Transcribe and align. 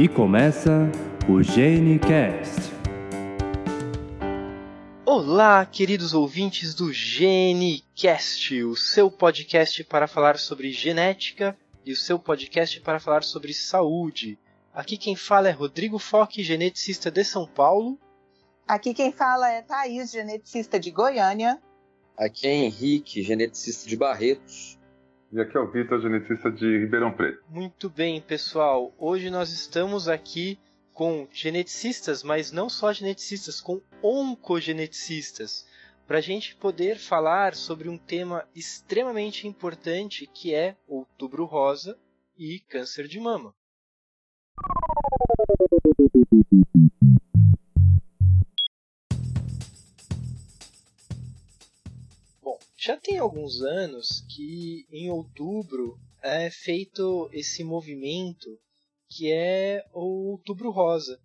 E 0.00 0.08
começa 0.08 0.90
o 1.28 1.42
GeneCast. 1.42 2.72
Olá, 5.04 5.66
queridos 5.66 6.14
ouvintes 6.14 6.72
do 6.72 6.90
GeneCast, 6.90 8.62
o 8.62 8.74
seu 8.74 9.10
podcast 9.10 9.84
para 9.84 10.08
falar 10.08 10.38
sobre 10.38 10.72
genética 10.72 11.54
e 11.84 11.92
o 11.92 11.96
seu 11.96 12.18
podcast 12.18 12.80
para 12.80 12.98
falar 12.98 13.22
sobre 13.22 13.52
saúde. 13.52 14.38
Aqui 14.72 14.96
quem 14.96 15.14
fala 15.14 15.50
é 15.50 15.52
Rodrigo 15.52 15.98
Foque, 15.98 16.42
geneticista 16.42 17.10
de 17.10 17.22
São 17.22 17.46
Paulo. 17.46 17.98
Aqui 18.66 18.94
quem 18.94 19.12
fala 19.12 19.50
é 19.50 19.60
Thaís, 19.60 20.12
geneticista 20.12 20.80
de 20.80 20.90
Goiânia. 20.90 21.60
Aqui 22.16 22.46
é 22.46 22.54
Henrique, 22.54 23.22
geneticista 23.22 23.86
de 23.86 23.98
Barretos. 23.98 24.79
E 25.32 25.40
aqui 25.40 25.56
é 25.56 25.60
o 25.60 25.70
Vitor, 25.70 26.00
geneticista 26.00 26.50
de 26.50 26.66
Ribeirão 26.78 27.12
Preto. 27.12 27.40
Muito 27.48 27.88
bem, 27.88 28.20
pessoal. 28.20 28.92
Hoje 28.98 29.30
nós 29.30 29.52
estamos 29.52 30.08
aqui 30.08 30.58
com 30.92 31.28
geneticistas, 31.30 32.24
mas 32.24 32.50
não 32.50 32.68
só 32.68 32.92
geneticistas, 32.92 33.60
com 33.60 33.80
oncogeneticistas, 34.02 35.68
para 36.04 36.18
a 36.18 36.20
gente 36.20 36.56
poder 36.56 36.98
falar 36.98 37.54
sobre 37.54 37.88
um 37.88 37.96
tema 37.96 38.44
extremamente 38.56 39.46
importante 39.46 40.26
que 40.26 40.52
é 40.52 40.76
Outubro 40.88 41.44
Rosa 41.44 41.96
e 42.36 42.58
câncer 42.68 43.06
de 43.06 43.20
mama. 43.20 43.54
Já 52.82 52.96
tem 52.96 53.18
alguns 53.18 53.60
anos 53.60 54.24
que 54.34 54.86
em 54.90 55.10
outubro 55.10 56.00
é 56.22 56.48
feito 56.48 57.28
esse 57.30 57.62
movimento 57.62 58.58
que 59.06 59.30
é 59.30 59.84
o 59.92 60.30
Outubro 60.30 60.70
Rosa, 60.70 61.20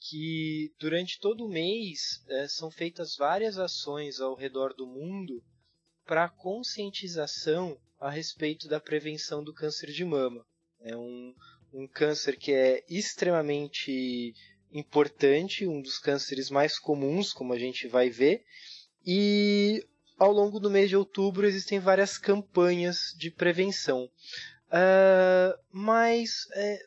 que 0.00 0.74
durante 0.80 1.20
todo 1.20 1.44
o 1.44 1.48
mês 1.48 2.24
é, 2.28 2.48
são 2.48 2.72
feitas 2.72 3.14
várias 3.14 3.56
ações 3.56 4.18
ao 4.18 4.34
redor 4.34 4.74
do 4.74 4.84
mundo 4.84 5.40
para 6.04 6.28
conscientização 6.28 7.78
a 8.00 8.10
respeito 8.10 8.66
da 8.66 8.80
prevenção 8.80 9.44
do 9.44 9.54
câncer 9.54 9.92
de 9.92 10.04
mama. 10.04 10.44
É 10.80 10.96
um, 10.96 11.32
um 11.72 11.86
câncer 11.86 12.36
que 12.36 12.50
é 12.50 12.84
extremamente 12.90 14.34
importante, 14.72 15.68
um 15.68 15.80
dos 15.80 16.00
cânceres 16.00 16.50
mais 16.50 16.80
comuns, 16.80 17.32
como 17.32 17.52
a 17.52 17.58
gente 17.60 17.86
vai 17.86 18.10
ver, 18.10 18.44
e 19.06 19.86
ao 20.18 20.32
longo 20.32 20.58
do 20.58 20.70
mês 20.70 20.88
de 20.88 20.96
outubro 20.96 21.46
existem 21.46 21.78
várias 21.78 22.18
campanhas 22.18 23.14
de 23.16 23.30
prevenção. 23.30 24.10
Uh, 24.68 25.58
mas 25.70 26.48
é, 26.54 26.86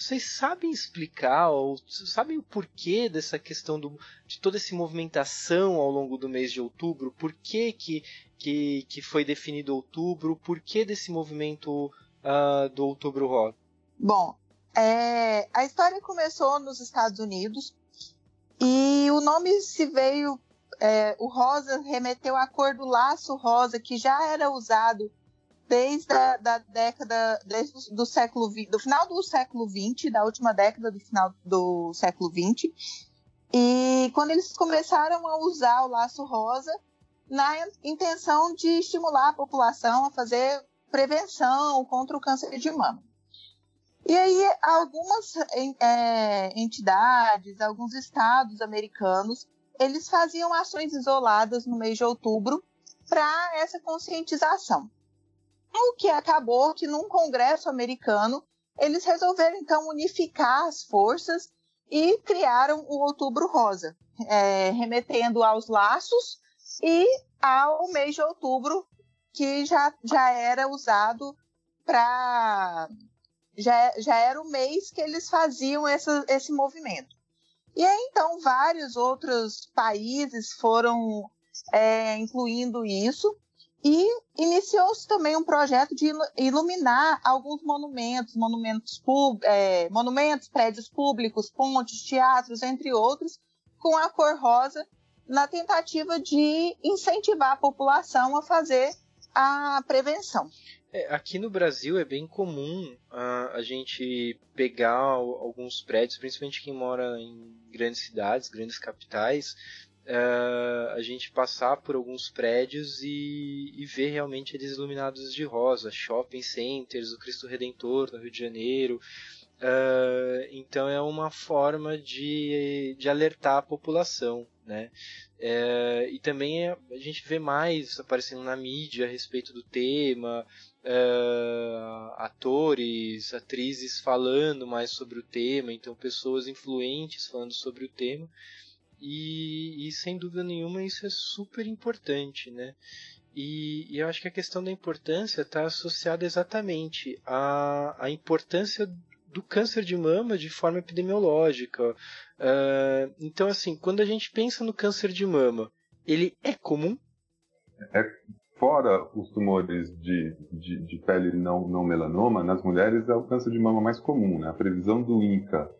vocês 0.00 0.36
sabem 0.36 0.70
explicar 0.70 1.50
ou 1.50 1.76
sabem 1.86 2.38
o 2.38 2.42
porquê 2.42 3.08
dessa 3.08 3.38
questão 3.38 3.78
do, 3.78 3.98
de 4.26 4.40
toda 4.40 4.56
essa 4.56 4.74
movimentação 4.74 5.74
ao 5.74 5.90
longo 5.90 6.16
do 6.16 6.28
mês 6.28 6.50
de 6.50 6.60
outubro? 6.60 7.12
Por 7.18 7.34
que, 7.34 7.72
que, 7.74 8.02
que, 8.38 8.86
que 8.88 9.02
foi 9.02 9.24
definido 9.24 9.74
outubro? 9.76 10.36
Por 10.36 10.58
que 10.58 10.86
desse 10.86 11.10
movimento 11.10 11.86
uh, 11.86 12.68
do 12.74 12.86
Outubro 12.86 13.26
Rosa? 13.26 13.56
Bom, 13.98 14.34
é, 14.74 15.46
a 15.52 15.66
história 15.66 16.00
começou 16.00 16.58
nos 16.58 16.80
Estados 16.80 17.18
Unidos 17.18 17.74
e 18.58 19.10
o 19.10 19.20
nome 19.20 19.60
se 19.60 19.84
veio 19.84 20.40
é, 20.80 21.14
o 21.18 21.28
rosa 21.28 21.80
remeteu 21.82 22.34
à 22.36 22.46
cor 22.46 22.74
do 22.74 22.84
laço 22.84 23.36
rosa, 23.36 23.78
que 23.78 23.96
já 23.96 24.26
era 24.28 24.50
usado 24.50 25.10
desde 25.68 26.12
a 26.12 26.36
da 26.38 26.58
década, 26.58 27.38
desde 27.46 27.94
do 27.94 28.04
século 28.04 28.52
do 28.68 28.78
final 28.78 29.06
do 29.06 29.22
século 29.22 29.68
XX, 29.68 30.10
da 30.10 30.24
última 30.24 30.52
década 30.52 30.90
do 30.90 30.98
final 30.98 31.32
do 31.44 31.92
século 31.94 32.30
XX. 32.30 32.72
E 33.52 34.10
quando 34.14 34.30
eles 34.30 34.52
começaram 34.52 35.26
a 35.26 35.38
usar 35.38 35.84
o 35.84 35.88
laço 35.88 36.24
rosa, 36.24 36.72
na 37.28 37.68
intenção 37.84 38.54
de 38.54 38.80
estimular 38.80 39.28
a 39.28 39.34
população 39.34 40.06
a 40.06 40.10
fazer 40.10 40.64
prevenção 40.90 41.84
contra 41.84 42.16
o 42.16 42.20
câncer 42.20 42.58
de 42.58 42.70
mama. 42.72 43.02
E 44.04 44.16
aí, 44.16 44.52
algumas 44.60 45.36
é, 45.78 46.60
entidades, 46.60 47.60
alguns 47.60 47.94
estados 47.94 48.60
americanos 48.60 49.46
eles 49.80 50.10
faziam 50.10 50.52
ações 50.52 50.92
isoladas 50.92 51.64
no 51.64 51.76
mês 51.76 51.96
de 51.96 52.04
outubro 52.04 52.62
para 53.08 53.50
essa 53.56 53.80
conscientização. 53.80 54.90
O 55.74 55.94
que 55.94 56.10
acabou 56.10 56.74
que 56.74 56.86
num 56.86 57.08
congresso 57.08 57.70
americano 57.70 58.44
eles 58.78 59.04
resolveram 59.04 59.56
então 59.56 59.88
unificar 59.88 60.66
as 60.66 60.82
forças 60.82 61.50
e 61.90 62.18
criaram 62.18 62.84
o 62.88 63.04
Outubro 63.04 63.48
Rosa, 63.48 63.96
é, 64.28 64.70
remetendo 64.70 65.42
aos 65.42 65.66
laços 65.66 66.38
e 66.82 67.06
ao 67.40 67.88
mês 67.88 68.14
de 68.14 68.22
outubro 68.22 68.86
que 69.32 69.64
já, 69.64 69.92
já 70.04 70.30
era 70.30 70.68
usado 70.68 71.34
para 71.84 72.88
já, 73.56 73.92
já 73.98 74.16
era 74.16 74.40
o 74.40 74.50
mês 74.50 74.90
que 74.90 75.00
eles 75.00 75.28
faziam 75.28 75.86
essa, 75.88 76.24
esse 76.28 76.52
movimento. 76.52 77.19
E 77.74 77.84
aí, 77.84 78.08
então, 78.10 78.40
vários 78.40 78.96
outros 78.96 79.70
países 79.74 80.52
foram 80.52 81.30
é, 81.72 82.16
incluindo 82.16 82.84
isso. 82.84 83.36
E 83.82 84.06
iniciou-se 84.36 85.06
também 85.06 85.36
um 85.36 85.44
projeto 85.44 85.94
de 85.94 86.12
iluminar 86.36 87.18
alguns 87.24 87.62
monumentos, 87.62 88.36
monumentos, 88.36 89.02
é, 89.42 89.88
monumentos, 89.88 90.48
prédios 90.48 90.88
públicos, 90.88 91.50
pontes, 91.50 92.02
teatros, 92.02 92.62
entre 92.62 92.92
outros, 92.92 93.40
com 93.78 93.96
a 93.96 94.10
cor 94.10 94.38
rosa, 94.38 94.86
na 95.26 95.46
tentativa 95.46 96.20
de 96.20 96.76
incentivar 96.84 97.52
a 97.52 97.56
população 97.56 98.36
a 98.36 98.42
fazer 98.42 98.94
a 99.34 99.82
prevenção. 99.86 100.50
É, 100.92 101.14
aqui 101.14 101.38
no 101.38 101.48
Brasil 101.48 101.98
é 101.98 102.04
bem 102.04 102.26
comum 102.26 102.96
uh, 103.12 103.50
a 103.52 103.62
gente 103.62 104.36
pegar 104.56 104.98
alguns 104.98 105.82
prédios, 105.82 106.18
principalmente 106.18 106.60
quem 106.60 106.74
mora 106.74 107.16
em 107.20 107.54
grandes 107.70 108.00
cidades, 108.00 108.48
grandes 108.48 108.76
capitais, 108.76 109.54
uh, 110.04 110.90
a 110.96 111.00
gente 111.00 111.30
passar 111.30 111.76
por 111.76 111.94
alguns 111.94 112.28
prédios 112.28 113.02
e, 113.04 113.72
e, 113.76 113.86
ver 113.86 114.10
realmente 114.10 114.56
eles 114.56 114.72
iluminados 114.72 115.32
de 115.32 115.44
rosa, 115.44 115.92
shopping 115.92 116.42
centers, 116.42 117.12
o 117.12 117.18
Cristo 117.20 117.46
Redentor 117.46 118.10
no 118.12 118.18
Rio 118.18 118.30
de 118.30 118.38
Janeiro. 118.38 119.00
Uh, 119.60 120.48
então 120.52 120.88
é 120.88 121.00
uma 121.02 121.30
forma 121.30 121.98
de, 121.98 122.96
de 122.98 123.10
alertar 123.10 123.58
a 123.58 123.62
população, 123.62 124.46
né? 124.64 124.90
É, 125.38 126.08
e 126.10 126.18
também 126.18 126.68
a 126.68 126.78
gente 126.96 127.26
vê 127.26 127.38
mais 127.38 128.00
aparecendo 128.00 128.42
na 128.42 128.56
mídia 128.56 129.04
a 129.04 129.08
respeito 129.08 129.52
do 129.52 129.62
tema, 129.62 130.46
uh, 130.82 132.14
atores, 132.16 133.34
atrizes 133.34 134.00
falando 134.00 134.66
mais 134.66 134.92
sobre 134.92 135.18
o 135.18 135.22
tema, 135.22 135.72
então 135.72 135.94
pessoas 135.94 136.46
influentes 136.46 137.26
falando 137.26 137.52
sobre 137.52 137.84
o 137.84 137.88
tema. 137.88 138.28
E, 138.98 139.88
e 139.88 139.92
sem 139.92 140.16
dúvida 140.16 140.44
nenhuma 140.44 140.82
isso 140.82 141.06
é 141.06 141.10
super 141.10 141.66
importante, 141.66 142.50
né? 142.50 142.74
E, 143.34 143.86
e 143.90 143.98
eu 143.98 144.08
acho 144.08 144.20
que 144.20 144.28
a 144.28 144.32
questão 144.32 144.62
da 144.62 144.70
importância 144.70 145.42
está 145.42 145.64
associada 145.64 146.24
exatamente 146.24 147.20
à, 147.24 147.96
à 148.04 148.10
importância 148.10 148.90
do 149.32 149.42
câncer 149.42 149.84
de 149.84 149.96
mama 149.96 150.36
de 150.36 150.50
forma 150.50 150.78
epidemiológica. 150.78 151.90
Uh, 151.90 153.14
então, 153.20 153.48
assim, 153.48 153.76
quando 153.76 154.00
a 154.00 154.04
gente 154.04 154.30
pensa 154.30 154.64
no 154.64 154.74
câncer 154.74 155.10
de 155.10 155.24
mama, 155.24 155.70
ele 156.06 156.36
é 156.42 156.54
comum? 156.54 156.96
É, 157.94 158.04
fora 158.58 159.08
os 159.14 159.30
tumores 159.30 159.88
de, 160.00 160.36
de, 160.52 160.86
de, 160.86 160.98
pele 160.98 161.36
não, 161.36 161.66
não 161.68 161.84
melanoma, 161.84 162.42
nas 162.42 162.62
mulheres 162.62 163.08
é 163.08 163.14
o 163.14 163.24
câncer 163.24 163.50
de 163.50 163.58
mama 163.58 163.80
mais 163.80 163.98
comum. 164.00 164.38
Né? 164.38 164.48
A 164.48 164.54
previsão 164.54 165.02
do 165.02 165.22
INCA 165.22 165.70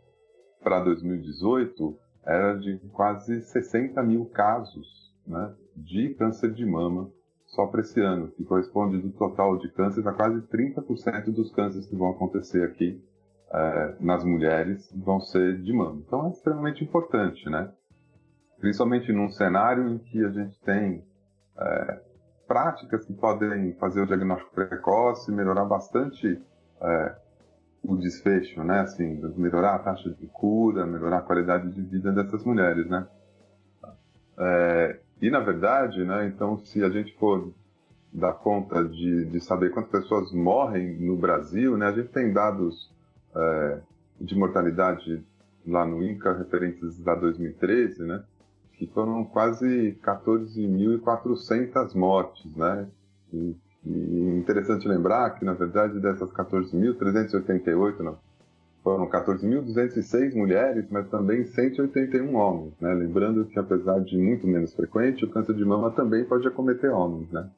para 0.62 0.84
2018 0.84 1.98
era 2.24 2.54
de 2.54 2.78
quase 2.92 3.40
60 3.42 4.02
mil 4.02 4.26
casos 4.26 5.10
né, 5.26 5.54
de 5.76 6.14
câncer 6.14 6.52
de 6.52 6.64
mama 6.64 7.10
só 7.46 7.66
para 7.66 7.80
esse 7.80 8.00
ano, 8.00 8.30
que 8.30 8.44
corresponde 8.44 8.98
do 8.98 9.10
total 9.10 9.58
de 9.58 9.68
cânceres 9.72 10.06
a 10.06 10.12
quase 10.12 10.40
30% 10.42 11.32
dos 11.32 11.52
cânceres 11.52 11.86
que 11.86 11.96
vão 11.96 12.10
acontecer 12.10 12.62
aqui 12.62 13.02
é, 13.52 13.94
nas 14.00 14.24
mulheres 14.24 14.90
vão 14.94 15.20
ser 15.20 15.60
de 15.60 15.72
mama. 15.72 16.02
Então 16.06 16.26
é 16.26 16.30
extremamente 16.30 16.84
importante, 16.84 17.48
né? 17.50 17.70
Principalmente 18.58 19.12
num 19.12 19.30
cenário 19.30 19.88
em 19.88 19.98
que 19.98 20.24
a 20.24 20.30
gente 20.30 20.60
tem 20.60 21.04
é, 21.58 22.00
práticas 22.46 23.04
que 23.04 23.12
podem 23.12 23.74
fazer 23.74 24.02
o 24.02 24.06
diagnóstico 24.06 24.54
precoce, 24.54 25.32
melhorar 25.32 25.64
bastante 25.64 26.40
é, 26.80 27.16
o 27.82 27.96
desfecho, 27.96 28.62
né? 28.62 28.80
Assim, 28.80 29.20
melhorar 29.36 29.74
a 29.74 29.78
taxa 29.78 30.10
de 30.10 30.26
cura, 30.26 30.86
melhorar 30.86 31.18
a 31.18 31.22
qualidade 31.22 31.70
de 31.70 31.82
vida 31.82 32.12
dessas 32.12 32.44
mulheres, 32.44 32.88
né? 32.88 33.06
É, 34.38 35.00
e 35.20 35.30
na 35.30 35.40
verdade, 35.40 36.04
né? 36.04 36.26
Então, 36.26 36.58
se 36.58 36.84
a 36.84 36.88
gente 36.88 37.16
for 37.18 37.52
dar 38.12 38.32
conta 38.34 38.84
de, 38.84 39.26
de 39.26 39.40
saber 39.40 39.70
quantas 39.70 39.90
pessoas 39.90 40.32
morrem 40.32 40.96
no 40.96 41.16
Brasil, 41.16 41.76
né? 41.76 41.86
A 41.86 41.92
gente 41.92 42.08
tem 42.08 42.32
dados 42.32 42.90
é, 43.34 43.78
de 44.20 44.36
mortalidade 44.36 45.24
lá 45.66 45.84
no 45.84 46.02
INCA, 46.02 46.32
referentes 46.32 47.06
a 47.06 47.14
2013, 47.14 48.02
né? 48.02 48.22
Que 48.74 48.86
foram 48.86 49.24
quase 49.24 49.98
14.400 50.02 51.94
mortes, 51.94 52.54
né? 52.56 52.86
E, 53.32 53.54
e 53.86 54.36
interessante 54.38 54.88
lembrar 54.88 55.30
que, 55.30 55.44
na 55.44 55.52
verdade, 55.52 56.00
dessas 56.00 56.30
14.388, 56.30 58.16
foram 58.82 59.06
14.206 59.08 60.34
mulheres, 60.34 60.86
mas 60.90 61.08
também 61.08 61.44
181 61.44 62.34
homens, 62.34 62.72
né? 62.80 62.94
Lembrando 62.94 63.44
que, 63.44 63.58
apesar 63.58 64.00
de 64.00 64.16
muito 64.16 64.46
menos 64.46 64.72
frequente, 64.74 65.24
o 65.24 65.30
câncer 65.30 65.54
de 65.54 65.64
mama 65.64 65.90
também 65.90 66.24
pode 66.24 66.48
acometer 66.48 66.90
homens, 66.90 67.30
né? 67.30 67.48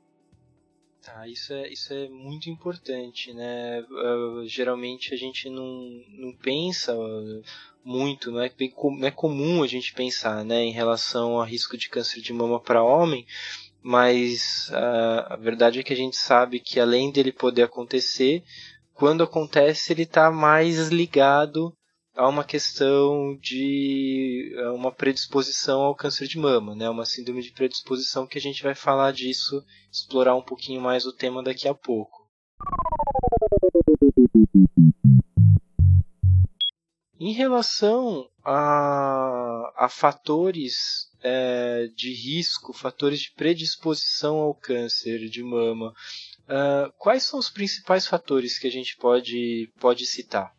Tá, 1.04 1.26
isso 1.26 1.52
é, 1.52 1.68
isso 1.68 1.92
é 1.92 2.08
muito 2.08 2.48
importante, 2.48 3.32
né? 3.32 3.80
Uh, 3.90 4.46
geralmente 4.46 5.12
a 5.12 5.16
gente 5.16 5.50
não, 5.50 6.00
não 6.10 6.32
pensa 6.32 6.94
muito, 7.84 8.30
não 8.30 8.40
é, 8.40 8.48
não 9.00 9.06
é 9.08 9.10
comum 9.10 9.64
a 9.64 9.66
gente 9.66 9.92
pensar 9.92 10.44
né, 10.44 10.62
em 10.62 10.70
relação 10.70 11.40
ao 11.40 11.44
risco 11.44 11.76
de 11.76 11.88
câncer 11.88 12.20
de 12.20 12.32
mama 12.32 12.60
para 12.60 12.84
homem, 12.84 13.26
mas 13.82 14.68
uh, 14.70 15.32
a 15.32 15.36
verdade 15.36 15.80
é 15.80 15.82
que 15.82 15.92
a 15.92 15.96
gente 15.96 16.16
sabe 16.16 16.60
que 16.60 16.78
além 16.78 17.10
dele 17.10 17.32
poder 17.32 17.62
acontecer, 17.62 18.44
quando 18.94 19.24
acontece 19.24 19.92
ele 19.92 20.02
está 20.02 20.30
mais 20.30 20.88
ligado 20.88 21.76
a 22.14 22.28
uma 22.28 22.44
questão 22.44 23.36
de 23.40 24.54
uma 24.74 24.92
predisposição 24.92 25.80
ao 25.80 25.94
câncer 25.94 26.26
de 26.26 26.38
mama, 26.38 26.74
né? 26.74 26.88
Uma 26.88 27.06
síndrome 27.06 27.42
de 27.42 27.52
predisposição 27.52 28.26
que 28.26 28.38
a 28.38 28.40
gente 28.40 28.62
vai 28.62 28.74
falar 28.74 29.12
disso, 29.12 29.64
explorar 29.90 30.34
um 30.34 30.42
pouquinho 30.42 30.80
mais 30.80 31.06
o 31.06 31.12
tema 31.12 31.42
daqui 31.42 31.66
a 31.66 31.74
pouco. 31.74 32.22
Em 37.18 37.32
relação 37.32 38.28
a, 38.44 39.72
a 39.76 39.88
fatores 39.88 41.08
é, 41.22 41.86
de 41.94 42.12
risco, 42.12 42.72
fatores 42.72 43.20
de 43.20 43.32
predisposição 43.32 44.38
ao 44.38 44.54
câncer 44.54 45.28
de 45.28 45.42
mama, 45.42 45.94
uh, 46.48 46.92
quais 46.98 47.22
são 47.22 47.38
os 47.38 47.48
principais 47.48 48.08
fatores 48.08 48.58
que 48.58 48.66
a 48.66 48.70
gente 48.70 48.96
pode, 48.96 49.72
pode 49.78 50.04
citar? 50.04 50.52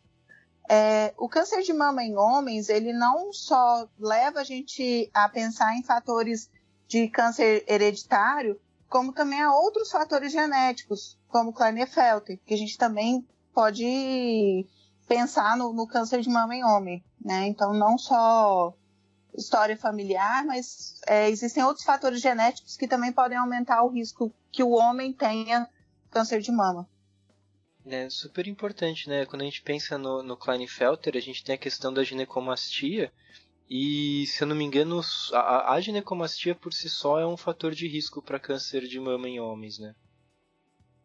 É, 0.70 1.14
o 1.18 1.28
câncer 1.28 1.62
de 1.62 1.74
mama 1.74 2.04
em 2.04 2.18
homens, 2.18 2.70
ele 2.70 2.94
não 2.94 3.34
só 3.34 3.88
leva 4.00 4.40
a 4.40 4.44
gente 4.44 5.10
a 5.14 5.28
pensar 5.28 5.76
em 5.76 5.84
fatores 5.84 6.50
de 6.88 7.08
câncer 7.08 7.66
hereditário, 7.68 8.60
como 8.88 9.12
também 9.12 9.42
há 9.42 9.54
outros 9.54 9.92
fatores 9.92 10.32
genéticos, 10.32 11.18
como 11.28 11.52
Klinefelter, 11.52 12.40
que 12.46 12.54
a 12.54 12.58
gente 12.58 12.78
também 12.78 13.28
pode 13.54 14.66
pensar 15.08 15.58
no, 15.58 15.74
no, 15.74 15.88
câncer 15.88 16.22
de 16.22 16.30
mama 16.30 16.56
em 16.56 16.64
homem, 16.64 17.04
né? 17.24 17.48
Então, 17.48 17.74
não 17.74 17.98
só 17.98 18.74
história 19.36 19.76
familiar, 19.76 20.46
mas 20.46 21.00
é, 21.08 21.30
existem 21.30 21.64
outros 21.64 21.86
fatores 21.86 22.22
genéticos 22.22 22.78
que 22.78 22.88
também 22.88 23.12
podem 23.12 23.38
aumentar 23.38 23.84
o 23.84 23.90
risco 23.90 24.32
que 24.52 24.64
o 24.64 24.70
homem 24.70 25.12
tenha 25.12 25.68
câncer 26.12 26.40
de 26.40 26.52
mama. 26.52 26.88
É 27.86 28.10
super 28.10 28.48
importante, 28.48 29.10
né? 29.10 29.26
Quando 29.26 29.42
a 29.42 29.46
gente 29.46 29.62
pensa 29.62 29.98
no, 29.98 30.24
no 30.24 30.38
Klinefelter, 30.38 31.18
a 31.18 31.20
gente 31.20 31.44
tem 31.44 31.56
a 31.56 31.58
questão 31.58 31.94
da 31.94 32.04
ginecomastia. 32.04 33.12
E, 33.70 34.26
se 34.28 34.44
eu 34.44 34.48
não 34.48 34.56
me 34.56 34.64
engano, 34.64 35.02
a, 35.34 35.74
a 35.74 35.82
ginecomastia 35.82 36.56
por 36.56 36.74
si 36.74 36.90
só 36.90 37.20
é 37.20 37.28
um 37.28 37.36
fator 37.36 37.74
de 37.74 37.88
risco 37.88 38.22
para 38.22 38.40
câncer 38.40 38.88
de 38.88 39.00
mama 39.00 39.28
em 39.28 39.40
homens, 39.40 39.80
né? 39.80 39.96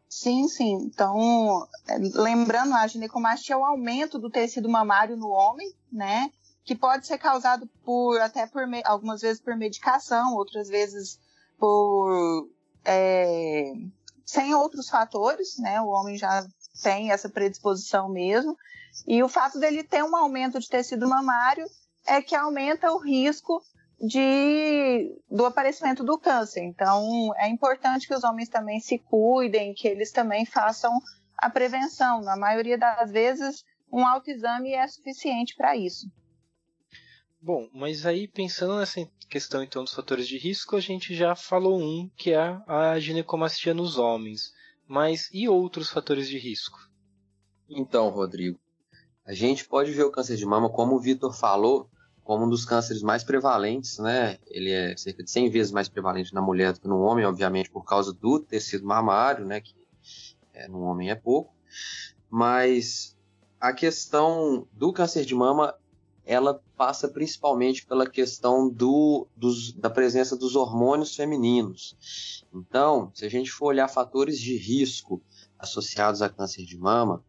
Sim, 0.08 0.48
sim. 0.48 0.75
Então, 0.75 1.66
é, 1.88 1.98
lembrando, 1.98 2.75
a 2.75 2.86
ginecomastia 2.86 3.54
é 3.54 3.58
o 3.58 3.64
aumento 3.64 4.19
do 4.19 4.31
tecido 4.31 4.69
mamário 4.69 5.16
no 5.16 5.28
homem, 5.28 5.72
né? 5.90 6.32
Que 6.64 6.74
pode 6.74 7.06
ser 7.06 7.19
causado 7.19 7.66
por 7.84 8.20
até 8.20 8.46
por 8.46 8.62
algumas 8.84 9.20
vezes 9.20 9.40
por 9.40 9.56
medicação, 9.56 10.34
outras 10.34 10.69
vezes 10.69 11.19
por 11.58 12.48
é, 12.84 13.72
sem 14.24 14.54
outros 14.54 14.88
fatores, 14.88 15.58
né? 15.58 15.81
O 15.81 15.88
homem 15.88 16.16
já 16.16 16.46
tem 16.82 17.10
essa 17.10 17.28
predisposição 17.28 18.08
mesmo. 18.08 18.56
E 19.06 19.22
o 19.22 19.28
fato 19.28 19.58
dele 19.58 19.82
ter 19.82 20.02
um 20.02 20.16
aumento 20.16 20.58
de 20.58 20.69
tecido 20.69 21.08
mamário 21.08 21.66
é 22.06 22.22
que 22.22 22.34
aumenta 22.34 22.90
o 22.92 22.98
risco 22.98 23.62
de, 24.00 25.14
do 25.30 25.44
aparecimento 25.44 26.04
do 26.04 26.19
câncer. 26.19 26.62
Então, 26.62 27.32
é 27.36 27.48
importante 27.48 28.06
que 28.06 28.14
os 28.14 28.25
homens 28.25 28.48
também 28.48 28.80
se 28.80 28.98
cuidem, 28.98 29.75
que 29.75 29.88
eles 29.88 30.12
também 30.12 30.46
façam 30.46 30.92
a 31.36 31.50
prevenção. 31.50 32.20
Na 32.20 32.36
maioria 32.36 32.78
das 32.78 33.10
vezes, 33.10 33.64
um 33.92 34.06
autoexame 34.06 34.72
é 34.72 34.86
suficiente 34.86 35.54
para 35.56 35.76
isso. 35.76 36.10
Bom, 37.40 37.69
mas 37.72 38.04
aí 38.04 38.26
pensando 38.26 38.78
nessa 38.78 39.08
questão 39.28 39.62
então 39.62 39.84
dos 39.84 39.94
fatores 39.94 40.26
de 40.26 40.38
risco, 40.38 40.76
a 40.76 40.81
gente 40.81 41.14
já 41.14 41.36
falou 41.36 41.81
um 41.81 42.10
que 42.16 42.32
é 42.32 42.60
a 42.66 42.98
ginecomastia 42.98 43.72
nos 43.72 43.96
homens. 43.96 44.52
Mas 44.88 45.29
e 45.32 45.49
outros 45.49 45.90
fatores 45.90 46.26
de 46.26 46.38
risco? 46.38 46.79
Então, 47.69 48.08
Rodrigo, 48.08 48.58
a 49.26 49.35
gente 49.35 49.69
pode 49.69 49.93
ver 49.93 50.05
o 50.05 50.11
câncer 50.11 50.37
de 50.37 50.46
mama, 50.46 50.70
como 50.70 50.96
o 50.96 51.00
Vitor 51.00 51.32
falou, 51.32 51.90
como 52.25 52.46
um 52.46 52.49
dos 52.49 52.64
cânceres 52.64 53.02
mais 53.02 53.23
prevalentes, 53.23 53.99
né? 53.99 54.38
Ele 54.46 54.70
é 54.70 54.96
cerca 54.96 55.23
de 55.23 55.31
100 55.31 55.50
vezes 55.50 55.73
mais 55.73 55.88
prevalente 55.88 56.32
na 56.32 56.40
mulher 56.40 56.73
do 56.73 56.81
que 56.81 56.88
no 56.88 57.00
homem, 57.00 57.26
obviamente 57.26 57.70
por 57.70 57.85
causa 57.85 58.12
do 58.12 58.40
tecido 58.40 58.87
mamário, 58.87 59.44
né? 59.44 59.61
Que 59.61 59.75
é, 60.55 60.67
no 60.67 60.81
homem 60.81 61.11
é 61.11 61.14
pouco. 61.14 61.55
Mas 62.31 63.14
a 63.61 63.73
questão 63.73 64.67
do 64.73 64.93
câncer 64.93 65.25
de 65.25 65.34
mama 65.34 65.75
ela 66.28 66.62
passa 66.76 67.08
principalmente 67.08 67.86
pela 67.86 68.06
questão 68.06 68.69
do, 68.69 69.26
dos, 69.34 69.72
da 69.72 69.88
presença 69.88 70.36
dos 70.36 70.54
hormônios 70.54 71.16
femininos. 71.16 71.96
Então, 72.52 73.10
se 73.14 73.25
a 73.25 73.30
gente 73.30 73.50
for 73.50 73.69
olhar 73.69 73.88
fatores 73.88 74.38
de 74.38 74.54
risco 74.54 75.22
associados 75.58 76.20
a 76.20 76.28
câncer 76.28 76.66
de 76.66 76.76
mama, 76.76 77.25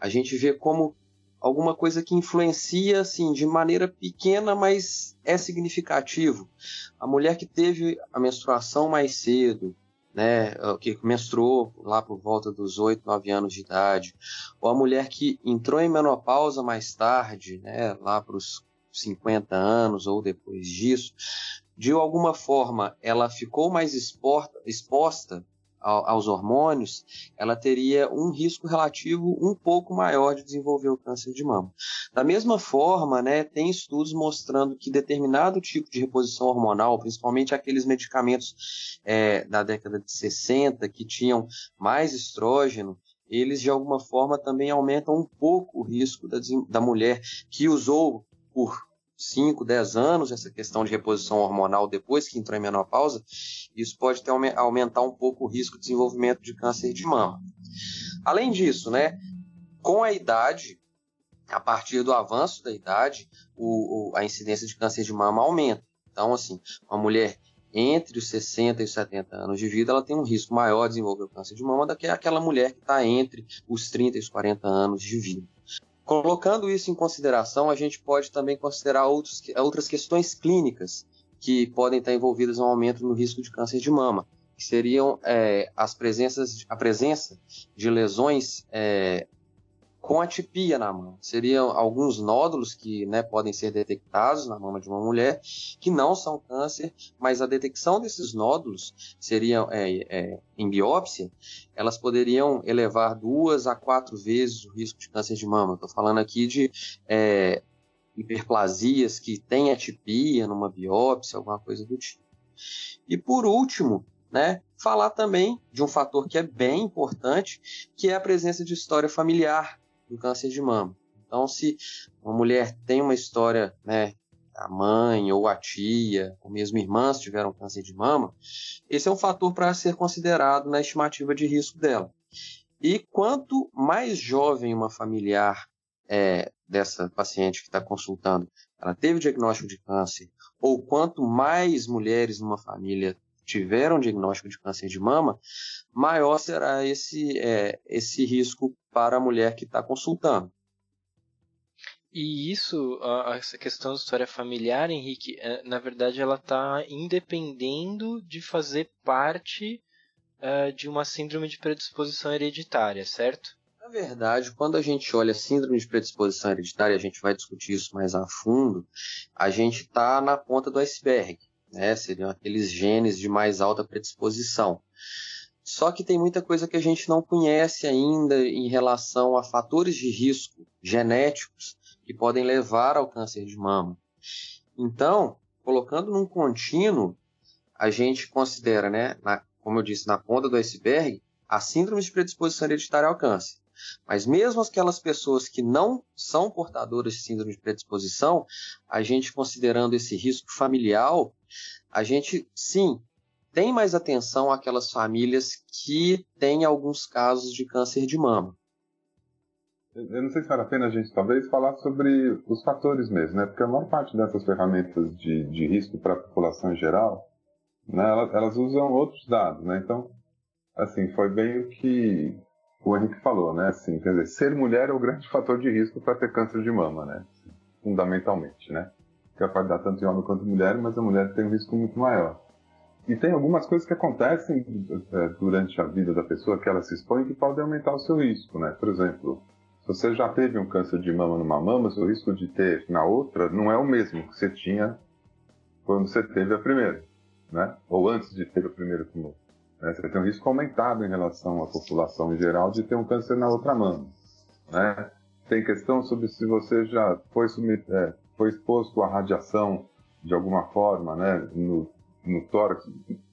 a 0.00 0.08
gente 0.08 0.36
vê 0.36 0.52
como 0.52 0.96
alguma 1.40 1.76
coisa 1.76 2.02
que 2.02 2.12
influencia 2.12 3.00
assim 3.00 3.32
de 3.32 3.46
maneira 3.46 3.86
pequena, 3.86 4.52
mas 4.52 5.16
é 5.24 5.38
significativo. 5.38 6.50
A 6.98 7.06
mulher 7.06 7.36
que 7.36 7.46
teve 7.46 8.00
a 8.12 8.18
menstruação 8.18 8.88
mais 8.88 9.14
cedo, 9.14 9.76
né, 10.14 10.54
que 10.80 10.98
menstruou 11.02 11.72
lá 11.82 12.02
por 12.02 12.18
volta 12.18 12.50
dos 12.50 12.78
8, 12.78 13.02
9 13.04 13.30
anos 13.30 13.52
de 13.52 13.60
idade, 13.60 14.14
ou 14.60 14.68
a 14.68 14.74
mulher 14.74 15.08
que 15.08 15.38
entrou 15.44 15.80
em 15.80 15.88
menopausa 15.88 16.62
mais 16.62 16.94
tarde, 16.94 17.58
né, 17.58 17.94
lá 17.94 18.20
para 18.20 18.36
os 18.36 18.64
50 18.92 19.54
anos 19.54 20.06
ou 20.06 20.20
depois 20.20 20.66
disso, 20.66 21.14
de 21.76 21.92
alguma 21.92 22.34
forma 22.34 22.96
ela 23.00 23.30
ficou 23.30 23.70
mais 23.70 23.94
exposta, 23.94 24.60
exposta 24.66 25.46
aos 25.80 26.28
hormônios, 26.28 27.04
ela 27.36 27.56
teria 27.56 28.10
um 28.12 28.30
risco 28.30 28.66
relativo 28.66 29.38
um 29.40 29.54
pouco 29.54 29.94
maior 29.94 30.34
de 30.34 30.44
desenvolver 30.44 30.90
o 30.90 30.96
câncer 30.96 31.32
de 31.32 31.42
mama. 31.42 31.72
Da 32.12 32.22
mesma 32.22 32.58
forma, 32.58 33.22
né, 33.22 33.44
tem 33.44 33.70
estudos 33.70 34.12
mostrando 34.12 34.76
que 34.76 34.90
determinado 34.90 35.60
tipo 35.60 35.90
de 35.90 36.00
reposição 36.00 36.48
hormonal, 36.48 36.98
principalmente 36.98 37.54
aqueles 37.54 37.84
medicamentos 37.84 39.00
é, 39.04 39.44
da 39.44 39.62
década 39.62 39.98
de 39.98 40.12
60 40.12 40.88
que 40.88 41.04
tinham 41.04 41.48
mais 41.78 42.12
estrógeno, 42.12 42.98
eles 43.28 43.60
de 43.60 43.70
alguma 43.70 44.00
forma 44.00 44.36
também 44.36 44.70
aumentam 44.70 45.16
um 45.16 45.24
pouco 45.24 45.80
o 45.80 45.82
risco 45.82 46.26
da, 46.26 46.38
da 46.68 46.80
mulher 46.80 47.22
que 47.48 47.68
usou 47.68 48.24
por 48.52 48.89
5, 49.20 49.66
10 49.66 49.96
anos, 49.96 50.32
essa 50.32 50.50
questão 50.50 50.82
de 50.82 50.90
reposição 50.90 51.38
hormonal 51.38 51.86
depois 51.86 52.26
que 52.26 52.38
entrou 52.38 52.56
em 52.56 52.62
menopausa, 52.62 53.22
isso 53.76 53.98
pode 53.98 54.22
ter, 54.22 54.30
aumentar 54.56 55.02
um 55.02 55.12
pouco 55.12 55.44
o 55.44 55.46
risco 55.46 55.76
de 55.76 55.82
desenvolvimento 55.82 56.40
de 56.40 56.54
câncer 56.54 56.94
de 56.94 57.04
mama. 57.04 57.38
Além 58.24 58.50
disso, 58.50 58.90
né, 58.90 59.18
com 59.82 60.02
a 60.02 60.10
idade, 60.10 60.80
a 61.48 61.60
partir 61.60 62.02
do 62.02 62.14
avanço 62.14 62.64
da 62.64 62.72
idade, 62.72 63.28
o, 63.54 64.10
o, 64.10 64.16
a 64.16 64.24
incidência 64.24 64.66
de 64.66 64.74
câncer 64.74 65.04
de 65.04 65.12
mama 65.12 65.42
aumenta. 65.42 65.84
Então, 66.10 66.32
assim, 66.32 66.58
uma 66.88 66.96
mulher 66.96 67.38
entre 67.74 68.18
os 68.18 68.28
60 68.28 68.80
e 68.80 68.84
os 68.84 68.92
70 68.92 69.36
anos 69.36 69.58
de 69.58 69.68
vida, 69.68 69.92
ela 69.92 70.02
tem 70.02 70.16
um 70.16 70.24
risco 70.24 70.54
maior 70.54 70.84
de 70.84 70.94
desenvolver 70.94 71.24
o 71.24 71.28
câncer 71.28 71.54
de 71.54 71.62
mama 71.62 71.86
do 71.86 71.94
que 71.94 72.06
aquela 72.06 72.40
mulher 72.40 72.72
que 72.72 72.80
está 72.80 73.04
entre 73.04 73.46
os 73.68 73.90
30 73.90 74.16
e 74.16 74.20
os 74.20 74.28
40 74.30 74.66
anos 74.66 75.02
de 75.02 75.18
vida. 75.18 75.46
Colocando 76.10 76.68
isso 76.68 76.90
em 76.90 76.94
consideração, 76.94 77.70
a 77.70 77.76
gente 77.76 78.00
pode 78.00 78.32
também 78.32 78.56
considerar 78.56 79.06
outros, 79.06 79.40
outras 79.56 79.86
questões 79.86 80.34
clínicas 80.34 81.06
que 81.38 81.68
podem 81.68 82.00
estar 82.00 82.12
envolvidas 82.12 82.58
no 82.58 82.64
aumento 82.64 83.06
no 83.06 83.12
risco 83.12 83.40
de 83.40 83.48
câncer 83.48 83.78
de 83.78 83.88
mama, 83.92 84.26
que 84.56 84.64
seriam 84.64 85.20
é, 85.22 85.70
as 85.76 85.94
presenças, 85.94 86.66
a 86.68 86.74
presença 86.74 87.38
de 87.76 87.88
lesões 87.88 88.66
é, 88.72 89.28
com 90.10 90.20
atipia 90.20 90.76
na 90.76 90.92
mama. 90.92 91.16
Seriam 91.20 91.70
alguns 91.70 92.18
nódulos 92.18 92.74
que 92.74 93.06
né, 93.06 93.22
podem 93.22 93.52
ser 93.52 93.70
detectados 93.70 94.44
na 94.48 94.58
mama 94.58 94.80
de 94.80 94.88
uma 94.88 94.98
mulher, 94.98 95.40
que 95.78 95.88
não 95.88 96.16
são 96.16 96.36
câncer, 96.48 96.92
mas 97.16 97.40
a 97.40 97.46
detecção 97.46 98.00
desses 98.00 98.34
nódulos 98.34 99.16
seriam 99.20 99.68
é, 99.70 99.98
é, 100.08 100.40
em 100.58 100.68
biópsia, 100.68 101.30
elas 101.76 101.96
poderiam 101.96 102.60
elevar 102.64 103.14
duas 103.14 103.68
a 103.68 103.76
quatro 103.76 104.16
vezes 104.16 104.64
o 104.64 104.72
risco 104.72 104.98
de 104.98 105.08
câncer 105.08 105.36
de 105.36 105.46
mama. 105.46 105.74
Estou 105.74 105.88
falando 105.88 106.18
aqui 106.18 106.48
de 106.48 106.72
é, 107.08 107.62
hiperplasias 108.16 109.20
que 109.20 109.38
têm 109.38 109.70
atipia 109.70 110.44
numa 110.48 110.68
biópsia, 110.68 111.36
alguma 111.36 111.60
coisa 111.60 111.86
do 111.86 111.96
tipo. 111.96 112.24
E 113.08 113.16
por 113.16 113.46
último, 113.46 114.04
né, 114.28 114.60
falar 114.76 115.10
também 115.10 115.60
de 115.70 115.84
um 115.84 115.88
fator 115.88 116.26
que 116.26 116.36
é 116.36 116.42
bem 116.42 116.82
importante, 116.82 117.60
que 117.96 118.08
é 118.08 118.16
a 118.16 118.20
presença 118.20 118.64
de 118.64 118.74
história 118.74 119.08
familiar 119.08 119.79
do 120.10 120.18
câncer 120.18 120.48
de 120.48 120.60
mama. 120.60 120.94
Então, 121.26 121.46
se 121.46 121.76
uma 122.22 122.34
mulher 122.34 122.76
tem 122.84 123.00
uma 123.00 123.14
história, 123.14 123.72
né, 123.84 124.14
a 124.56 124.68
mãe 124.68 125.30
ou 125.32 125.46
a 125.46 125.54
tia, 125.54 126.36
ou 126.40 126.50
mesmo 126.50 126.76
irmãs 126.76 127.20
tiveram 127.20 127.52
câncer 127.52 127.82
de 127.82 127.94
mama, 127.94 128.34
esse 128.88 129.08
é 129.08 129.12
um 129.12 129.16
fator 129.16 129.54
para 129.54 129.72
ser 129.72 129.94
considerado 129.94 130.68
na 130.68 130.80
estimativa 130.80 131.34
de 131.34 131.46
risco 131.46 131.78
dela. 131.78 132.12
E 132.80 132.98
quanto 132.98 133.70
mais 133.72 134.18
jovem 134.18 134.74
uma 134.74 134.90
familiar 134.90 135.68
é, 136.08 136.50
dessa 136.68 137.08
paciente 137.10 137.60
que 137.60 137.68
está 137.68 137.80
consultando, 137.80 138.50
ela 138.80 138.94
teve 138.94 139.20
diagnóstico 139.20 139.68
de 139.68 139.78
câncer, 139.78 140.28
ou 140.60 140.82
quanto 140.82 141.22
mais 141.22 141.86
mulheres 141.86 142.40
numa 142.40 142.58
família 142.58 143.16
tiveram 143.50 143.98
diagnóstico 143.98 144.48
de 144.48 144.58
câncer 144.58 144.88
de 144.88 145.00
mama, 145.00 145.38
maior 145.92 146.38
será 146.38 146.84
esse, 146.84 147.38
é, 147.38 147.80
esse 147.86 148.24
risco 148.24 148.76
para 148.92 149.16
a 149.16 149.20
mulher 149.20 149.56
que 149.56 149.64
está 149.64 149.82
consultando. 149.82 150.52
E 152.12 152.50
isso, 152.50 152.98
essa 153.34 153.56
questão 153.56 153.92
da 153.92 153.96
história 153.96 154.26
familiar, 154.26 154.90
Henrique, 154.90 155.36
é, 155.38 155.62
na 155.62 155.78
verdade 155.78 156.20
ela 156.20 156.34
está 156.34 156.84
independendo 156.88 158.20
de 158.22 158.40
fazer 158.40 158.90
parte 159.04 159.80
uh, 160.38 160.72
de 160.72 160.88
uma 160.88 161.04
síndrome 161.04 161.48
de 161.48 161.58
predisposição 161.58 162.32
hereditária, 162.32 163.04
certo? 163.04 163.56
Na 163.80 163.88
verdade, 163.88 164.52
quando 164.52 164.76
a 164.76 164.82
gente 164.82 165.14
olha 165.14 165.32
síndrome 165.32 165.78
de 165.78 165.86
predisposição 165.86 166.50
hereditária, 166.50 166.96
a 166.96 166.98
gente 166.98 167.20
vai 167.20 167.34
discutir 167.34 167.74
isso 167.74 167.94
mais 167.94 168.12
a 168.14 168.26
fundo, 168.26 168.84
a 169.34 169.48
gente 169.48 169.82
está 169.82 170.20
na 170.20 170.36
ponta 170.36 170.68
do 170.68 170.80
iceberg 170.80 171.38
né? 171.72 171.94
Seriam 171.96 172.30
aqueles 172.30 172.70
genes 172.70 173.18
de 173.18 173.28
mais 173.28 173.60
alta 173.60 173.84
predisposição. 173.84 174.80
Só 175.62 175.92
que 175.92 176.02
tem 176.02 176.18
muita 176.18 176.42
coisa 176.42 176.66
que 176.66 176.76
a 176.76 176.82
gente 176.82 177.08
não 177.08 177.22
conhece 177.22 177.86
ainda 177.86 178.36
em 178.44 178.68
relação 178.68 179.36
a 179.36 179.44
fatores 179.44 179.94
de 179.94 180.10
risco 180.10 180.66
genéticos 180.82 181.78
que 182.04 182.12
podem 182.12 182.44
levar 182.44 182.96
ao 182.96 183.08
câncer 183.08 183.44
de 183.44 183.56
mama. 183.56 183.96
Então, 184.76 185.36
colocando 185.62 186.10
num 186.10 186.26
contínuo, 186.26 187.16
a 187.78 187.88
gente 187.88 188.28
considera, 188.28 188.90
né, 188.90 189.16
na, 189.22 189.44
como 189.60 189.78
eu 189.78 189.82
disse, 189.82 190.08
na 190.08 190.18
ponta 190.18 190.48
do 190.48 190.56
iceberg, 190.56 191.22
a 191.48 191.60
síndrome 191.60 192.02
de 192.02 192.10
predisposição 192.10 192.66
hereditária 192.66 193.08
ao 193.08 193.16
câncer. 193.16 193.59
Mas 194.06 194.26
mesmo 194.26 194.60
aquelas 194.60 194.98
pessoas 194.98 195.48
que 195.48 195.62
não 195.62 196.02
são 196.16 196.50
portadoras 196.50 197.14
de 197.14 197.20
síndrome 197.20 197.52
de 197.52 197.60
predisposição, 197.60 198.46
a 198.88 199.02
gente 199.02 199.32
considerando 199.32 199.94
esse 199.94 200.16
risco 200.16 200.52
familiar, 200.52 201.12
a 201.90 202.02
gente 202.02 202.48
sim 202.54 203.00
tem 203.52 203.72
mais 203.72 203.94
atenção 203.94 204.50
àquelas 204.50 204.90
famílias 204.90 205.56
que 205.84 206.24
têm 206.38 206.64
alguns 206.64 207.06
casos 207.06 207.52
de 207.52 207.64
câncer 207.64 208.06
de 208.06 208.16
mama. 208.16 208.56
Eu 209.94 210.22
não 210.22 210.30
sei 210.30 210.42
se 210.42 210.48
vale 210.48 210.62
a 210.62 210.66
pena 210.66 210.86
a 210.86 210.90
gente 210.90 211.12
talvez 211.12 211.48
falar 211.48 211.76
sobre 211.78 212.40
os 212.46 212.62
fatores 212.62 213.10
mesmo, 213.10 213.36
né? 213.36 213.46
Porque 213.46 213.62
a 213.62 213.66
maior 213.66 213.88
parte 213.88 214.16
dessas 214.16 214.44
ferramentas 214.44 215.16
de, 215.18 215.44
de 215.50 215.66
risco 215.66 215.98
para 215.98 216.12
a 216.12 216.16
população 216.16 216.72
em 216.72 216.76
geral, 216.76 217.28
né, 217.88 218.08
elas, 218.08 218.32
elas, 218.32 218.56
usam 218.56 218.92
outros 218.92 219.26
dados, 219.26 219.64
né? 219.64 219.80
Então, 219.82 220.08
assim, 220.76 221.10
foi 221.12 221.28
bem 221.28 221.58
o 221.58 221.68
que 221.70 222.38
o 222.82 222.96
Henrique 222.96 223.20
falou, 223.20 223.52
né? 223.52 223.68
Assim, 223.68 223.98
quer 223.98 224.10
dizer, 224.10 224.26
ser 224.26 224.54
mulher 224.54 224.88
é 224.88 224.92
o 224.92 224.98
grande 224.98 225.28
fator 225.28 225.58
de 225.58 225.70
risco 225.70 226.00
para 226.00 226.14
ter 226.14 226.32
câncer 226.32 226.62
de 226.62 226.70
mama, 226.70 227.04
né? 227.04 227.24
Fundamentalmente, 227.82 228.72
né? 228.72 228.90
Que 229.36 229.46
pode 229.48 229.68
dar 229.68 229.78
tanto 229.78 230.02
em 230.02 230.06
homem 230.06 230.22
quanto 230.22 230.44
em 230.44 230.48
mulher, 230.48 230.76
mas 230.76 230.96
a 230.96 231.02
mulher 231.02 231.32
tem 231.34 231.44
um 231.44 231.50
risco 231.50 231.76
muito 231.76 231.98
maior. 231.98 232.40
E 233.08 233.16
tem 233.16 233.32
algumas 233.32 233.66
coisas 233.66 233.86
que 233.86 233.92
acontecem 233.92 234.64
é, 235.12 235.28
durante 235.40 235.80
a 235.80 235.84
vida 235.84 236.14
da 236.14 236.22
pessoa 236.22 236.58
que 236.58 236.68
ela 236.68 236.82
se 236.82 236.94
expõe 236.94 237.24
que 237.24 237.34
podem 237.34 237.64
aumentar 237.64 237.94
o 237.94 237.98
seu 237.98 238.16
risco, 238.16 238.58
né? 238.58 238.70
Por 238.78 238.88
exemplo, 238.88 239.42
se 239.80 239.88
você 239.88 240.14
já 240.14 240.28
teve 240.28 240.58
um 240.58 240.66
câncer 240.66 241.00
de 241.00 241.12
mama 241.12 241.38
numa 241.38 241.60
mama, 241.60 241.90
seu 241.90 242.06
risco 242.06 242.32
de 242.32 242.48
ter 242.48 242.84
na 242.88 243.04
outra 243.04 243.48
não 243.48 243.70
é 243.70 243.76
o 243.76 243.84
mesmo 243.84 244.22
que 244.28 244.36
você 244.36 244.48
tinha 244.48 244.98
quando 245.84 246.08
você 246.08 246.22
teve 246.22 246.54
a 246.54 246.58
primeira, 246.58 247.02
né? 247.50 247.74
Ou 247.88 248.08
antes 248.08 248.34
de 248.34 248.44
ter 248.44 248.64
o 248.64 248.70
primeiro 248.70 249.04
tumor. 249.06 249.34
Né? 249.80 249.94
Você 249.94 250.08
tem 250.08 250.20
um 250.20 250.24
risco 250.24 250.48
aumentado 250.48 251.04
em 251.04 251.08
relação 251.08 251.62
à 251.62 251.66
população 251.66 252.34
em 252.34 252.38
geral 252.38 252.70
de 252.70 252.82
ter 252.82 252.94
um 252.94 253.04
câncer 253.04 253.36
na 253.36 253.48
outra 253.48 253.74
mama. 253.74 254.06
Né? 254.70 255.10
Tem 255.48 255.64
questão 255.64 256.02
sobre 256.02 256.28
se 256.28 256.46
você 256.46 256.84
já 256.86 257.18
foi, 257.30 257.46
é, 257.88 258.12
foi 258.36 258.50
exposto 258.50 259.02
à 259.02 259.08
radiação 259.08 259.86
de 260.22 260.34
alguma 260.34 260.64
forma 260.68 261.16
né, 261.16 261.48
no, 261.54 261.90
no 262.24 262.42
tórax, 262.48 262.88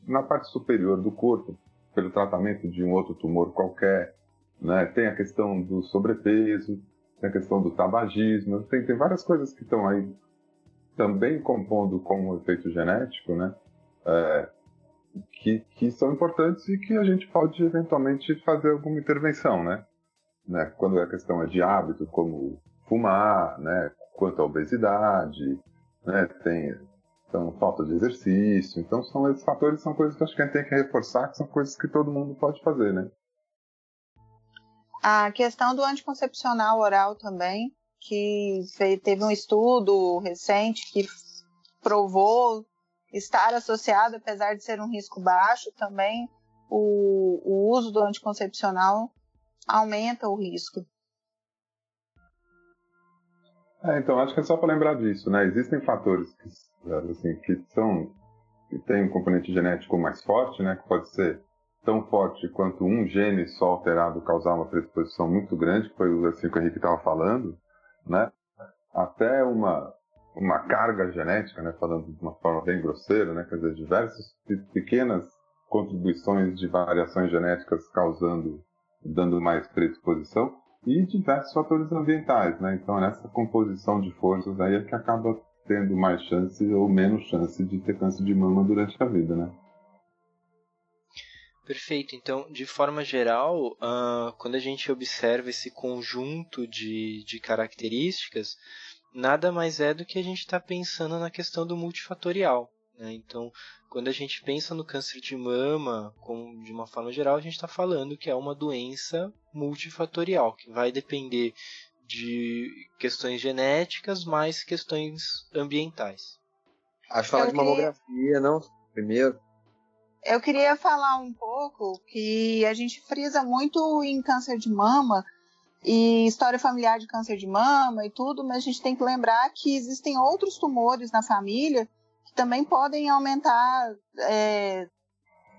na 0.08 0.24
parte 0.24 0.48
superior 0.48 1.02
do 1.02 1.12
corpo, 1.12 1.56
pelo 1.94 2.10
tratamento 2.10 2.68
de 2.68 2.84
um 2.84 2.94
outro 2.94 3.14
tumor 3.14 3.52
qualquer. 3.52 4.16
Né? 4.60 4.86
Tem 4.86 5.08
a 5.08 5.16
questão 5.16 5.62
do 5.62 5.84
sobrepeso, 5.84 6.82
tem 7.20 7.30
a 7.30 7.34
questão 7.34 7.62
do 7.62 7.72
tabagismo, 7.72 8.64
tem, 8.64 8.86
tem 8.86 8.96
várias 8.96 9.24
coisas 9.24 9.54
que 9.54 9.64
estão 9.64 9.88
aí 9.88 10.10
também 10.96 11.40
compondo 11.42 12.00
com 12.00 12.30
o 12.30 12.38
efeito 12.38 12.72
genético, 12.72 13.36
né? 13.36 13.54
É, 14.06 14.50
que, 15.32 15.60
que 15.76 15.92
são 15.92 16.14
importantes 16.14 16.68
e 16.68 16.78
que 16.78 16.98
a 16.98 17.04
gente 17.04 17.28
pode 17.28 17.62
eventualmente 17.64 18.36
fazer 18.44 18.72
alguma 18.72 19.00
intervenção, 19.00 19.64
né? 19.64 19.86
né? 20.48 20.66
Quando 20.78 21.00
a 21.00 21.08
questão 21.08 21.42
é 21.44 21.48
de 21.48 21.62
hábito, 21.62 22.06
como 22.08 22.62
fumar, 22.88 23.60
né? 23.60 23.92
Quanto 24.14 24.42
à 24.42 24.46
obesidade, 24.46 25.60
né? 26.06 26.26
Tem 26.44 26.76
então, 27.28 27.52
falta 27.60 27.84
de 27.84 27.94
exercício. 27.94 28.80
Então, 28.80 29.04
são 29.04 29.30
esses 29.30 29.44
fatores 29.44 29.82
são 29.82 29.94
coisas 29.94 30.16
que 30.16 30.24
acho 30.24 30.36
que 30.36 30.42
a 30.42 30.46
gente 30.46 30.54
tem 30.54 30.64
que 30.64 30.76
reforçar, 30.76 31.28
que 31.28 31.38
são 31.38 31.48
coisas 31.48 31.76
que 31.76 31.88
todo 31.88 32.12
mundo 32.12 32.36
pode 32.36 32.62
fazer, 32.64 32.94
né? 32.94 33.10
A 35.04 35.32
questão 35.32 35.76
do 35.76 35.84
anticoncepcional 35.84 36.80
oral 36.80 37.16
também, 37.16 37.72
que 38.00 38.62
teve 39.04 39.24
um 39.24 39.32
estudo 39.32 40.20
recente 40.20 40.92
que 40.92 41.06
provou 41.82 42.66
estar 43.12 43.54
associado, 43.54 44.18
apesar 44.18 44.56
de 44.56 44.64
ser 44.64 44.80
um 44.80 44.90
risco 44.90 45.22
baixo, 45.22 45.72
também 45.78 46.30
o, 46.70 47.42
o 47.46 47.72
uso 47.72 47.92
do 47.92 48.04
anticoncepcional 48.04 49.10
aumenta 49.68 50.28
o 50.28 50.36
risco. 50.36 50.86
É, 53.84 54.00
então, 54.00 54.20
acho 54.20 54.34
que 54.34 54.40
é 54.40 54.44
só 54.44 54.58
para 54.58 54.74
lembrar 54.74 54.96
disso, 54.96 55.30
né? 55.30 55.46
Existem 55.46 55.80
fatores 55.82 56.34
que, 56.36 56.92
assim, 57.12 57.36
que 57.42 57.64
são 57.74 58.12
que 58.70 58.80
tem 58.80 59.06
um 59.06 59.10
componente 59.10 59.54
genético 59.54 59.98
mais 59.98 60.22
forte, 60.24 60.62
né? 60.62 60.76
Que 60.76 60.88
pode 60.88 61.10
ser 61.10 61.42
tão 61.86 62.06
forte 62.08 62.50
quanto 62.50 62.84
um 62.84 63.08
gene 63.08 63.48
só 63.48 63.66
alterado 63.66 64.20
causar 64.22 64.56
uma 64.56 64.66
predisposição 64.66 65.30
muito 65.30 65.56
grande, 65.56 65.90
que 65.90 65.96
foi 65.96 66.10
assim 66.28 66.50
que 66.50 66.58
o 66.58 66.62
Henrique 66.62 66.78
estava 66.78 66.98
falando, 67.00 67.58
né? 68.06 68.30
Até 68.94 69.44
uma 69.44 69.94
uma 70.40 70.60
carga 70.60 71.12
genética, 71.12 71.62
né, 71.62 71.74
falando 71.80 72.14
de 72.14 72.22
uma 72.22 72.36
forma 72.36 72.62
bem 72.62 72.82
grosseira, 72.82 73.34
né, 73.34 73.46
quer 73.50 73.56
dizer, 73.56 73.74
diversas 73.74 74.26
pequenas 74.74 75.26
contribuições 75.68 76.58
de 76.58 76.68
variações 76.68 77.32
genéticas 77.32 77.88
causando, 77.90 78.64
dando 79.04 79.42
mais 79.42 79.68
predisposição, 79.68 80.56
e 80.86 81.06
diversos 81.06 81.52
fatores 81.52 81.92
ambientais, 81.92 82.62
né? 82.62 82.80
Então, 82.82 82.98
nessa 83.00 83.28
composição 83.28 84.00
de 84.00 84.12
forças 84.14 84.58
aí 84.62 84.76
é 84.76 84.84
que 84.84 84.96
acaba 84.96 85.38
tendo 85.68 85.98
mais 85.98 86.22
chance 86.24 86.64
ou 86.74 86.88
menos 86.88 87.28
chance 87.28 87.62
de 87.66 87.80
ter 87.80 88.00
câncer 88.00 88.24
de 88.24 88.34
mama 88.34 88.64
durante 88.64 88.96
a 89.04 89.06
vida, 89.06 89.36
né? 89.36 89.52
Perfeito. 91.66 92.16
Então, 92.16 92.50
de 92.50 92.66
forma 92.66 93.04
geral, 93.04 93.74
uh, 93.74 94.32
quando 94.38 94.56
a 94.56 94.60
gente 94.60 94.90
observa 94.90 95.50
esse 95.50 95.70
conjunto 95.70 96.66
de, 96.66 97.26
de 97.26 97.42
características, 97.42 98.56
nada 99.14 99.52
mais 99.52 99.80
é 99.80 99.94
do 99.94 100.06
que 100.06 100.20
a 100.20 100.24
gente 100.24 100.40
está 100.40 100.60
pensando 100.60 101.20
na 101.20 101.30
questão 101.30 101.66
do 101.66 101.76
multifatorial. 101.76 102.72
Né? 102.98 103.14
Então, 103.14 103.52
quando 103.90 104.08
a 104.08 104.12
gente 104.12 104.44
pensa 104.44 104.74
no 104.74 104.86
câncer 104.86 105.22
de 105.22 105.36
mama, 105.36 106.14
com, 106.20 106.62
de 106.64 106.72
uma 106.72 106.88
forma 106.88 107.12
geral, 107.12 107.36
a 107.36 107.42
gente 107.42 107.54
está 107.54 107.68
falando 107.68 108.18
que 108.18 108.30
é 108.30 108.36
uma 108.36 108.56
doença 108.56 109.34
multifatorial, 109.54 110.54
que 110.54 110.70
vai 110.72 110.92
depender 110.92 111.54
de 112.06 112.70
questões 112.98 113.42
genéticas 113.42 114.24
mais 114.24 114.64
questões 114.64 115.48
ambientais. 115.54 116.40
Acho 117.10 117.30
falar 117.30 117.48
de 117.48 117.54
mamografia, 117.54 118.40
não? 118.40 118.62
Primeiro. 118.94 119.40
Eu 120.24 120.42
queria 120.42 120.76
falar 120.76 121.18
um 121.18 121.34
pouco 121.34 122.02
que 122.08 122.66
a 122.66 122.74
gente 122.74 123.02
frisa 123.08 123.44
muito 123.44 124.04
em 124.04 124.22
câncer 124.22 124.58
de 124.58 124.70
mama 124.70 125.24
e 125.84 126.26
história 126.26 126.60
familiar 126.60 127.00
de 127.00 127.08
câncer 127.08 127.38
de 127.38 127.48
mama 127.48 128.06
e 128.06 128.10
tudo, 128.10 128.44
mas 128.44 128.58
a 128.58 128.62
gente 128.62 128.82
tem 128.82 128.96
que 128.96 129.04
lembrar 129.04 129.50
que 129.54 129.76
existem 129.76 130.18
outros 130.18 130.58
tumores 130.58 131.12
na 131.12 131.22
família 131.22 131.88
que 132.26 132.34
também 132.34 132.64
podem 132.64 133.10
aumentar, 133.10 133.94
é, 134.20 134.88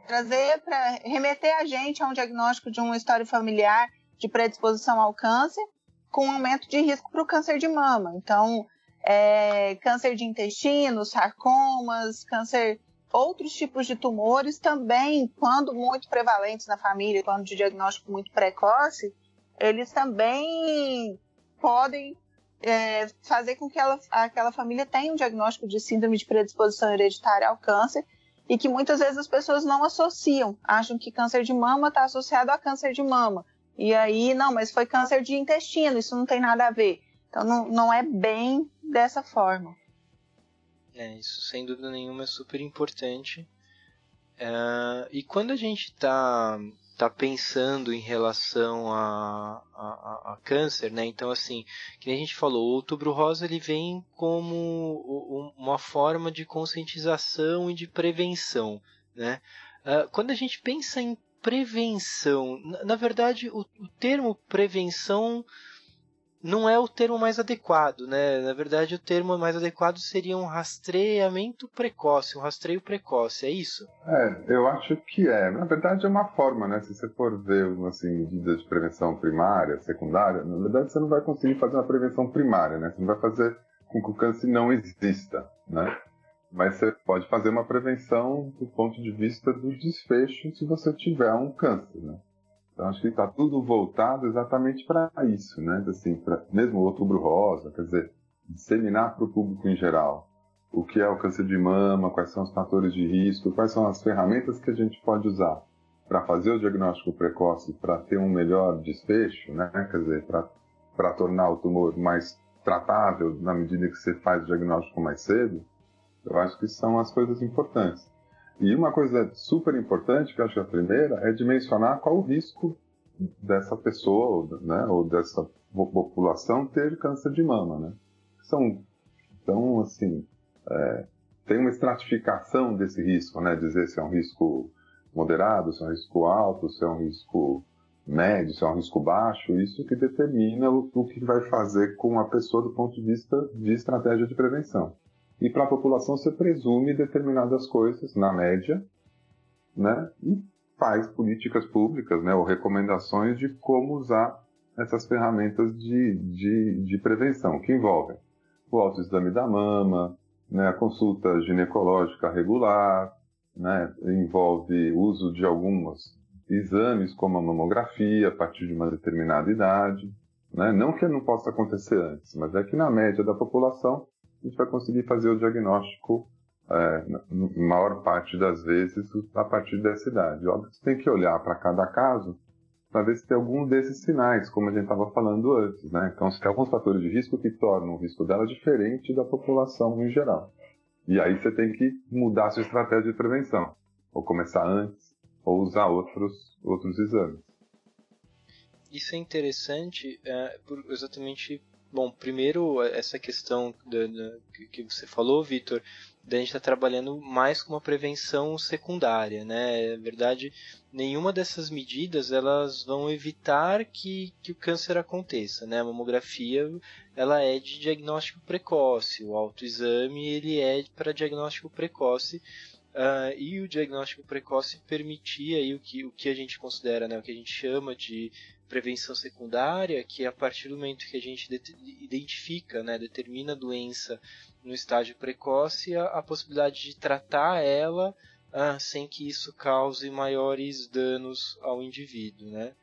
trazer 0.06 0.60
para 0.62 1.00
remeter 1.04 1.56
a 1.56 1.64
gente 1.64 2.02
a 2.02 2.08
um 2.08 2.12
diagnóstico 2.12 2.70
de 2.70 2.80
uma 2.80 2.96
história 2.96 3.24
familiar 3.24 3.88
de 4.18 4.28
predisposição 4.28 5.00
ao 5.00 5.14
câncer, 5.14 5.64
com 6.10 6.30
aumento 6.30 6.68
de 6.68 6.80
risco 6.80 7.10
para 7.10 7.22
o 7.22 7.26
câncer 7.26 7.58
de 7.58 7.68
mama. 7.68 8.12
Então, 8.16 8.66
é, 9.04 9.76
câncer 9.76 10.14
de 10.14 10.24
intestino, 10.24 11.04
sarcomas, 11.04 12.24
câncer, 12.24 12.80
outros 13.12 13.52
tipos 13.52 13.86
de 13.86 13.96
tumores 13.96 14.58
também, 14.58 15.28
quando 15.38 15.72
muito 15.72 16.08
prevalentes 16.08 16.66
na 16.66 16.76
família, 16.76 17.22
quando 17.22 17.44
de 17.44 17.56
diagnóstico 17.56 18.10
muito 18.10 18.32
precoce, 18.32 19.14
eles 19.60 19.90
também 19.92 21.18
podem 21.60 22.16
é, 22.62 23.08
fazer 23.22 23.56
com 23.56 23.68
que 23.68 23.78
ela, 23.78 23.98
aquela 24.10 24.52
família 24.52 24.86
tenha 24.86 25.12
um 25.12 25.16
diagnóstico 25.16 25.68
de 25.68 25.80
síndrome 25.80 26.16
de 26.16 26.26
predisposição 26.26 26.92
hereditária 26.92 27.48
ao 27.48 27.56
câncer 27.56 28.04
e 28.48 28.56
que 28.56 28.68
muitas 28.68 29.00
vezes 29.00 29.18
as 29.18 29.28
pessoas 29.28 29.64
não 29.64 29.84
associam, 29.84 30.56
acham 30.64 30.98
que 30.98 31.12
câncer 31.12 31.42
de 31.42 31.52
mama 31.52 31.88
está 31.88 32.04
associado 32.04 32.50
a 32.50 32.58
câncer 32.58 32.92
de 32.92 33.02
mama. 33.02 33.44
E 33.76 33.94
aí, 33.94 34.34
não, 34.34 34.52
mas 34.52 34.70
foi 34.70 34.86
câncer 34.86 35.22
de 35.22 35.34
intestino, 35.34 35.98
isso 35.98 36.16
não 36.16 36.26
tem 36.26 36.40
nada 36.40 36.66
a 36.66 36.70
ver. 36.70 37.02
Então 37.28 37.44
não, 37.44 37.68
não 37.68 37.92
é 37.92 38.02
bem 38.02 38.68
dessa 38.82 39.22
forma. 39.22 39.76
É, 40.94 41.16
isso 41.16 41.42
sem 41.42 41.64
dúvida 41.64 41.90
nenhuma 41.90 42.24
é 42.24 42.26
super 42.26 42.60
importante. 42.60 43.48
Uh, 44.38 45.06
e 45.12 45.22
quando 45.22 45.52
a 45.52 45.56
gente 45.56 45.92
está 45.92 46.58
tá 46.98 47.08
pensando 47.08 47.94
em 47.94 48.00
relação 48.00 48.92
a, 48.92 49.62
a, 49.72 50.32
a, 50.32 50.38
câncer, 50.42 50.90
né? 50.90 51.06
Então, 51.06 51.30
assim, 51.30 51.64
que 52.00 52.10
a 52.10 52.16
gente 52.16 52.34
falou, 52.34 52.66
o 52.66 52.74
outubro 52.74 53.12
rosa 53.12 53.44
ele 53.44 53.60
vem 53.60 54.04
como 54.16 55.54
uma 55.56 55.78
forma 55.78 56.32
de 56.32 56.44
conscientização 56.44 57.70
e 57.70 57.74
de 57.74 57.86
prevenção, 57.86 58.82
né? 59.14 59.40
Uh, 59.86 60.10
quando 60.10 60.32
a 60.32 60.34
gente 60.34 60.60
pensa 60.60 61.00
em 61.00 61.16
prevenção, 61.40 62.60
na, 62.64 62.84
na 62.84 62.96
verdade, 62.96 63.48
o, 63.48 63.60
o 63.60 63.88
termo 64.00 64.34
prevenção 64.48 65.44
não 66.42 66.68
é 66.68 66.78
o 66.78 66.88
termo 66.88 67.18
mais 67.18 67.38
adequado, 67.38 68.06
né? 68.06 68.40
Na 68.40 68.52
verdade, 68.52 68.94
o 68.94 68.98
termo 68.98 69.36
mais 69.36 69.56
adequado 69.56 69.98
seria 69.98 70.36
um 70.36 70.44
rastreamento 70.44 71.68
precoce, 71.68 72.38
um 72.38 72.40
rastreio 72.40 72.80
precoce, 72.80 73.46
é 73.46 73.50
isso? 73.50 73.86
É, 74.06 74.44
eu 74.48 74.66
acho 74.68 74.96
que 74.96 75.28
é. 75.28 75.50
Na 75.50 75.64
verdade, 75.64 76.06
é 76.06 76.08
uma 76.08 76.28
forma, 76.28 76.68
né? 76.68 76.80
Se 76.80 76.94
você 76.94 77.08
for 77.10 77.42
ver 77.42 77.66
assim, 77.86 78.10
medidas 78.10 78.60
de 78.60 78.68
prevenção 78.68 79.16
primária, 79.16 79.80
secundária, 79.82 80.44
na 80.44 80.56
verdade 80.58 80.92
você 80.92 80.98
não 81.00 81.08
vai 81.08 81.20
conseguir 81.20 81.58
fazer 81.58 81.76
uma 81.76 81.86
prevenção 81.86 82.30
primária, 82.30 82.78
né? 82.78 82.90
Você 82.90 83.00
não 83.00 83.06
vai 83.06 83.20
fazer 83.20 83.56
com 83.88 84.02
que 84.02 84.10
o 84.10 84.14
câncer 84.14 84.46
não 84.46 84.72
exista, 84.72 85.48
né? 85.68 85.96
Mas 86.50 86.76
você 86.76 86.92
pode 87.04 87.28
fazer 87.28 87.50
uma 87.50 87.64
prevenção 87.64 88.52
do 88.58 88.66
ponto 88.66 89.02
de 89.02 89.10
vista 89.10 89.52
do 89.52 89.70
desfecho 89.76 90.54
se 90.54 90.64
você 90.64 90.92
tiver 90.94 91.32
um 91.34 91.52
câncer, 91.52 91.98
né? 92.00 92.18
Então 92.78 92.90
acho 92.90 93.00
que 93.00 93.08
está 93.08 93.26
tudo 93.26 93.60
voltado 93.60 94.28
exatamente 94.28 94.86
para 94.86 95.10
isso, 95.24 95.60
né? 95.60 95.84
Assim, 95.88 96.14
pra, 96.14 96.44
mesmo 96.52 96.78
o 96.78 96.84
Outubro 96.84 97.18
Rosa, 97.18 97.72
quer 97.72 97.82
dizer, 97.82 98.12
disseminar 98.48 99.16
para 99.16 99.24
o 99.24 99.28
público 99.28 99.66
em 99.66 99.74
geral 99.74 100.28
o 100.70 100.84
que 100.84 101.00
é 101.00 101.08
o 101.08 101.18
câncer 101.18 101.44
de 101.44 101.58
mama, 101.58 102.08
quais 102.10 102.30
são 102.30 102.44
os 102.44 102.52
fatores 102.52 102.94
de 102.94 103.04
risco, 103.04 103.50
quais 103.50 103.72
são 103.72 103.88
as 103.88 104.00
ferramentas 104.00 104.60
que 104.60 104.70
a 104.70 104.74
gente 104.74 105.02
pode 105.02 105.26
usar 105.26 105.60
para 106.06 106.24
fazer 106.24 106.52
o 106.52 106.60
diagnóstico 106.60 107.12
precoce, 107.12 107.72
para 107.72 107.98
ter 107.98 108.16
um 108.16 108.28
melhor 108.28 108.80
desfecho, 108.80 109.52
né? 109.52 109.88
Quer 109.90 109.98
dizer, 109.98 110.24
para 110.96 111.12
tornar 111.14 111.50
o 111.50 111.56
tumor 111.56 111.98
mais 111.98 112.40
tratável 112.62 113.36
na 113.40 113.54
medida 113.54 113.88
que 113.88 113.96
você 113.96 114.14
faz 114.20 114.44
o 114.44 114.46
diagnóstico 114.46 115.00
mais 115.00 115.20
cedo, 115.22 115.64
eu 116.24 116.38
acho 116.38 116.56
que 116.60 116.68
são 116.68 117.00
as 117.00 117.12
coisas 117.12 117.42
importantes. 117.42 118.08
E 118.60 118.74
uma 118.74 118.92
coisa 118.92 119.30
super 119.34 119.74
importante, 119.74 120.34
que 120.34 120.40
eu 120.40 120.44
acho 120.44 120.54
que 120.54 120.60
é 120.60 120.62
a 120.62 120.66
primeira, 120.66 121.28
é 121.28 121.32
dimensionar 121.32 122.00
qual 122.00 122.18
o 122.18 122.22
risco 122.22 122.76
dessa 123.40 123.76
pessoa, 123.76 124.48
né, 124.60 124.84
ou 124.86 125.04
dessa 125.04 125.48
população 125.72 126.66
ter 126.66 126.96
câncer 126.98 127.32
de 127.32 127.42
mama, 127.42 127.78
né? 127.78 127.92
São, 128.42 128.82
então, 129.42 129.80
assim, 129.80 130.26
é, 130.70 131.06
tem 131.46 131.58
uma 131.58 131.70
estratificação 131.70 132.76
desse 132.76 133.02
risco, 133.02 133.40
né? 133.40 133.54
Dizer 133.56 133.86
se 133.88 134.00
é 134.00 134.02
um 134.02 134.10
risco 134.10 134.70
moderado, 135.14 135.72
se 135.72 135.82
é 135.82 135.86
um 135.86 135.90
risco 135.90 136.26
alto, 136.26 136.68
se 136.68 136.84
é 136.84 136.86
um 136.86 136.98
risco 136.98 137.64
médio, 138.06 138.54
se 138.54 138.64
é 138.64 138.66
um 138.66 138.74
risco 138.74 139.00
baixo, 139.00 139.52
isso 139.60 139.84
que 139.86 139.94
determina 139.94 140.70
o, 140.70 140.90
o 140.92 141.04
que 141.06 141.20
vai 141.24 141.42
fazer 141.48 141.96
com 141.96 142.18
a 142.18 142.24
pessoa 142.24 142.62
do 142.62 142.70
ponto 142.70 142.94
de 142.94 143.02
vista 143.02 143.48
de 143.54 143.72
estratégia 143.72 144.26
de 144.26 144.34
prevenção. 144.34 144.96
E 145.40 145.50
para 145.50 145.64
a 145.64 145.68
população 145.68 146.16
você 146.16 146.30
presume 146.30 146.94
determinadas 146.94 147.66
coisas, 147.66 148.14
na 148.14 148.32
média, 148.32 148.84
né? 149.76 150.10
E 150.22 150.42
faz 150.78 151.06
políticas 151.08 151.64
públicas, 151.66 152.22
né? 152.22 152.34
Ou 152.34 152.44
recomendações 152.44 153.38
de 153.38 153.48
como 153.48 153.94
usar 153.94 154.42
essas 154.78 155.06
ferramentas 155.06 155.76
de, 155.76 156.14
de, 156.14 156.84
de 156.84 156.98
prevenção, 156.98 157.60
que 157.60 157.72
envolvem 157.72 158.16
o 158.70 158.78
autoexame 158.78 159.30
da 159.30 159.46
mama, 159.46 160.16
né? 160.50 160.68
a 160.68 160.72
consulta 160.72 161.40
ginecológica 161.42 162.30
regular, 162.30 163.12
né? 163.56 163.92
envolve 164.04 164.92
uso 164.92 165.32
de 165.32 165.44
alguns 165.44 166.16
exames, 166.48 167.12
como 167.14 167.38
a 167.38 167.42
mamografia, 167.42 168.28
a 168.28 168.34
partir 168.34 168.66
de 168.66 168.72
uma 168.72 168.90
determinada 168.90 169.50
idade. 169.50 170.12
Né? 170.52 170.72
Não 170.72 170.92
que 170.92 171.06
não 171.08 171.20
possa 171.20 171.50
acontecer 171.50 172.00
antes, 172.00 172.34
mas 172.34 172.54
é 172.54 172.62
que 172.62 172.76
na 172.76 172.90
média 172.90 173.24
da 173.24 173.34
população 173.34 174.06
a 174.42 174.46
gente 174.46 174.56
vai 174.56 174.66
conseguir 174.66 175.02
fazer 175.04 175.28
o 175.28 175.38
diagnóstico, 175.38 176.28
é, 176.70 177.04
na 177.08 177.22
maior 177.56 178.02
parte 178.02 178.38
das 178.38 178.62
vezes, 178.62 179.06
a 179.34 179.44
partir 179.44 179.80
dessa 179.82 180.08
idade. 180.08 180.46
Óbvio 180.46 180.70
que 180.70 180.76
você 180.76 180.84
tem 180.84 180.98
que 180.98 181.10
olhar 181.10 181.38
para 181.40 181.54
cada 181.54 181.86
caso 181.86 182.38
para 182.90 183.02
ver 183.02 183.16
se 183.16 183.26
tem 183.26 183.36
algum 183.36 183.66
desses 183.66 184.02
sinais, 184.02 184.48
como 184.50 184.68
a 184.68 184.72
gente 184.72 184.82
estava 184.82 185.10
falando 185.10 185.52
antes. 185.52 185.90
Né? 185.90 186.12
Então, 186.14 186.30
se 186.30 186.40
tem 186.40 186.48
alguns 186.48 186.70
fatores 186.70 187.02
de 187.02 187.08
risco 187.08 187.38
que 187.38 187.50
tornam 187.50 187.94
o 187.94 187.98
risco 187.98 188.24
dela 188.24 188.46
diferente 188.46 189.14
da 189.14 189.24
população 189.24 190.02
em 190.02 190.10
geral. 190.10 190.52
E 191.06 191.20
aí 191.20 191.38
você 191.38 191.50
tem 191.52 191.72
que 191.72 191.90
mudar 192.10 192.46
a 192.46 192.50
sua 192.50 192.62
estratégia 192.62 193.12
de 193.12 193.16
prevenção. 193.16 193.74
Ou 194.12 194.22
começar 194.22 194.66
antes, 194.66 195.14
ou 195.44 195.62
usar 195.62 195.86
outros, 195.86 196.58
outros 196.62 196.98
exames. 196.98 197.40
Isso 198.90 199.14
é 199.14 199.18
interessante 199.18 200.18
é, 200.24 200.58
por 200.66 200.82
exatamente 200.90 201.62
Bom, 201.90 202.10
primeiro, 202.10 202.82
essa 202.82 203.18
questão 203.18 203.74
da, 203.86 204.06
da, 204.06 204.36
que 204.70 204.82
você 204.82 205.06
falou, 205.06 205.42
Vitor, 205.42 205.82
da 206.22 206.36
gente 206.36 206.48
estar 206.48 206.60
tá 206.60 206.64
trabalhando 206.64 207.18
mais 207.18 207.62
com 207.62 207.72
uma 207.72 207.80
prevenção 207.80 208.58
secundária, 208.58 209.42
né? 209.42 209.96
Na 209.96 210.02
verdade, 210.02 210.52
nenhuma 210.92 211.32
dessas 211.32 211.70
medidas 211.70 212.30
elas 212.30 212.84
vão 212.84 213.10
evitar 213.10 213.86
que, 213.86 214.34
que 214.42 214.52
o 214.52 214.54
câncer 214.54 214.98
aconteça, 214.98 215.66
né? 215.66 215.80
A 215.80 215.84
mamografia 215.84 216.70
ela 217.16 217.40
é 217.40 217.58
de 217.58 217.80
diagnóstico 217.80 218.40
precoce, 218.40 219.24
o 219.24 219.34
autoexame 219.34 220.28
ele 220.28 220.60
é 220.60 220.84
para 220.94 221.12
diagnóstico 221.12 221.70
precoce 221.70 222.42
Uh, 222.94 223.30
e 223.36 223.60
o 223.60 223.68
diagnóstico 223.68 224.24
precoce 224.24 224.80
permitia 224.86 225.58
aí 225.58 225.72
o 225.72 225.78
que, 225.78 226.04
o 226.04 226.10
que 226.10 226.28
a 226.28 226.34
gente 226.34 226.58
considera, 226.58 227.06
né, 227.06 227.16
o 227.16 227.22
que 227.22 227.30
a 227.30 227.34
gente 227.34 227.52
chama 227.52 227.94
de 227.94 228.32
prevenção 228.68 229.14
secundária, 229.14 230.04
que 230.04 230.24
é 230.24 230.26
a 230.26 230.32
partir 230.32 230.68
do 230.68 230.76
momento 230.76 231.06
que 231.06 231.16
a 231.16 231.20
gente 231.20 231.48
identifica, 232.00 232.82
né, 232.82 232.98
determina 232.98 233.52
a 233.52 233.56
doença 233.56 234.20
no 234.62 234.74
estágio 234.74 235.16
precoce, 235.16 235.96
a, 235.96 236.04
a 236.04 236.22
possibilidade 236.22 236.82
de 236.82 236.96
tratar 236.96 237.62
ela 237.62 238.14
uh, 238.52 238.78
sem 238.78 239.06
que 239.08 239.28
isso 239.28 239.52
cause 239.54 240.10
maiores 240.10 240.86
danos 240.86 241.58
ao 241.62 241.82
indivíduo, 241.82 242.50
né? 242.50 242.74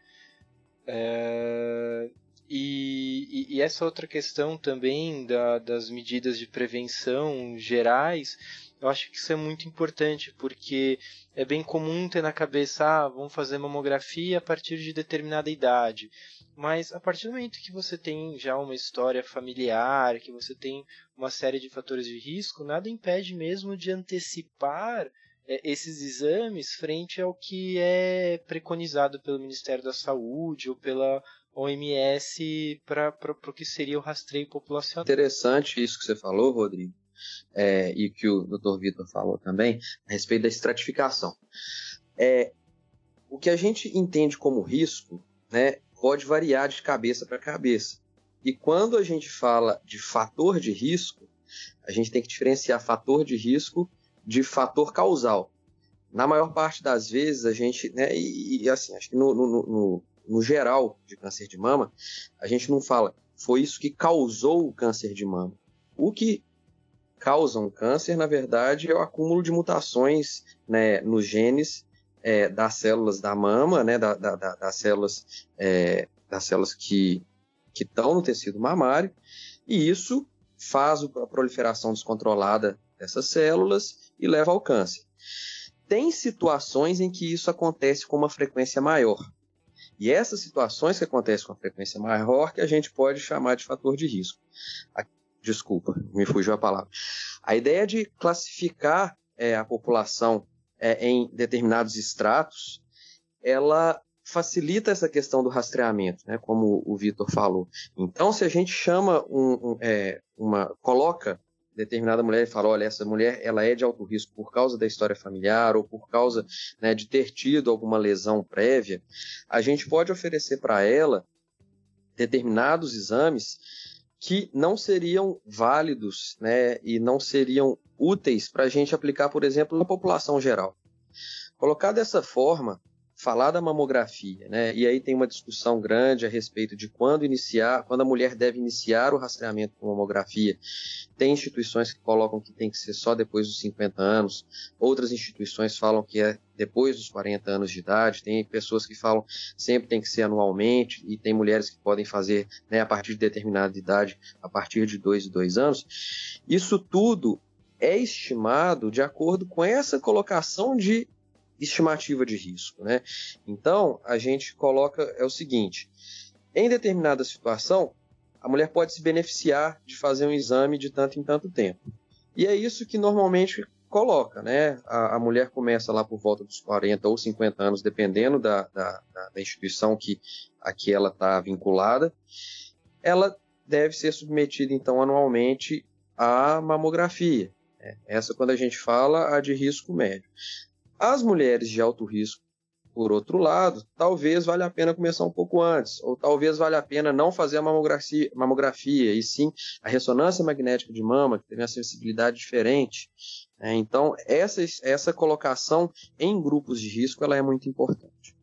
É, 0.87 2.09
e, 2.47 3.47
e, 3.49 3.61
essa 3.61 3.83
outra 3.83 4.05
questão 4.05 4.55
também 4.55 5.25
da, 5.25 5.57
das 5.57 5.89
medidas 5.89 6.37
de 6.37 6.45
prevenção 6.45 7.57
gerais 7.57 8.37
eu 8.81 8.89
acho 8.89 9.09
que 9.09 9.17
isso 9.17 9.31
é 9.31 9.35
muito 9.35 9.67
importante, 9.67 10.33
porque 10.37 10.99
é 11.33 11.45
bem 11.45 11.63
comum 11.63 12.09
ter 12.09 12.21
na 12.21 12.33
cabeça, 12.33 12.85
ah, 12.85 13.07
vamos 13.07 13.33
fazer 13.33 13.57
mamografia 13.57 14.37
a 14.37 14.41
partir 14.41 14.77
de 14.77 14.93
determinada 14.93 15.49
idade. 15.49 16.09
Mas 16.55 16.91
a 16.91 16.99
partir 16.99 17.27
do 17.27 17.33
momento 17.33 17.59
que 17.61 17.71
você 17.71 17.97
tem 17.97 18.37
já 18.37 18.57
uma 18.57 18.75
história 18.75 19.23
familiar, 19.23 20.19
que 20.19 20.31
você 20.31 20.53
tem 20.53 20.85
uma 21.17 21.29
série 21.29 21.59
de 21.59 21.69
fatores 21.69 22.05
de 22.05 22.19
risco, 22.19 22.63
nada 22.63 22.89
impede 22.89 23.33
mesmo 23.33 23.75
de 23.75 23.91
antecipar 23.91 25.09
é, 25.47 25.61
esses 25.63 26.01
exames 26.01 26.73
frente 26.75 27.21
ao 27.21 27.33
que 27.33 27.77
é 27.77 28.37
preconizado 28.45 29.21
pelo 29.21 29.39
Ministério 29.39 29.83
da 29.83 29.93
Saúde 29.93 30.69
ou 30.69 30.75
pela 30.75 31.23
OMS 31.53 32.81
para 32.85 33.13
o 33.31 33.53
que 33.53 33.65
seria 33.65 33.97
o 33.97 34.01
rastreio 34.01 34.47
populacional. 34.47 35.03
Interessante 35.03 35.81
isso 35.81 35.97
que 35.97 36.05
você 36.05 36.15
falou, 36.15 36.51
Rodrigo 36.51 36.93
é, 37.53 37.91
e 37.91 38.09
que 38.09 38.27
o 38.27 38.43
Dr. 38.43 38.79
Vitor 38.79 39.07
falou 39.07 39.37
também, 39.37 39.79
a 40.07 40.13
respeito 40.13 40.43
da 40.43 40.47
estratificação. 40.47 41.35
É, 42.17 42.53
o 43.29 43.37
que 43.37 43.49
a 43.49 43.55
gente 43.55 43.95
entende 43.97 44.37
como 44.37 44.61
risco, 44.61 45.23
né, 45.51 45.77
pode 45.99 46.25
variar 46.25 46.69
de 46.69 46.81
cabeça 46.81 47.25
para 47.25 47.39
cabeça. 47.39 47.99
E 48.43 48.53
quando 48.53 48.97
a 48.97 49.03
gente 49.03 49.29
fala 49.29 49.81
de 49.83 49.99
fator 49.99 50.59
de 50.59 50.71
risco, 50.71 51.27
a 51.87 51.91
gente 51.91 52.11
tem 52.11 52.21
que 52.21 52.27
diferenciar 52.27 52.83
fator 52.83 53.25
de 53.25 53.35
risco 53.35 53.89
de 54.25 54.43
fator 54.43 54.93
causal. 54.93 55.51
Na 56.11 56.27
maior 56.27 56.53
parte 56.53 56.81
das 56.81 57.09
vezes, 57.09 57.45
a 57.45 57.53
gente, 57.53 57.89
né, 57.91 58.15
e, 58.15 58.63
e 58.63 58.69
assim, 58.69 58.95
acho 58.95 59.09
que 59.09 59.15
no, 59.15 59.33
no, 59.33 59.47
no, 59.47 60.03
no 60.27 60.41
geral 60.41 60.99
de 61.05 61.17
câncer 61.17 61.47
de 61.47 61.57
mama, 61.57 61.91
a 62.39 62.47
gente 62.47 62.69
não 62.69 62.81
fala 62.81 63.13
foi 63.35 63.61
isso 63.61 63.79
que 63.79 63.89
causou 63.89 64.67
o 64.67 64.73
câncer 64.73 65.13
de 65.13 65.25
mama. 65.25 65.53
O 65.95 66.11
que 66.11 66.43
causa 67.25 67.59
um 67.59 67.71
câncer, 67.71 68.15
na 68.15 68.27
verdade, 68.27 68.91
é 68.91 68.93
o 68.93 69.01
acúmulo 69.01 69.41
de 69.41 69.51
mutações 69.51 70.45
né, 70.67 71.01
nos 71.01 71.25
genes 71.25 71.83
é, 72.21 72.47
das 72.47 72.75
células 72.75 73.19
da 73.19 73.33
mama, 73.33 73.83
né, 73.83 73.97
da, 73.97 74.13
da, 74.13 74.35
da, 74.35 74.55
das 74.55 74.75
células, 74.75 75.47
é, 75.57 76.07
das 76.29 76.43
células 76.43 76.75
que 76.75 77.25
estão 77.73 78.13
no 78.13 78.21
tecido 78.21 78.59
mamário, 78.59 79.09
e 79.65 79.89
isso 79.89 80.27
faz 80.55 81.01
a 81.01 81.25
proliferação 81.25 81.93
descontrolada 81.93 82.79
dessas 82.95 83.27
células 83.27 84.13
e 84.19 84.27
leva 84.27 84.51
ao 84.51 84.61
câncer. 84.61 85.01
Tem 85.87 86.11
situações 86.11 86.99
em 86.99 87.11
que 87.11 87.33
isso 87.33 87.49
acontece 87.49 88.05
com 88.05 88.17
uma 88.17 88.29
frequência 88.29 88.79
maior. 88.79 89.17
E 89.99 90.11
essas 90.11 90.41
situações 90.41 90.99
que 90.99 91.05
acontecem 91.05 91.47
com 91.47 91.53
a 91.53 91.57
frequência 91.57 91.99
maior 91.99 92.53
que 92.53 92.61
a 92.61 92.67
gente 92.67 92.91
pode 92.91 93.19
chamar 93.19 93.55
de 93.55 93.65
fator 93.65 93.97
de 93.97 94.05
risco. 94.05 94.39
Desculpa, 95.45 95.93
me 96.11 96.25
fugiu 96.25 96.53
a 96.53 96.57
palavra. 96.57 96.89
A 97.43 97.55
ideia 97.55 97.85
de 97.85 98.05
classificar 98.17 99.15
é, 99.37 99.55
a 99.55 99.63
população 99.63 100.47
é, 100.79 101.07
em 101.07 101.29
determinados 101.31 101.95
estratos, 101.95 102.81
ela 103.43 104.01
facilita 104.23 104.89
essa 104.89 105.07
questão 105.07 105.43
do 105.43 105.49
rastreamento, 105.49 106.23
né, 106.25 106.39
como 106.39 106.81
o 106.83 106.97
Vitor 106.97 107.29
falou. 107.29 107.69
Então, 107.95 108.33
se 108.33 108.43
a 108.43 108.49
gente 108.49 108.71
chama 108.71 109.23
um, 109.29 109.53
um, 109.53 109.77
é, 109.79 110.19
uma, 110.35 110.75
coloca 110.81 111.39
determinada 111.75 112.23
mulher 112.23 112.41
e 112.41 112.49
fala, 112.49 112.69
olha, 112.69 112.85
essa 112.85 113.05
mulher 113.05 113.39
ela 113.43 113.63
é 113.63 113.75
de 113.75 113.83
alto 113.83 114.03
risco 114.03 114.33
por 114.33 114.51
causa 114.51 114.79
da 114.79 114.87
história 114.87 115.15
familiar 115.15 115.75
ou 115.75 115.83
por 115.83 116.09
causa 116.09 116.43
né, 116.81 116.95
de 116.95 117.07
ter 117.07 117.29
tido 117.29 117.69
alguma 117.69 117.99
lesão 117.99 118.43
prévia, 118.43 118.99
a 119.47 119.61
gente 119.61 119.87
pode 119.87 120.11
oferecer 120.11 120.57
para 120.57 120.81
ela 120.81 121.23
determinados 122.15 122.95
exames 122.95 123.59
que 124.25 124.49
não 124.51 124.75
seriam 124.75 125.39
válidos 125.45 126.35
né, 126.41 126.79
e 126.83 126.99
não 126.99 127.19
seriam 127.19 127.77
úteis 127.95 128.49
para 128.49 128.63
a 128.63 128.69
gente 128.69 128.95
aplicar, 128.95 129.29
por 129.29 129.43
exemplo, 129.43 129.77
na 129.77 129.85
população 129.85 130.41
geral. 130.41 130.75
Colocar 131.55 131.91
dessa 131.91 132.23
forma, 132.23 132.81
falar 133.15 133.51
da 133.51 133.61
mamografia, 133.61 134.47
né? 134.49 134.75
E 134.75 134.85
aí 134.85 134.99
tem 134.99 135.15
uma 135.15 135.25
discussão 135.25 135.79
grande 135.79 136.25
a 136.25 136.29
respeito 136.29 136.75
de 136.75 136.89
quando 136.89 137.23
iniciar, 137.23 137.83
quando 137.83 138.01
a 138.01 138.05
mulher 138.05 138.35
deve 138.35 138.59
iniciar 138.59 139.13
o 139.13 139.17
rastreamento 139.17 139.73
com 139.79 139.87
mamografia. 139.87 140.57
Tem 141.17 141.31
instituições 141.31 141.93
que 141.93 141.99
colocam 142.01 142.41
que 142.41 142.51
tem 142.51 142.69
que 142.69 142.77
ser 142.77 142.93
só 142.93 143.15
depois 143.15 143.47
dos 143.47 143.59
50 143.61 144.01
anos, 144.01 144.45
outras 144.77 145.13
instituições 145.13 145.77
falam 145.77 146.03
que 146.03 146.19
é 146.19 146.37
depois 146.57 146.97
dos 146.97 147.09
40 147.09 147.51
anos 147.51 147.71
de 147.71 147.79
idade, 147.79 148.23
tem 148.23 148.43
pessoas 148.43 148.85
que 148.85 148.95
falam 148.95 149.25
sempre 149.57 149.87
tem 149.87 150.01
que 150.01 150.09
ser 150.09 150.23
anualmente, 150.23 151.03
e 151.07 151.17
tem 151.17 151.33
mulheres 151.33 151.69
que 151.69 151.77
podem 151.79 152.03
fazer 152.03 152.47
né, 152.69 152.81
a 152.81 152.85
partir 152.85 153.13
de 153.13 153.19
determinada 153.19 153.77
idade, 153.77 154.19
a 154.41 154.49
partir 154.49 154.85
de 154.85 154.97
2 154.97 155.25
e 155.25 155.29
2 155.29 155.57
anos. 155.57 156.41
Isso 156.47 156.77
tudo 156.79 157.39
é 157.79 157.97
estimado 157.97 158.89
de 158.89 159.01
acordo 159.01 159.45
com 159.45 159.63
essa 159.63 159.99
colocação 159.99 160.75
de 160.75 161.07
estimativa 161.59 162.25
de 162.25 162.35
risco. 162.35 162.83
Né? 162.83 163.01
Então, 163.47 163.99
a 164.03 164.17
gente 164.17 164.55
coloca 164.55 165.03
é 165.17 165.23
o 165.23 165.29
seguinte: 165.29 165.89
em 166.53 166.69
determinada 166.69 167.23
situação, 167.23 167.93
a 168.41 168.47
mulher 168.47 168.69
pode 168.69 168.93
se 168.93 169.01
beneficiar 169.01 169.81
de 169.85 169.97
fazer 169.97 170.27
um 170.27 170.31
exame 170.31 170.77
de 170.77 170.89
tanto 170.89 171.19
em 171.19 171.23
tanto 171.23 171.49
tempo. 171.49 171.79
E 172.35 172.45
é 172.45 172.55
isso 172.55 172.85
que 172.85 172.97
normalmente 172.97 173.65
coloca, 173.89 174.41
né? 174.41 174.79
A, 174.85 175.15
a 175.15 175.19
mulher 175.19 175.49
começa 175.49 175.91
lá 175.93 176.03
por 176.03 176.19
volta 176.19 176.43
dos 176.43 176.59
40 176.59 177.07
ou 177.07 177.17
50 177.17 177.63
anos, 177.63 177.81
dependendo 177.81 178.37
da, 178.37 178.63
da, 178.73 179.01
da 179.33 179.41
instituição 179.41 179.95
que 179.95 180.19
a 180.61 180.73
que 180.73 180.93
ela 180.93 181.09
está 181.09 181.39
vinculada. 181.39 182.13
Ela 183.01 183.35
deve 183.65 183.95
ser 183.95 184.11
submetida, 184.11 184.73
então, 184.73 185.01
anualmente 185.01 185.85
à 186.17 186.59
mamografia. 186.61 187.53
Né? 187.79 187.97
Essa, 188.05 188.33
quando 188.33 188.49
a 188.49 188.55
gente 188.55 188.77
fala, 188.77 189.35
a 189.35 189.41
de 189.41 189.53
risco 189.53 189.93
médio. 189.93 190.29
As 191.05 191.21
mulheres 191.21 191.69
de 191.69 191.79
alto 191.79 192.03
risco, 192.03 192.41
por 192.91 193.11
outro 193.11 193.37
lado, 193.37 193.85
talvez 193.95 194.43
valha 194.43 194.65
a 194.65 194.71
pena 194.71 194.91
começar 194.91 195.23
um 195.23 195.31
pouco 195.31 195.61
antes, 195.61 196.01
ou 196.01 196.17
talvez 196.17 196.57
valha 196.57 196.79
a 196.79 196.81
pena 196.81 197.13
não 197.13 197.31
fazer 197.31 197.57
a 197.57 197.61
mamografia, 197.61 198.31
mamografia 198.33 199.13
e 199.13 199.21
sim 199.21 199.53
a 199.83 199.89
ressonância 199.89 200.43
magnética 200.43 200.91
de 200.91 201.03
mama, 201.03 201.37
que 201.37 201.47
tem 201.47 201.59
uma 201.59 201.67
sensibilidade 201.67 202.37
diferente. 202.37 203.07
É, 203.59 203.71
então, 203.71 204.15
essa, 204.25 204.65
essa 204.81 205.13
colocação 205.13 205.91
em 206.17 206.41
grupos 206.41 206.81
de 206.81 206.89
risco 206.89 207.23
ela 207.23 207.37
é 207.37 207.41
muito 207.41 207.69
importante. 207.69 208.35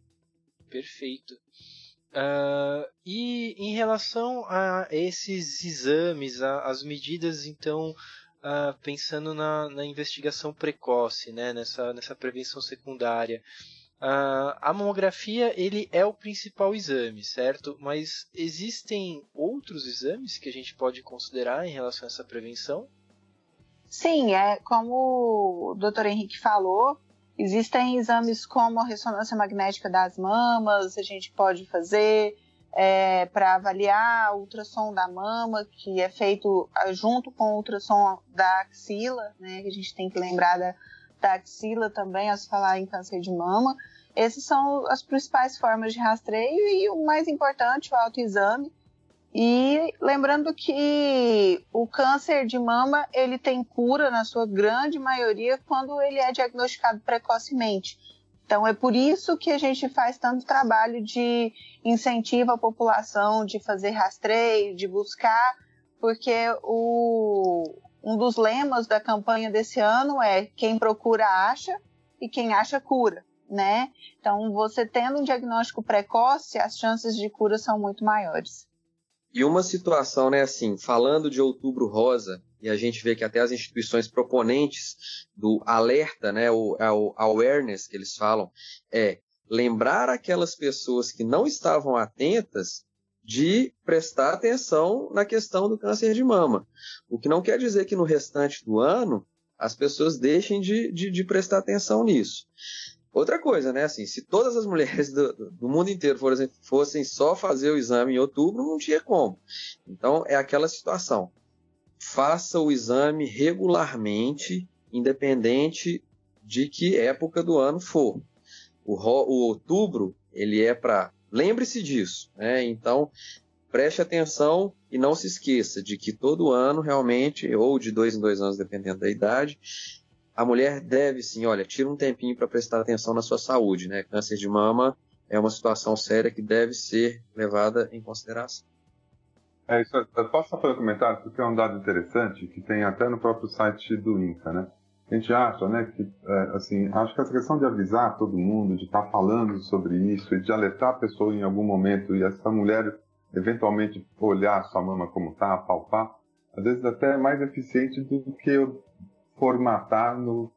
Perfeito. 0.71 1.35
Uh, 2.13 2.87
e 3.05 3.55
em 3.57 3.75
relação 3.75 4.45
a 4.47 4.87
esses 4.93 5.65
exames, 5.65 6.41
a, 6.41 6.61
as 6.61 6.85
medidas 6.85 7.45
então 7.45 7.93
uh, 8.43 8.77
pensando 8.83 9.35
na, 9.35 9.69
na, 9.69 9.85
investigação 9.85 10.53
precoce, 10.53 11.33
né, 11.33 11.53
nessa, 11.53 11.93
nessa 11.93 12.15
prevenção 12.15 12.61
secundária. 12.61 13.43
Uh, 14.01 14.59
a 14.61 14.73
mamografia 14.73 15.55
ele 15.59 15.89
é 15.93 16.05
o 16.05 16.13
principal 16.13 16.75
exame, 16.75 17.23
certo? 17.23 17.77
Mas 17.81 18.29
existem 18.35 19.23
outros 19.33 19.87
exames 19.87 20.39
que 20.39 20.49
a 20.49 20.53
gente 20.53 20.75
pode 20.75 21.03
considerar 21.03 21.67
em 21.67 21.71
relação 21.71 22.07
a 22.07 22.11
essa 22.11 22.25
prevenção? 22.25 22.89
Sim, 23.89 24.35
é 24.35 24.57
como 24.57 25.71
o 25.71 25.75
Dr. 25.75 26.07
Henrique 26.07 26.39
falou, 26.39 26.99
existem 27.39 27.99
exames 27.99 28.45
como 28.45 28.81
a 28.81 28.87
ressonância 28.87 29.37
magnética 29.37 29.89
das 29.89 30.19
mamas, 30.19 30.99
a 30.99 31.03
gente 31.03 31.31
pode 31.31 31.67
fazer, 31.67 32.35
é, 32.75 33.27
para 33.27 33.55
avaliar 33.55 34.35
o 34.35 34.41
ultrassom 34.41 34.93
da 34.95 35.07
mama, 35.09 35.67
que 35.71 36.01
é 36.01 36.09
feito 36.09 36.69
ah, 36.75 36.93
junto 36.93 37.31
com 37.31 37.53
o 37.53 37.57
ultrassom 37.57 38.19
da 38.29 38.61
axila, 38.61 39.35
né, 39.39 39.63
que 39.63 39.69
a 39.69 39.73
gente 39.73 39.95
tem 39.95 40.09
que 40.09 40.19
lembrar 40.19 40.59
da, 40.59 40.75
da 41.21 41.35
axila 41.35 41.91
também, 41.91 42.31
ao 42.31 42.37
se 42.37 42.49
falar 42.49 42.79
em 42.79 42.87
câncer 42.87 43.21
de 43.21 43.31
mama. 43.31 43.77
Essas 44.15 44.45
são 44.45 44.87
as 44.87 45.03
principais 45.03 45.59
formas 45.59 45.93
de 45.93 45.99
rastreio 45.99 46.69
e 46.69 46.89
o 46.91 47.05
mais 47.05 47.29
importante, 47.29 47.93
o 47.93 47.97
autoexame. 47.97 48.73
E 49.35 49.95
lembrando 49.99 50.53
que 50.53 51.65
o 51.73 51.87
câncer 51.87 52.47
de 52.47 52.59
mama 52.59 53.07
ele 53.15 53.39
tem 53.39 53.65
cura 53.65 54.11
na 54.11 54.25
sua 54.25 54.47
grande 54.47 54.99
maioria 54.99 55.59
quando 55.67 56.01
ele 56.03 56.19
é 56.19 56.33
diagnosticado 56.33 57.01
precocemente. 57.01 57.99
Então 58.53 58.67
é 58.67 58.75
por 58.75 58.95
isso 58.95 59.39
que 59.39 59.51
a 59.51 59.57
gente 59.57 59.89
faz 59.89 60.19
tanto 60.19 60.45
trabalho 60.45 61.03
de 61.03 61.55
incentivo 61.83 62.51
à 62.51 62.59
população 62.59 63.47
de 63.47 63.59
fazer 63.59 63.93
rastreio, 63.93 64.77
de 64.77 64.87
buscar, 64.87 65.57
porque 65.99 66.35
o, 66.63 67.65
um 68.05 68.15
dos 68.19 68.37
lemas 68.37 68.87
da 68.87 69.01
campanha 69.01 69.51
desse 69.51 69.81
ano 69.81 70.21
é 70.21 70.45
quem 70.55 70.79
procura 70.79 71.27
acha 71.27 71.75
e 72.21 72.29
quem 72.29 72.53
acha 72.53 72.79
cura, 72.79 73.25
né? 73.49 73.89
Então 74.21 74.53
você 74.53 74.85
tendo 74.85 75.21
um 75.21 75.25
diagnóstico 75.25 75.83
precoce, 75.83 76.59
as 76.59 76.77
chances 76.77 77.17
de 77.17 77.31
cura 77.31 77.57
são 77.57 77.79
muito 77.79 78.05
maiores. 78.05 78.69
E 79.33 79.43
uma 79.45 79.63
situação, 79.63 80.29
né, 80.29 80.43
assim, 80.43 80.77
falando 80.77 81.31
de 81.31 81.41
outubro 81.41 81.87
rosa, 81.89 82.43
e 82.63 82.71
a 82.71 82.77
gente 82.77 83.03
vê 83.03 83.17
que 83.17 83.25
até 83.25 83.41
as 83.41 83.51
instituições 83.51 84.07
proponentes 84.07 85.27
do 85.37 85.61
alerta, 85.67 86.31
né, 86.31 86.49
o, 86.49 86.77
é 86.79 86.91
o 86.93 87.13
awareness 87.17 87.89
que 87.89 87.97
eles 87.97 88.15
falam, 88.15 88.51
é 88.91 89.19
lembrar 89.51 90.09
aquelas 90.09 90.55
pessoas 90.55 91.11
que 91.11 91.25
não 91.25 91.45
estavam 91.45 91.97
atentas 91.97 92.85
de 93.25 93.75
prestar 93.85 94.33
atenção 94.33 95.11
na 95.13 95.25
questão 95.25 95.69
do 95.69 95.77
câncer 95.77 96.15
de 96.15 96.23
mama. 96.23 96.67
O 97.09 97.19
que 97.19 97.29
não 97.29 97.43
quer 97.43 97.59
dizer 97.59 97.85
que 97.85 97.97
no 97.97 98.05
restante 98.05 98.65
do 98.65 98.79
ano 98.79 99.27
as 99.59 99.75
pessoas 99.75 100.19
deixem 100.19 100.61
de, 100.61 100.91
de, 100.93 101.11
de 101.11 101.25
prestar 101.25 101.59
atenção 101.59 102.05
nisso. 102.05 102.47
Outra 103.13 103.41
coisa, 103.41 103.73
né? 103.73 103.85
Assim, 103.85 104.07
se 104.07 104.23
todas 104.23 104.57
as 104.57 104.67
mulheres 104.67 105.13
do, 105.13 105.33
do 105.51 105.69
mundo 105.69 105.91
inteiro 105.91 106.19
fossem, 106.19 106.49
fossem 106.63 107.05
só 107.05 107.37
fazer 107.37 107.71
o 107.71 107.77
exame 107.77 108.15
em 108.15 108.19
outubro, 108.19 108.65
não 108.65 108.79
tinha 108.79 109.01
como. 109.01 109.39
Então, 109.87 110.25
é 110.27 110.35
aquela 110.35 110.69
situação 110.69 111.31
faça 112.03 112.59
o 112.59 112.73
exame 112.73 113.25
regularmente, 113.25 114.69
independente 114.93 116.03
de 116.43 116.69
que 116.69 116.97
época 116.97 117.45
do 117.45 117.59
ano 117.59 117.79
for. 117.79 118.21
O, 118.85 118.97
o 118.97 119.47
outubro, 119.47 120.15
ele 120.33 120.61
é 120.61 120.75
para. 120.75 121.13
Lembre-se 121.31 121.81
disso, 121.81 122.31
né? 122.37 122.65
Então, 122.65 123.09
preste 123.71 124.03
atenção 124.03 124.75
e 124.91 124.99
não 124.99 125.15
se 125.15 125.29
esqueça 125.29 125.81
de 125.81 125.97
que 125.97 126.13
todo 126.13 126.51
ano, 126.51 126.81
realmente, 126.81 127.55
ou 127.55 127.79
de 127.79 127.93
dois 127.93 128.17
em 128.17 128.21
dois 128.21 128.41
anos, 128.41 128.59
dependendo 128.59 128.99
da 128.99 129.09
idade, 129.09 129.59
a 130.35 130.45
mulher 130.45 130.81
deve 130.81 131.23
sim, 131.23 131.47
olha, 131.47 131.65
tira 131.65 131.89
um 131.89 131.97
tempinho 131.97 132.37
para 132.37 132.49
prestar 132.49 132.81
atenção 132.81 133.15
na 133.15 133.23
sua 133.23 133.39
saúde, 133.39 133.87
né? 133.87 134.03
Câncer 134.03 134.37
de 134.37 134.49
mama 134.49 134.99
é 135.31 135.39
uma 135.39 135.51
situação 135.51 135.97
séria 135.97 136.33
que 136.33 136.43
deve 136.43 136.75
ser 136.75 137.23
levada 137.35 137.89
em 137.93 138.03
consideração. 138.03 138.67
É 139.69 139.81
isso. 139.81 139.97
Eu 140.17 140.29
posso 140.29 140.51
só 140.51 140.61
fazer 140.61 140.75
um 140.75 140.79
comentário 140.79 141.23
porque 141.23 141.41
é 141.41 141.45
um 141.45 141.55
dado 141.55 141.79
interessante 141.79 142.47
que 142.47 142.61
tem 142.61 142.85
até 142.85 143.09
no 143.09 143.19
próprio 143.19 143.49
site 143.49 143.97
do 143.97 144.19
INCA, 144.19 144.53
né? 144.53 144.67
A 145.11 145.15
gente 145.15 145.33
acha, 145.33 145.69
né, 145.69 145.93
que 145.95 146.11
é, 146.27 146.41
assim, 146.55 146.89
acho 146.91 147.15
que 147.15 147.21
essa 147.21 147.33
questão 147.33 147.59
de 147.59 147.67
avisar 147.67 148.17
todo 148.17 148.39
mundo, 148.39 148.77
de 148.77 148.85
estar 148.85 149.03
tá 149.03 149.11
falando 149.11 149.59
sobre 149.59 149.97
isso 149.97 150.35
e 150.35 150.41
de 150.41 150.51
alertar 150.51 150.91
a 150.91 150.99
pessoa 150.99 151.35
em 151.35 151.43
algum 151.43 151.63
momento 151.63 152.17
e 152.17 152.23
essa 152.23 152.51
mulher 152.51 152.99
eventualmente 153.35 154.07
olhar 154.19 154.65
sua 154.65 154.83
mama 154.83 155.07
como 155.07 155.35
tá, 155.35 155.57
palpar, 155.59 156.15
às 156.57 156.65
vezes 156.65 156.85
até 156.85 157.15
é 157.15 157.17
mais 157.17 157.41
eficiente 157.41 158.01
do 158.01 158.33
que 158.33 158.51
eu 158.51 158.83
formatar 159.39 160.19
no 160.19 160.51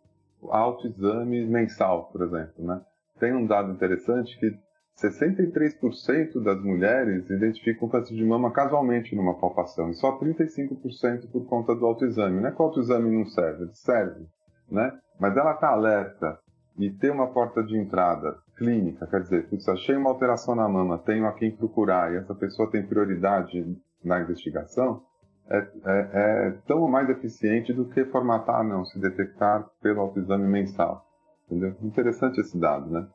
autoexame 0.50 1.46
mensal, 1.46 2.10
por 2.12 2.22
exemplo, 2.22 2.66
né? 2.66 2.82
Tem 3.20 3.34
um 3.34 3.46
dado 3.46 3.72
interessante 3.72 4.38
que 4.40 4.58
63% 4.98 6.42
das 6.42 6.62
mulheres 6.64 7.30
identificam 7.30 7.90
câncer 7.90 8.16
de 8.16 8.24
mama 8.24 8.52
casualmente 8.52 9.16
numa 9.16 9.38
palpação 9.38 9.90
e 9.90 9.96
só 9.96 10.18
35% 10.18 11.30
por 11.32 11.46
conta 11.46 11.76
do 11.76 11.86
autoexame. 11.86 12.40
Não 12.40 12.48
é 12.48 12.52
que 12.52 12.62
o 12.62 12.66
autoexame 12.66 13.12
não 13.12 13.26
serve, 13.26 13.64
ele 13.64 13.74
serve, 13.74 14.26
né? 14.72 14.98
Mas 15.20 15.36
ela 15.36 15.54
está 15.54 15.70
alerta 15.70 16.40
e 16.78 16.90
ter 16.90 17.12
uma 17.12 17.28
porta 17.28 17.62
de 17.64 17.78
entrada 17.78 18.38
clínica, 18.58 19.06
quer 19.08 19.22
dizer, 19.22 19.48
se 19.60 19.70
achei 19.70 19.96
uma 19.96 20.10
alteração 20.10 20.56
na 20.56 20.68
mama, 20.68 20.98
tenho 20.98 21.26
a 21.28 21.34
quem 21.34 21.52
procurar 21.52 22.14
e 22.14 22.18
essa 22.18 22.34
pessoa 22.34 22.72
tem 22.72 22.86
prioridade 22.86 23.78
na 24.04 24.22
investigação, 24.22 25.04
é, 25.50 25.58
é, 25.58 25.68
é 25.86 26.52
tão 26.66 26.88
mais 26.88 27.10
eficiente 27.10 27.74
do 27.74 27.86
que 27.86 28.06
formatar, 28.06 28.64
não, 28.64 28.86
se 28.86 29.00
detectar 29.00 29.70
pelo 29.82 30.02
autoexame 30.02 30.48
mensal. 30.48 31.06
Entendeu? 31.46 31.76
Interessante 31.82 32.40
esse 32.40 32.58
dado, 32.58 32.90
né? 32.90 33.08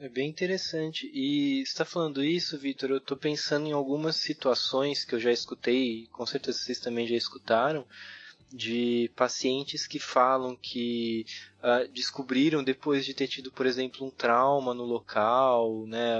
É 0.00 0.08
bem 0.08 0.28
interessante. 0.30 1.10
E 1.12 1.60
está 1.60 1.84
falando 1.84 2.22
isso, 2.22 2.56
Vitor, 2.56 2.90
eu 2.90 2.98
estou 2.98 3.16
pensando 3.16 3.66
em 3.66 3.72
algumas 3.72 4.14
situações 4.14 5.04
que 5.04 5.12
eu 5.12 5.18
já 5.18 5.32
escutei, 5.32 6.06
com 6.12 6.24
certeza 6.24 6.58
vocês 6.58 6.78
também 6.78 7.04
já 7.04 7.16
escutaram, 7.16 7.84
de 8.52 9.10
pacientes 9.16 9.88
que 9.88 9.98
falam 9.98 10.54
que 10.56 11.26
uh, 11.58 11.88
descobriram 11.92 12.62
depois 12.62 13.04
de 13.04 13.12
ter 13.12 13.26
tido, 13.26 13.50
por 13.50 13.66
exemplo, 13.66 14.06
um 14.06 14.10
trauma 14.10 14.72
no 14.72 14.84
local, 14.84 15.84
né, 15.86 16.16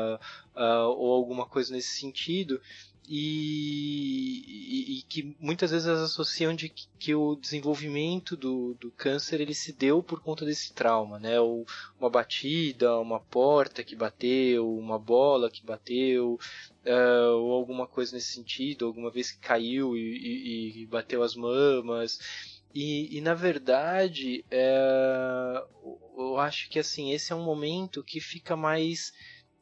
uh, 0.57 0.89
ou 0.97 1.13
alguma 1.13 1.47
coisa 1.47 1.73
nesse 1.73 2.01
sentido, 2.01 2.61
e, 3.09 4.45
e, 4.47 4.99
e, 4.99 5.03
que 5.03 5.35
muitas 5.41 5.71
vezes 5.71 5.89
elas 5.89 6.03
associam 6.03 6.55
de 6.55 6.69
que, 6.69 6.87
que, 6.99 7.15
o 7.15 7.35
desenvolvimento 7.37 8.37
do, 8.37 8.75
do 8.75 8.91
câncer 8.91 9.41
ele 9.41 9.55
se 9.55 9.73
deu 9.73 10.03
por 10.03 10.21
conta 10.21 10.45
desse 10.45 10.75
trauma, 10.75 11.19
né? 11.19 11.41
Ou 11.41 11.67
uma 11.99 12.11
batida, 12.11 12.99
uma 12.99 13.19
porta 13.19 13.83
que 13.83 13.97
bateu, 13.97 14.77
uma 14.77 14.99
bola 14.99 15.51
que 15.51 15.65
bateu, 15.65 16.39
uh, 16.85 17.37
ou 17.37 17.53
alguma 17.53 17.87
coisa 17.87 18.15
nesse 18.15 18.35
sentido, 18.35 18.85
alguma 18.85 19.11
vez 19.11 19.31
que 19.31 19.39
caiu 19.39 19.97
e, 19.97 20.83
e 20.83 20.87
bateu 20.87 21.23
as 21.23 21.35
mamas. 21.35 22.19
E, 22.75 23.21
na 23.23 23.35
verdade, 23.35 24.45
é, 24.51 25.65
eu 26.17 26.39
acho 26.39 26.69
que 26.69 26.79
assim 26.79 27.13
esse 27.13 27.33
é 27.33 27.37
um 27.37 27.43
momento 27.43 28.05
que 28.05 28.21
fica 28.21 28.55
mais 28.55 29.13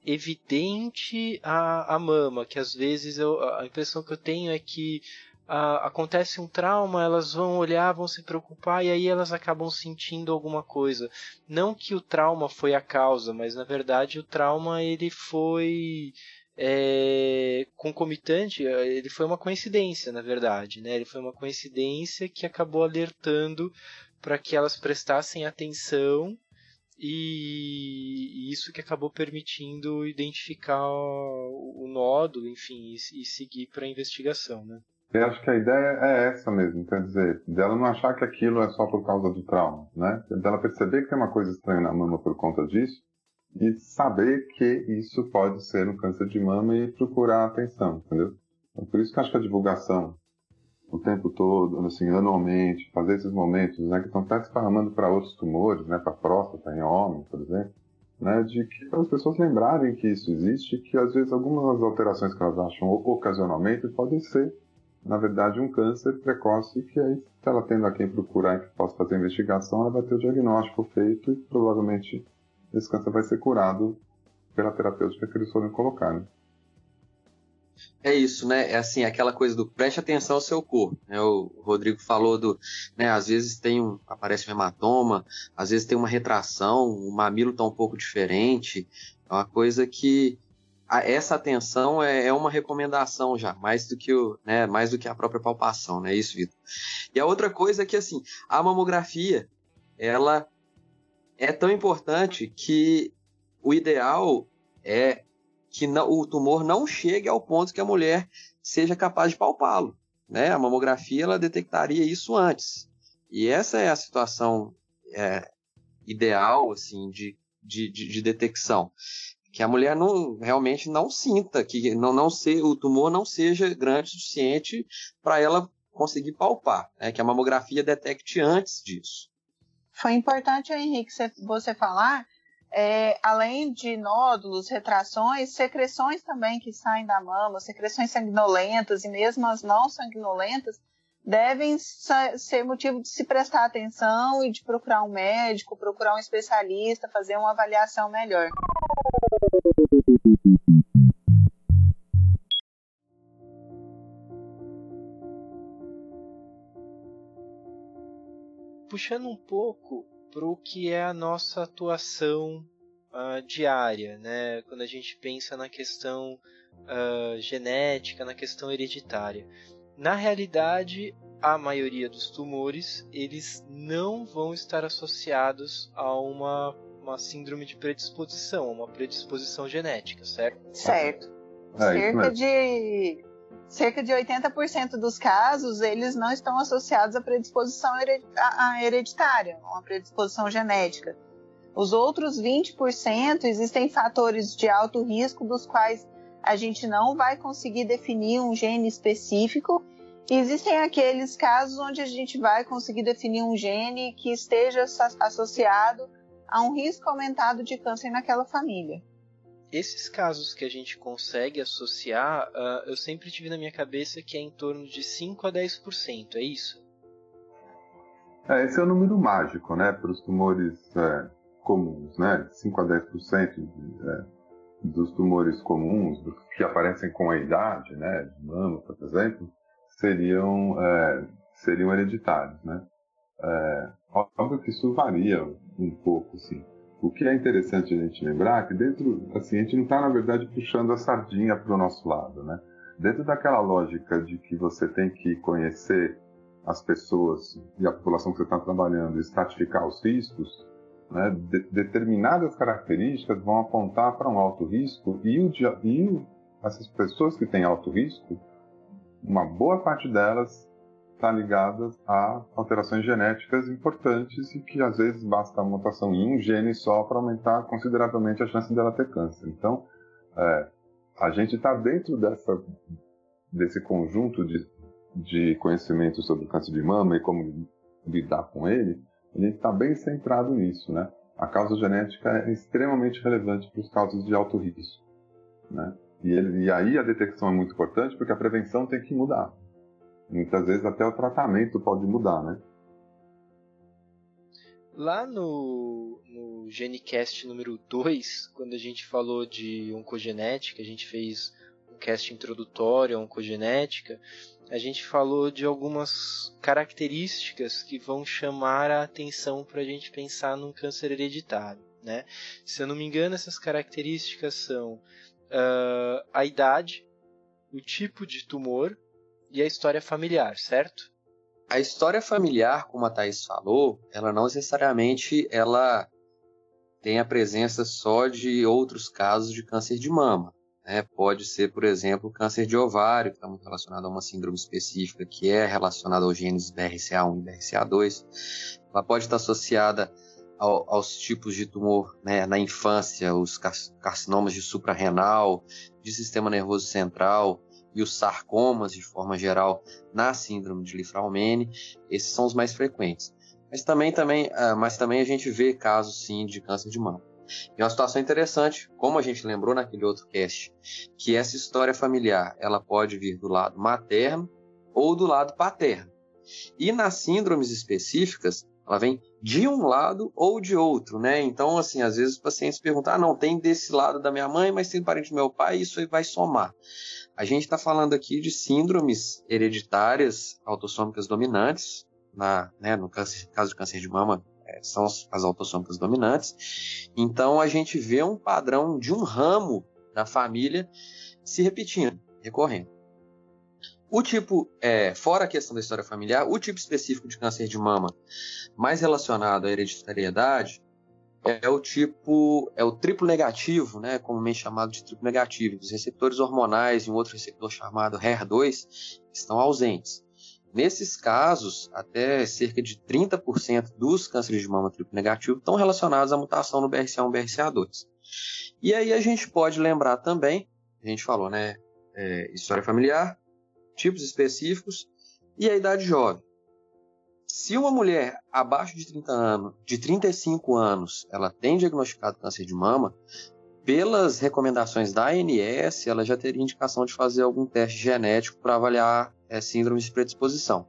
evidente 0.07 1.41
a, 1.43 1.97
a 1.97 1.99
mama, 1.99 2.47
que 2.47 2.59
às 2.59 2.73
vezes 2.73 3.19
eu, 3.19 3.43
a 3.59 3.67
impressão 3.67 4.03
que 4.05 4.13
eu 4.13 4.17
tenho 4.17 4.53
é 4.53 4.59
que 4.59 5.03
a, 5.49 5.87
acontece 5.87 6.41
um 6.41 6.47
trauma, 6.47 7.03
elas 7.03 7.35
vão 7.35 7.59
olhar, 7.59 7.93
vão 7.93 8.07
se 8.07 8.23
preocupar 8.23 8.85
e 8.85 8.91
aí 8.91 9.09
elas 9.09 9.33
acabam 9.33 9.69
sentindo 9.69 10.33
alguma 10.33 10.63
coisa. 10.63 11.11
Não 11.49 11.75
que 11.75 11.95
o 11.95 12.01
trauma 12.01 12.49
foi 12.49 12.75
a 12.75 12.81
causa, 12.81 13.35
mas 13.35 13.57
na 13.57 13.65
verdade 13.65 14.21
o 14.21 14.25
trauma 14.25 14.83
ele 14.83 15.11
foi 15.11 16.13
é, 16.57 17.67
concomitante, 17.77 18.63
ele 18.63 19.11
foi 19.11 19.27
uma 19.27 19.37
coincidência, 19.37 20.13
na 20.13 20.23
verdade, 20.23 20.81
né? 20.81 20.95
Ele 20.95 21.05
foi 21.05 21.21
uma 21.21 21.33
coincidência 21.33 22.29
que 22.29 22.47
acabou 22.47 22.83
alertando 22.85 23.73
para 24.23 24.39
que 24.39 24.57
elas 24.57 24.77
prestassem 24.77 25.45
atenção 25.45 26.37
e 26.99 28.51
isso 28.51 28.73
que 28.73 28.81
acabou 28.81 29.11
permitindo 29.11 30.07
identificar 30.07 30.87
o 30.89 31.87
nódulo, 31.89 32.49
enfim, 32.49 32.95
e, 32.95 33.25
seguir 33.25 33.67
para 33.67 33.85
a 33.85 33.89
investigação, 33.89 34.65
né? 34.65 34.81
Eu 35.13 35.25
acho 35.27 35.43
que 35.43 35.51
a 35.51 35.57
ideia 35.57 35.99
é 36.03 36.29
essa 36.29 36.51
mesmo, 36.51 36.85
quer 36.85 37.03
dizer, 37.03 37.43
dela 37.47 37.77
não 37.77 37.87
achar 37.87 38.15
que 38.15 38.25
aquilo 38.25 38.61
é 38.63 38.69
só 38.71 38.87
por 38.87 39.05
causa 39.05 39.33
do 39.33 39.43
trauma, 39.45 39.89
né? 39.95 40.25
Dela 40.31 40.61
perceber 40.61 41.03
que 41.03 41.09
tem 41.09 41.19
uma 41.19 41.31
coisa 41.31 41.53
estranha 41.53 41.81
na 41.81 41.93
mama 41.93 42.19
por 42.19 42.35
conta 42.35 42.67
disso 42.67 43.03
e 43.61 43.73
saber 43.79 44.47
que 44.57 44.65
isso 44.65 45.25
pode 45.31 45.65
ser 45.65 45.89
um 45.89 45.97
câncer 45.97 46.29
de 46.29 46.41
mama 46.41 46.77
e 46.77 46.93
procurar 46.93 47.47
atenção, 47.47 48.03
entendeu? 48.05 48.35
Então, 48.73 48.85
por 48.87 49.01
isso 49.01 49.13
que 49.13 49.19
eu 49.19 49.23
acho 49.23 49.31
que 49.31 49.39
a 49.39 49.41
divulgação 49.41 50.17
o 50.91 50.99
tempo 50.99 51.31
todo, 51.31 51.85
assim, 51.87 52.09
anualmente, 52.09 52.91
fazer 52.93 53.17
esses 53.17 53.33
momentos, 53.33 53.79
né, 53.79 54.01
que 54.01 54.07
estão 54.07 54.23
até 54.23 54.39
esparramando 54.39 54.91
para 54.93 55.11
outros 55.11 55.35
tumores, 55.35 55.87
né, 55.87 55.99
para 55.99 56.13
próstata 56.13 56.75
em 56.75 56.83
homem, 56.83 57.25
por 57.31 57.41
exemplo, 57.41 57.73
né, 58.21 58.43
de 58.45 58.65
que 58.65 58.89
as 58.93 59.09
pessoas 59.09 59.39
lembrarem 59.39 59.95
que 59.95 60.09
isso 60.09 60.31
existe, 60.31 60.79
que 60.79 60.97
às 60.97 61.13
vezes 61.13 61.33
algumas 61.33 61.83
alterações 61.83 62.35
que 62.35 62.43
elas 62.43 62.59
acham 62.59 62.89
ocasionalmente 62.89 63.89
podem 63.89 64.21
ser, 64.21 64.55
na 65.05 65.17
verdade, 65.17 65.61
um 65.61 65.71
câncer 65.71 66.19
precoce, 66.21 66.83
que 66.83 66.99
aí, 66.99 67.17
se 67.17 67.49
ela 67.49 67.63
tendo 67.63 67.87
a 67.87 67.93
quem 67.93 68.09
procurar 68.09 68.61
que 68.61 68.75
possa 68.77 68.97
fazer 68.97 69.17
a 69.17 69.19
investigação, 69.19 69.83
ela 69.83 69.91
vai 69.91 70.03
ter 70.03 70.15
o 70.15 70.19
diagnóstico 70.19 70.85
feito 70.95 71.33
e 71.33 71.37
provavelmente 71.37 72.25
esse 72.73 72.91
câncer 72.91 73.11
vai 73.11 73.23
ser 73.23 73.39
curado 73.39 73.97
pela 74.55 74.73
terapêutica 74.73 75.27
que 75.27 75.39
eles 75.39 75.53
forem 75.53 75.71
colocar, 75.71 76.13
né? 76.13 76.23
É 78.03 78.15
isso, 78.15 78.47
né? 78.47 78.71
É 78.71 78.77
assim, 78.77 79.05
aquela 79.05 79.33
coisa 79.33 79.55
do 79.55 79.67
preste 79.67 79.99
atenção 79.99 80.37
ao 80.37 80.41
seu 80.41 80.63
corpo. 80.63 80.97
Né? 81.09 81.21
O 81.21 81.51
Rodrigo 81.63 82.01
falou 82.01 82.39
do, 82.39 82.59
né? 82.97 83.11
Às 83.11 83.27
vezes 83.27 83.59
tem 83.59 83.81
um, 83.81 83.99
aparece 84.07 84.49
um 84.49 84.53
hematoma, 84.53 85.27
às 85.57 85.71
vezes 85.71 85.87
tem 85.87 85.99
uma 85.99 86.09
retração, 86.09 86.89
o 86.89 87.11
mamilo 87.13 87.51
está 87.51 87.65
um 87.65 87.71
pouco 87.71 87.97
diferente. 87.97 88.87
É 89.29 89.35
uma 89.35 89.45
coisa 89.45 89.87
que 89.87 90.39
a, 90.89 91.01
essa 91.01 91.35
atenção 91.35 92.03
é, 92.03 92.27
é, 92.27 92.33
uma 92.33 92.51
recomendação 92.51 93.37
já, 93.37 93.55
mais 93.55 93.89
do 93.89 93.97
que 93.97 94.15
o, 94.15 94.39
né? 94.45 94.67
Mais 94.67 94.91
do 94.91 94.99
que 94.99 95.09
a 95.09 95.15
própria 95.15 95.41
palpação, 95.41 96.01
né? 96.01 96.15
Isso, 96.15 96.37
Vitor. 96.37 96.57
E 97.15 97.19
a 97.19 97.27
outra 97.27 97.51
coisa 97.51 97.83
é 97.83 97.87
que 97.87 97.97
assim, 97.97 98.23
a 98.49 98.63
mamografia, 98.63 99.49
ela 99.99 100.47
é 101.37 101.53
tão 101.53 101.71
importante 101.71 102.47
que 102.55 103.13
o 103.63 103.75
ideal 103.75 104.47
é 104.85 105.25
que 105.77 105.87
não, 105.87 106.09
o 106.09 106.27
tumor 106.27 106.65
não 106.65 106.87
chegue 106.87 107.29
ao 107.29 107.39
ponto 107.39 107.75
que 107.75 107.81
a 107.83 107.85
mulher 107.85 108.27
seja 108.63 108.97
capaz 108.97 109.33
de 109.33 109.37
palpá-lo. 109.37 109.95
Né? 110.27 110.51
A 110.51 110.59
mamografia 110.59 111.25
ela 111.25 111.39
detectaria 111.39 112.03
isso 112.03 112.35
antes. 112.35 112.89
E 113.31 113.47
essa 113.47 113.79
é 113.79 113.91
a 113.91 113.97
situação 113.97 114.75
é, 115.15 115.51
ideal 116.07 116.73
assim 116.73 117.11
de, 117.11 117.37
de, 117.63 117.91
de, 117.91 118.09
de, 118.09 118.23
detecção. 118.23 118.91
Que 119.53 119.63
a 119.63 119.69
mulher 119.69 119.95
não 119.95 120.39
realmente 120.39 120.89
não 120.89 121.11
sinta, 121.11 121.63
que 121.63 121.95
não, 121.95 122.11
não 122.11 122.31
ser, 122.31 122.63
o 122.63 122.75
tumor 122.75 123.11
não 123.11 123.27
seja 123.27 123.69
grande 123.75 124.09
o 124.09 124.13
suficiente 124.13 124.87
para 125.23 125.39
ela 125.41 125.71
conseguir 125.93 126.33
palpar, 126.33 126.91
né? 126.99 127.13
que 127.13 127.21
a 127.21 127.25
mamografia 127.25 127.83
detecte 127.83 128.41
antes 128.41 128.83
disso. 128.83 129.31
Foi 129.93 130.15
importante, 130.15 130.73
Henrique, 130.73 131.13
você 131.45 131.75
falar 131.75 132.27
é, 132.73 133.19
além 133.23 133.73
de 133.73 133.97
nódulos, 133.97 134.69
retrações, 134.69 135.55
secreções 135.55 136.23
também 136.23 136.59
que 136.59 136.73
saem 136.73 137.07
da 137.07 137.21
mama, 137.21 137.61
secreções 137.61 138.11
sanguinolentas 138.11 139.05
e 139.05 139.09
mesmo 139.09 139.47
as 139.47 139.63
não 139.63 139.89
sanguinolentas, 139.89 140.81
devem 141.25 141.77
ser 141.79 142.63
motivo 142.65 143.03
de 143.03 143.09
se 143.09 143.25
prestar 143.25 143.65
atenção 143.65 144.45
e 144.45 144.53
de 144.53 144.63
procurar 144.63 145.03
um 145.03 145.09
médico, 145.09 145.77
procurar 145.77 146.15
um 146.15 146.19
especialista, 146.19 147.09
fazer 147.09 147.37
uma 147.37 147.51
avaliação 147.51 148.09
melhor. 148.09 148.49
Puxando 158.89 159.29
um 159.29 159.37
pouco 159.37 160.07
para 160.37 160.45
o 160.45 160.55
que 160.55 160.93
é 160.93 161.03
a 161.03 161.15
nossa 161.15 161.63
atuação 161.63 162.63
uh, 163.11 163.41
diária, 163.47 164.19
né? 164.19 164.61
Quando 164.69 164.83
a 164.83 164.87
gente 164.87 165.17
pensa 165.17 165.57
na 165.57 165.67
questão 165.67 166.39
uh, 166.83 167.41
genética, 167.41 168.23
na 168.23 168.35
questão 168.35 168.71
hereditária. 168.71 169.49
Na 169.97 170.15
realidade, 170.15 171.15
a 171.41 171.57
maioria 171.57 172.11
dos 172.11 172.29
tumores 172.29 173.09
eles 173.11 173.65
não 173.71 174.27
vão 174.27 174.53
estar 174.53 174.85
associados 174.85 175.91
a 175.95 176.13
uma, 176.21 176.77
uma 177.01 177.17
síndrome 177.17 177.65
de 177.65 177.75
predisposição, 177.75 178.71
uma 178.71 178.89
predisposição 178.89 179.67
genética, 179.67 180.23
certo? 180.27 180.61
Certo. 180.77 181.35
É, 181.77 181.79
Cerca 181.79 182.31
de 182.31 183.25
cerca 183.69 184.03
de 184.03 184.13
80% 184.13 184.93
dos 184.93 185.19
casos 185.19 185.81
eles 185.81 186.15
não 186.15 186.31
estão 186.31 186.59
associados 186.59 187.17
à 187.17 187.21
predisposição 187.21 187.93
hereditária, 188.81 189.59
uma 189.63 189.83
predisposição 189.83 190.51
genética. 190.51 191.17
Os 191.75 191.93
outros 191.93 192.41
20% 192.41 193.45
existem 193.45 193.89
fatores 193.89 194.57
de 194.57 194.69
alto 194.69 195.03
risco 195.03 195.45
dos 195.45 195.67
quais 195.67 196.07
a 196.43 196.57
gente 196.57 196.87
não 196.87 197.15
vai 197.15 197.37
conseguir 197.37 197.85
definir 197.85 198.41
um 198.41 198.55
gene 198.55 198.89
específico. 198.89 199.85
Existem 200.31 200.79
aqueles 200.79 201.37
casos 201.37 201.79
onde 201.79 202.01
a 202.01 202.07
gente 202.07 202.39
vai 202.39 202.65
conseguir 202.65 203.03
definir 203.03 203.43
um 203.43 203.57
gene 203.57 204.15
que 204.15 204.33
esteja 204.33 204.85
associado 205.21 206.09
a 206.49 206.63
um 206.63 206.75
risco 206.75 207.11
aumentado 207.11 207.63
de 207.63 207.77
câncer 207.77 208.11
naquela 208.11 208.45
família. 208.45 209.03
Esses 209.73 210.09
casos 210.09 210.55
que 210.55 210.65
a 210.65 210.69
gente 210.69 210.97
consegue 210.97 211.61
associar, 211.61 212.49
uh, 212.51 212.89
eu 212.89 212.97
sempre 212.97 213.31
tive 213.31 213.51
na 213.51 213.59
minha 213.59 213.73
cabeça 213.73 214.23
que 214.23 214.37
é 214.37 214.41
em 214.41 214.51
torno 214.51 214.87
de 214.87 215.03
5 215.03 215.47
a 215.47 215.53
10%, 215.53 216.37
é 216.37 216.43
isso? 216.43 216.85
É, 218.49 218.65
esse 218.65 218.79
é 218.79 218.83
o 218.83 218.87
número 218.87 219.19
mágico, 219.19 219.75
né, 219.75 219.93
para 219.93 220.09
os 220.09 220.21
tumores 220.21 220.79
é, 220.97 221.29
comuns, 221.65 222.17
né, 222.17 222.49
5 222.53 222.81
a 222.81 222.85
10% 222.85 223.55
de, 223.55 224.09
é, 224.09 224.25
dos 224.85 225.11
tumores 225.13 225.61
comuns, 225.63 226.23
que 226.57 226.63
aparecem 226.63 227.11
com 227.11 227.29
a 227.29 227.37
idade, 227.37 227.97
né, 227.97 228.23
de 228.23 228.47
mama, 228.47 228.81
por 228.83 228.97
exemplo, 229.03 229.51
seriam, 229.99 230.81
é, 230.81 231.29
seriam 231.55 231.93
hereditários, 231.93 232.63
né. 232.63 232.87
É, 233.43 233.89
óbvio 234.39 234.61
que 234.61 234.71
isso 234.71 234.95
varia 234.95 235.43
um 235.77 235.91
pouco, 235.91 236.39
sim. 236.39 236.65
O 237.01 237.11
que 237.11 237.25
é 237.25 237.35
interessante 237.35 237.93
a 237.93 237.97
gente 237.99 238.25
lembrar 238.25 238.65
é 238.65 238.67
que 238.67 238.75
dentro, 238.75 239.29
assim, 239.35 239.59
a 239.59 239.63
gente 239.63 239.77
não 239.77 239.83
está 239.85 240.01
na 240.01 240.09
verdade 240.09 240.47
puxando 240.47 240.93
a 240.93 240.97
sardinha 240.97 241.57
para 241.57 241.75
o 241.75 241.77
nosso 241.77 242.09
lado, 242.09 242.43
né? 242.43 242.59
Dentro 242.99 243.23
daquela 243.23 243.61
lógica 243.61 244.23
de 244.23 244.39
que 244.39 244.57
você 244.57 244.89
tem 244.89 245.11
que 245.11 245.37
conhecer 245.37 246.19
as 246.65 246.83
pessoas 246.83 247.63
e 247.79 247.87
a 247.87 247.93
população 247.93 248.33
que 248.33 248.39
você 248.39 248.45
está 248.45 248.59
trabalhando, 248.59 249.21
estratificar 249.21 249.87
os 249.87 250.03
riscos, 250.03 250.67
né? 251.11 251.37
De, 251.51 251.61
determinadas 251.71 252.57
características 252.57 253.43
vão 253.45 253.61
apontar 253.61 254.17
para 254.17 254.29
um 254.29 254.39
alto 254.39 254.65
risco 254.65 255.21
e, 255.23 255.39
o, 255.39 255.53
e 255.85 256.27
essas 256.65 256.89
pessoas 256.89 257.37
que 257.37 257.45
têm 257.45 257.63
alto 257.63 257.91
risco, 257.91 258.41
uma 259.23 259.45
boa 259.45 259.81
parte 259.81 260.11
delas 260.11 260.66
está 261.17 261.33
ligadas 261.33 261.99
a 262.07 262.45
alterações 262.55 263.05
genéticas 263.05 263.69
importantes 263.69 264.55
e 264.55 264.61
que 264.61 264.81
às 264.81 264.99
vezes 264.99 265.25
basta 265.25 265.61
a 265.61 265.65
mutação 265.65 266.15
em 266.15 266.37
um 266.37 266.39
gene 266.39 266.75
só 266.75 267.03
para 267.03 267.19
aumentar 267.19 267.63
consideravelmente 267.65 268.43
a 268.43 268.47
chance 268.47 268.73
dela 268.75 268.93
ter 268.93 269.09
câncer. 269.11 269.49
Então, 269.49 269.85
é, 270.37 270.69
a 271.21 271.31
gente 271.31 271.57
está 271.57 271.75
dentro 271.75 272.17
dessa, 272.19 272.63
desse 273.51 273.81
conjunto 273.81 274.45
de, 274.45 274.67
de 275.15 275.55
conhecimento 275.57 276.23
sobre 276.23 276.45
o 276.45 276.49
câncer 276.49 276.73
de 276.73 276.83
mama 276.83 277.17
e 277.17 277.21
como 277.21 277.67
lidar 278.07 278.45
com 278.45 278.69
ele, 278.69 279.01
a 279.35 279.39
gente 279.41 279.57
está 279.57 279.73
bem 279.73 279.95
centrado 279.95 280.55
nisso, 280.55 280.93
né? 280.93 281.11
A 281.39 281.47
causa 281.47 281.77
genética 281.77 282.31
é 282.47 282.53
extremamente 282.53 283.23
relevante 283.23 283.71
para 283.71 283.81
os 283.81 283.91
casos 283.91 284.25
de 284.25 284.35
alto 284.35 284.57
risco, 284.57 285.05
né? 285.71 285.95
E, 286.23 286.33
ele, 286.33 286.65
e 286.65 286.71
aí 286.71 286.97
a 286.97 287.03
detecção 287.03 287.49
é 287.49 287.53
muito 287.53 287.73
importante 287.73 288.17
porque 288.17 288.33
a 288.33 288.37
prevenção 288.37 288.87
tem 288.87 289.01
que 289.03 289.15
mudar. 289.15 289.53
Muitas 290.29 290.67
vezes 290.67 290.85
até 290.85 291.05
o 291.05 291.17
tratamento 291.17 291.81
pode 291.81 292.05
mudar, 292.05 292.43
né? 292.43 292.61
Lá 294.93 295.27
no, 295.27 296.21
no 296.27 296.71
GeneCast 296.71 297.47
número 297.47 297.79
2, 297.89 298.49
quando 298.55 298.75
a 298.75 298.79
gente 298.79 299.07
falou 299.07 299.45
de 299.45 299.93
oncogenética, 299.95 300.81
a 300.81 300.85
gente 300.85 301.07
fez 301.07 301.55
um 301.93 301.99
cast 301.99 302.33
introdutório 302.33 303.19
à 303.19 303.21
oncogenética, 303.21 304.19
a 304.71 304.79
gente 304.79 305.05
falou 305.05 305.51
de 305.51 305.65
algumas 305.65 306.57
características 306.61 307.83
que 307.83 307.99
vão 307.99 308.25
chamar 308.25 308.91
a 308.91 309.03
atenção 309.03 309.65
para 309.65 309.83
a 309.83 309.85
gente 309.85 310.11
pensar 310.11 310.57
num 310.57 310.73
câncer 310.73 311.13
hereditário. 311.13 311.85
Né? 312.03 312.25
Se 312.65 312.83
eu 312.83 312.87
não 312.87 312.97
me 312.97 313.05
engano, 313.05 313.35
essas 313.35 313.59
características 313.59 314.55
são 314.55 314.95
uh, 314.95 316.25
a 316.33 316.45
idade, 316.45 317.07
o 317.73 317.81
tipo 317.81 318.27
de 318.27 318.47
tumor, 318.47 318.97
e 319.57 319.63
a 319.63 319.67
história 319.67 320.03
familiar, 320.03 320.59
certo? 320.59 321.11
A 321.71 321.81
história 321.81 322.21
familiar, 322.21 322.87
como 322.89 323.07
a 323.07 323.11
Thais 323.11 323.45
falou, 323.45 323.99
ela 324.13 324.31
não 324.31 324.45
necessariamente 324.45 325.49
ela 325.51 326.07
tem 327.01 327.19
a 327.19 327.25
presença 327.25 327.85
só 327.85 328.29
de 328.29 328.67
outros 328.67 329.09
casos 329.09 329.53
de 329.53 329.65
câncer 329.65 329.99
de 329.99 330.11
mama. 330.11 330.53
Né? 330.85 331.03
Pode 331.03 331.47
ser, 331.47 331.73
por 331.73 331.85
exemplo, 331.85 332.31
câncer 332.31 332.67
de 332.67 332.77
ovário, 332.77 333.31
que 333.33 333.39
está 333.39 333.49
muito 333.49 333.65
relacionado 333.65 334.05
a 334.05 334.11
uma 334.11 334.21
síndrome 334.21 334.57
específica 334.57 335.25
que 335.25 335.49
é 335.49 335.65
relacionada 335.65 336.27
aos 336.27 336.37
genes 336.37 336.71
BRCA1 336.71 337.39
e 337.39 337.43
BRCA2. 337.43 338.25
Ela 338.93 339.03
pode 339.03 339.25
estar 339.25 339.37
associada 339.37 340.13
ao, 340.59 340.89
aos 340.89 341.17
tipos 341.17 341.55
de 341.55 341.67
tumor 341.67 342.19
né, 342.23 342.47
na 342.47 342.59
infância, 342.59 343.35
os 343.35 343.59
carcinomas 343.59 344.53
de 344.53 344.61
suprarrenal, 344.61 345.65
de 346.03 346.13
sistema 346.13 346.51
nervoso 346.51 346.87
central, 346.87 347.63
e 347.97 348.03
os 348.03 348.15
sarcomas, 348.15 348.93
de 348.93 349.03
forma 349.03 349.39
geral, 349.39 349.83
na 350.13 350.35
síndrome 350.35 350.85
de 350.85 350.95
Lifraumene, 350.95 351.71
esses 352.11 352.31
são 352.31 352.45
os 352.45 352.53
mais 352.53 352.75
frequentes. 352.75 353.35
Mas 353.71 353.83
também, 353.83 354.13
também, 354.13 354.49
uh, 354.49 354.77
mas 354.77 354.99
também 354.99 355.23
a 355.23 355.25
gente 355.25 355.51
vê 355.51 355.73
casos, 355.73 356.27
sim, 356.27 356.45
de 356.45 356.61
câncer 356.61 356.91
de 356.91 356.99
mama. 356.99 357.23
E 357.77 357.83
uma 357.83 357.89
situação 357.89 358.21
interessante, 358.21 358.91
como 358.99 359.19
a 359.19 359.23
gente 359.23 359.47
lembrou 359.47 359.75
naquele 359.75 360.05
outro 360.05 360.27
cast, 360.29 360.71
que 361.17 361.35
essa 361.35 361.57
história 361.57 361.95
familiar, 361.95 362.55
ela 362.59 362.81
pode 362.81 363.17
vir 363.17 363.39
do 363.39 363.49
lado 363.49 363.79
materno 363.79 364.51
ou 364.93 365.17
do 365.17 365.27
lado 365.27 365.57
paterno. 365.57 366.13
E 366.79 366.93
nas 366.93 367.15
síndromes 367.15 367.71
específicas, 367.71 368.67
ela 368.87 368.99
vem 368.99 369.21
de 369.43 369.67
um 369.67 369.87
lado 369.87 370.33
ou 370.35 370.61
de 370.61 370.77
outro, 370.77 371.19
né? 371.19 371.41
Então, 371.41 371.77
assim, 371.77 372.03
às 372.03 372.17
vezes 372.17 372.35
os 372.35 372.41
pacientes 372.41 372.79
perguntam, 372.79 373.15
ah, 373.15 373.19
não, 373.19 373.35
tem 373.35 373.59
desse 373.59 373.93
lado 373.93 374.21
da 374.21 374.31
minha 374.31 374.49
mãe, 374.49 374.71
mas 374.71 374.89
tem 374.89 375.03
parente 375.03 375.31
do 375.31 375.35
meu 375.35 375.51
pai, 375.51 375.79
isso 375.79 375.99
aí 375.99 376.07
vai 376.07 376.23
somar. 376.23 376.73
A 377.37 377.45
gente 377.45 377.63
está 377.63 377.77
falando 377.77 378.15
aqui 378.15 378.41
de 378.41 378.51
síndromes 378.51 379.45
hereditárias 379.49 380.61
autossômicas 380.65 381.27
dominantes, 381.27 382.07
na, 382.35 382.71
né, 382.81 382.97
no 382.97 383.09
câncer, 383.09 383.49
caso 383.49 383.71
de 383.71 383.77
câncer 383.77 384.01
de 384.01 384.09
mama, 384.09 384.45
é, 384.67 384.81
são 384.83 385.05
as 385.05 385.45
autossômicas 385.45 385.99
dominantes. 385.99 387.11
Então 387.17 387.61
a 387.61 387.67
gente 387.67 387.99
vê 387.99 388.23
um 388.23 388.37
padrão 388.37 388.99
de 388.99 389.13
um 389.13 389.23
ramo 389.23 389.85
da 390.15 390.27
família 390.27 390.89
se 391.45 391.63
repetindo, 391.63 392.21
recorrendo. 392.43 392.96
O 394.17 394.23
tipo, 394.23 394.67
é, 394.81 395.15
fora 395.15 395.45
a 395.45 395.47
questão 395.47 395.75
da 395.75 395.81
história 395.81 396.03
familiar, 396.03 396.49
o 396.49 396.59
tipo 396.59 396.79
específico 396.79 397.29
de 397.29 397.37
câncer 397.37 397.69
de 397.69 397.77
mama 397.77 398.09
mais 398.75 399.03
relacionado 399.03 399.67
à 399.67 399.71
hereditariedade 399.71 400.83
é 401.45 401.69
o 401.69 401.79
tipo, 401.79 402.73
é 402.75 402.83
o 402.83 402.93
triplo 402.93 403.27
negativo, 403.27 404.01
né, 404.01 404.19
comumente 404.19 404.61
chamado 404.61 404.91
de 404.91 405.05
triplo 405.05 405.23
negativo. 405.23 405.77
Os 405.79 405.91
receptores 405.91 406.39
hormonais 406.39 407.03
e 407.03 407.11
um 407.11 407.15
outro 407.15 407.35
receptor 407.35 407.71
chamado 407.71 408.19
HER2 408.19 409.21
estão 409.35 409.61
ausentes. 409.61 410.25
Nesses 410.73 411.15
casos, 411.15 411.91
até 411.93 412.47
cerca 412.47 412.81
de 412.81 412.99
30% 412.99 413.99
dos 413.99 414.27
cânceres 414.27 414.63
de 414.63 414.69
mama 414.69 414.91
triplo 414.91 415.15
negativo 415.15 415.59
estão 415.59 415.75
relacionados 415.75 416.33
à 416.33 416.39
mutação 416.39 416.81
no 416.81 416.89
BRCA1 416.89 417.29
e 417.29 417.45
BRCA2. 417.45 418.07
E 418.83 418.95
aí 418.95 419.13
a 419.13 419.21
gente 419.21 419.51
pode 419.51 419.79
lembrar 419.79 420.17
também, 420.17 420.67
a 421.05 421.07
gente 421.07 421.23
falou, 421.23 421.51
né, 421.51 421.77
é, 422.15 422.51
história 422.55 422.83
familiar, 422.83 423.39
tipos 423.97 424.23
específicos 424.23 425.09
e 425.59 425.69
a 425.69 425.77
idade 425.77 426.05
jovem. 426.05 426.43
Se 427.49 427.77
uma 427.77 427.91
mulher 427.91 428.39
abaixo 428.53 428.97
de 428.97 429.07
30 429.07 429.33
anos, 429.33 429.75
de 429.85 429.99
35 429.99 430.77
anos, 430.77 431.27
ela 431.31 431.51
tem 431.51 431.79
diagnosticado 431.79 432.39
câncer 432.39 432.65
de 432.65 432.75
mama, 432.75 433.15
pelas 433.85 434.41
recomendações 434.41 435.13
da 435.13 435.29
ANS, 435.29 436.07
ela 436.07 436.25
já 436.25 436.37
teria 436.37 436.61
indicação 436.61 437.05
de 437.05 437.15
fazer 437.15 437.43
algum 437.43 437.65
teste 437.65 437.99
genético 437.99 438.59
para 438.59 438.75
avaliar 438.75 439.33
é, 439.49 439.61
síndrome 439.61 440.01
de 440.01 440.11
predisposição. 440.11 440.87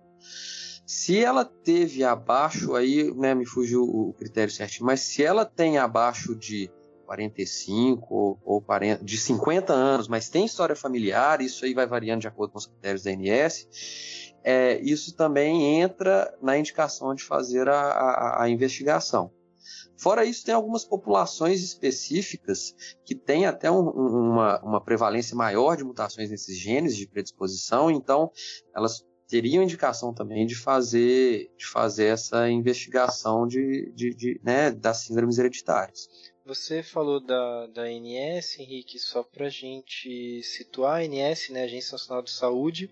Se 0.85 1.23
ela 1.23 1.45
teve 1.45 2.03
abaixo, 2.03 2.73
aí 2.73 3.13
né, 3.13 3.35
me 3.35 3.45
fugiu 3.45 3.83
o 3.83 4.13
critério 4.13 4.51
certinho, 4.51 4.85
mas 4.85 5.01
se 5.01 5.23
ela 5.23 5.45
tem 5.45 5.77
abaixo 5.77 6.35
de 6.35 6.71
45 7.07 8.13
ou, 8.13 8.39
ou 8.43 8.61
40, 8.61 9.03
de 9.03 9.17
50 9.17 9.71
anos, 9.71 10.09
mas 10.09 10.27
tem 10.27 10.45
história 10.45 10.75
familiar, 10.75 11.41
isso 11.41 11.63
aí 11.63 11.73
vai 11.73 11.87
variando 11.87 12.21
de 12.21 12.27
acordo 12.27 12.51
com 12.51 12.57
os 12.57 12.67
critérios 12.67 13.03
da 13.03 13.11
ANS, 13.11 13.67
é, 14.43 14.79
isso 14.81 15.15
também 15.15 15.79
entra 15.79 16.37
na 16.41 16.57
indicação 16.57 17.15
de 17.15 17.23
fazer 17.23 17.69
a, 17.69 17.79
a, 17.79 18.43
a 18.43 18.49
investigação. 18.49 19.31
Fora 19.97 20.25
isso, 20.25 20.45
tem 20.45 20.53
algumas 20.53 20.85
populações 20.85 21.63
específicas 21.63 22.75
que 23.03 23.15
têm 23.15 23.45
até 23.45 23.71
um, 23.71 23.89
uma, 23.89 24.61
uma, 24.61 24.83
prevalência 24.83 25.35
maior 25.35 25.75
de 25.75 25.83
mutações 25.83 26.29
nesses 26.29 26.55
genes 26.57 26.95
de 26.95 27.07
predisposição, 27.07 27.89
então 27.89 28.31
elas 28.75 29.03
teriam 29.27 29.63
indicação 29.63 30.13
também 30.13 30.45
de 30.45 30.55
fazer, 30.55 31.51
de 31.57 31.65
fazer 31.65 32.05
essa 32.05 32.49
investigação 32.49 33.45
de, 33.47 33.91
de, 33.93 34.13
de 34.13 34.41
né, 34.43 34.71
das 34.71 35.03
síndromes 35.03 35.37
hereditárias. 35.37 36.07
Você 36.47 36.81
falou 36.81 37.19
da, 37.19 37.67
da 37.67 37.81
ANS, 37.81 38.57
Henrique, 38.57 38.97
só 38.97 39.21
para 39.21 39.47
a 39.47 39.49
gente 39.49 40.41
situar, 40.41 41.01
a 41.01 41.03
ANS, 41.03 41.49
né, 41.49 41.65
Agência 41.65 41.91
Nacional 41.91 42.23
de 42.23 42.31
Saúde, 42.31 42.89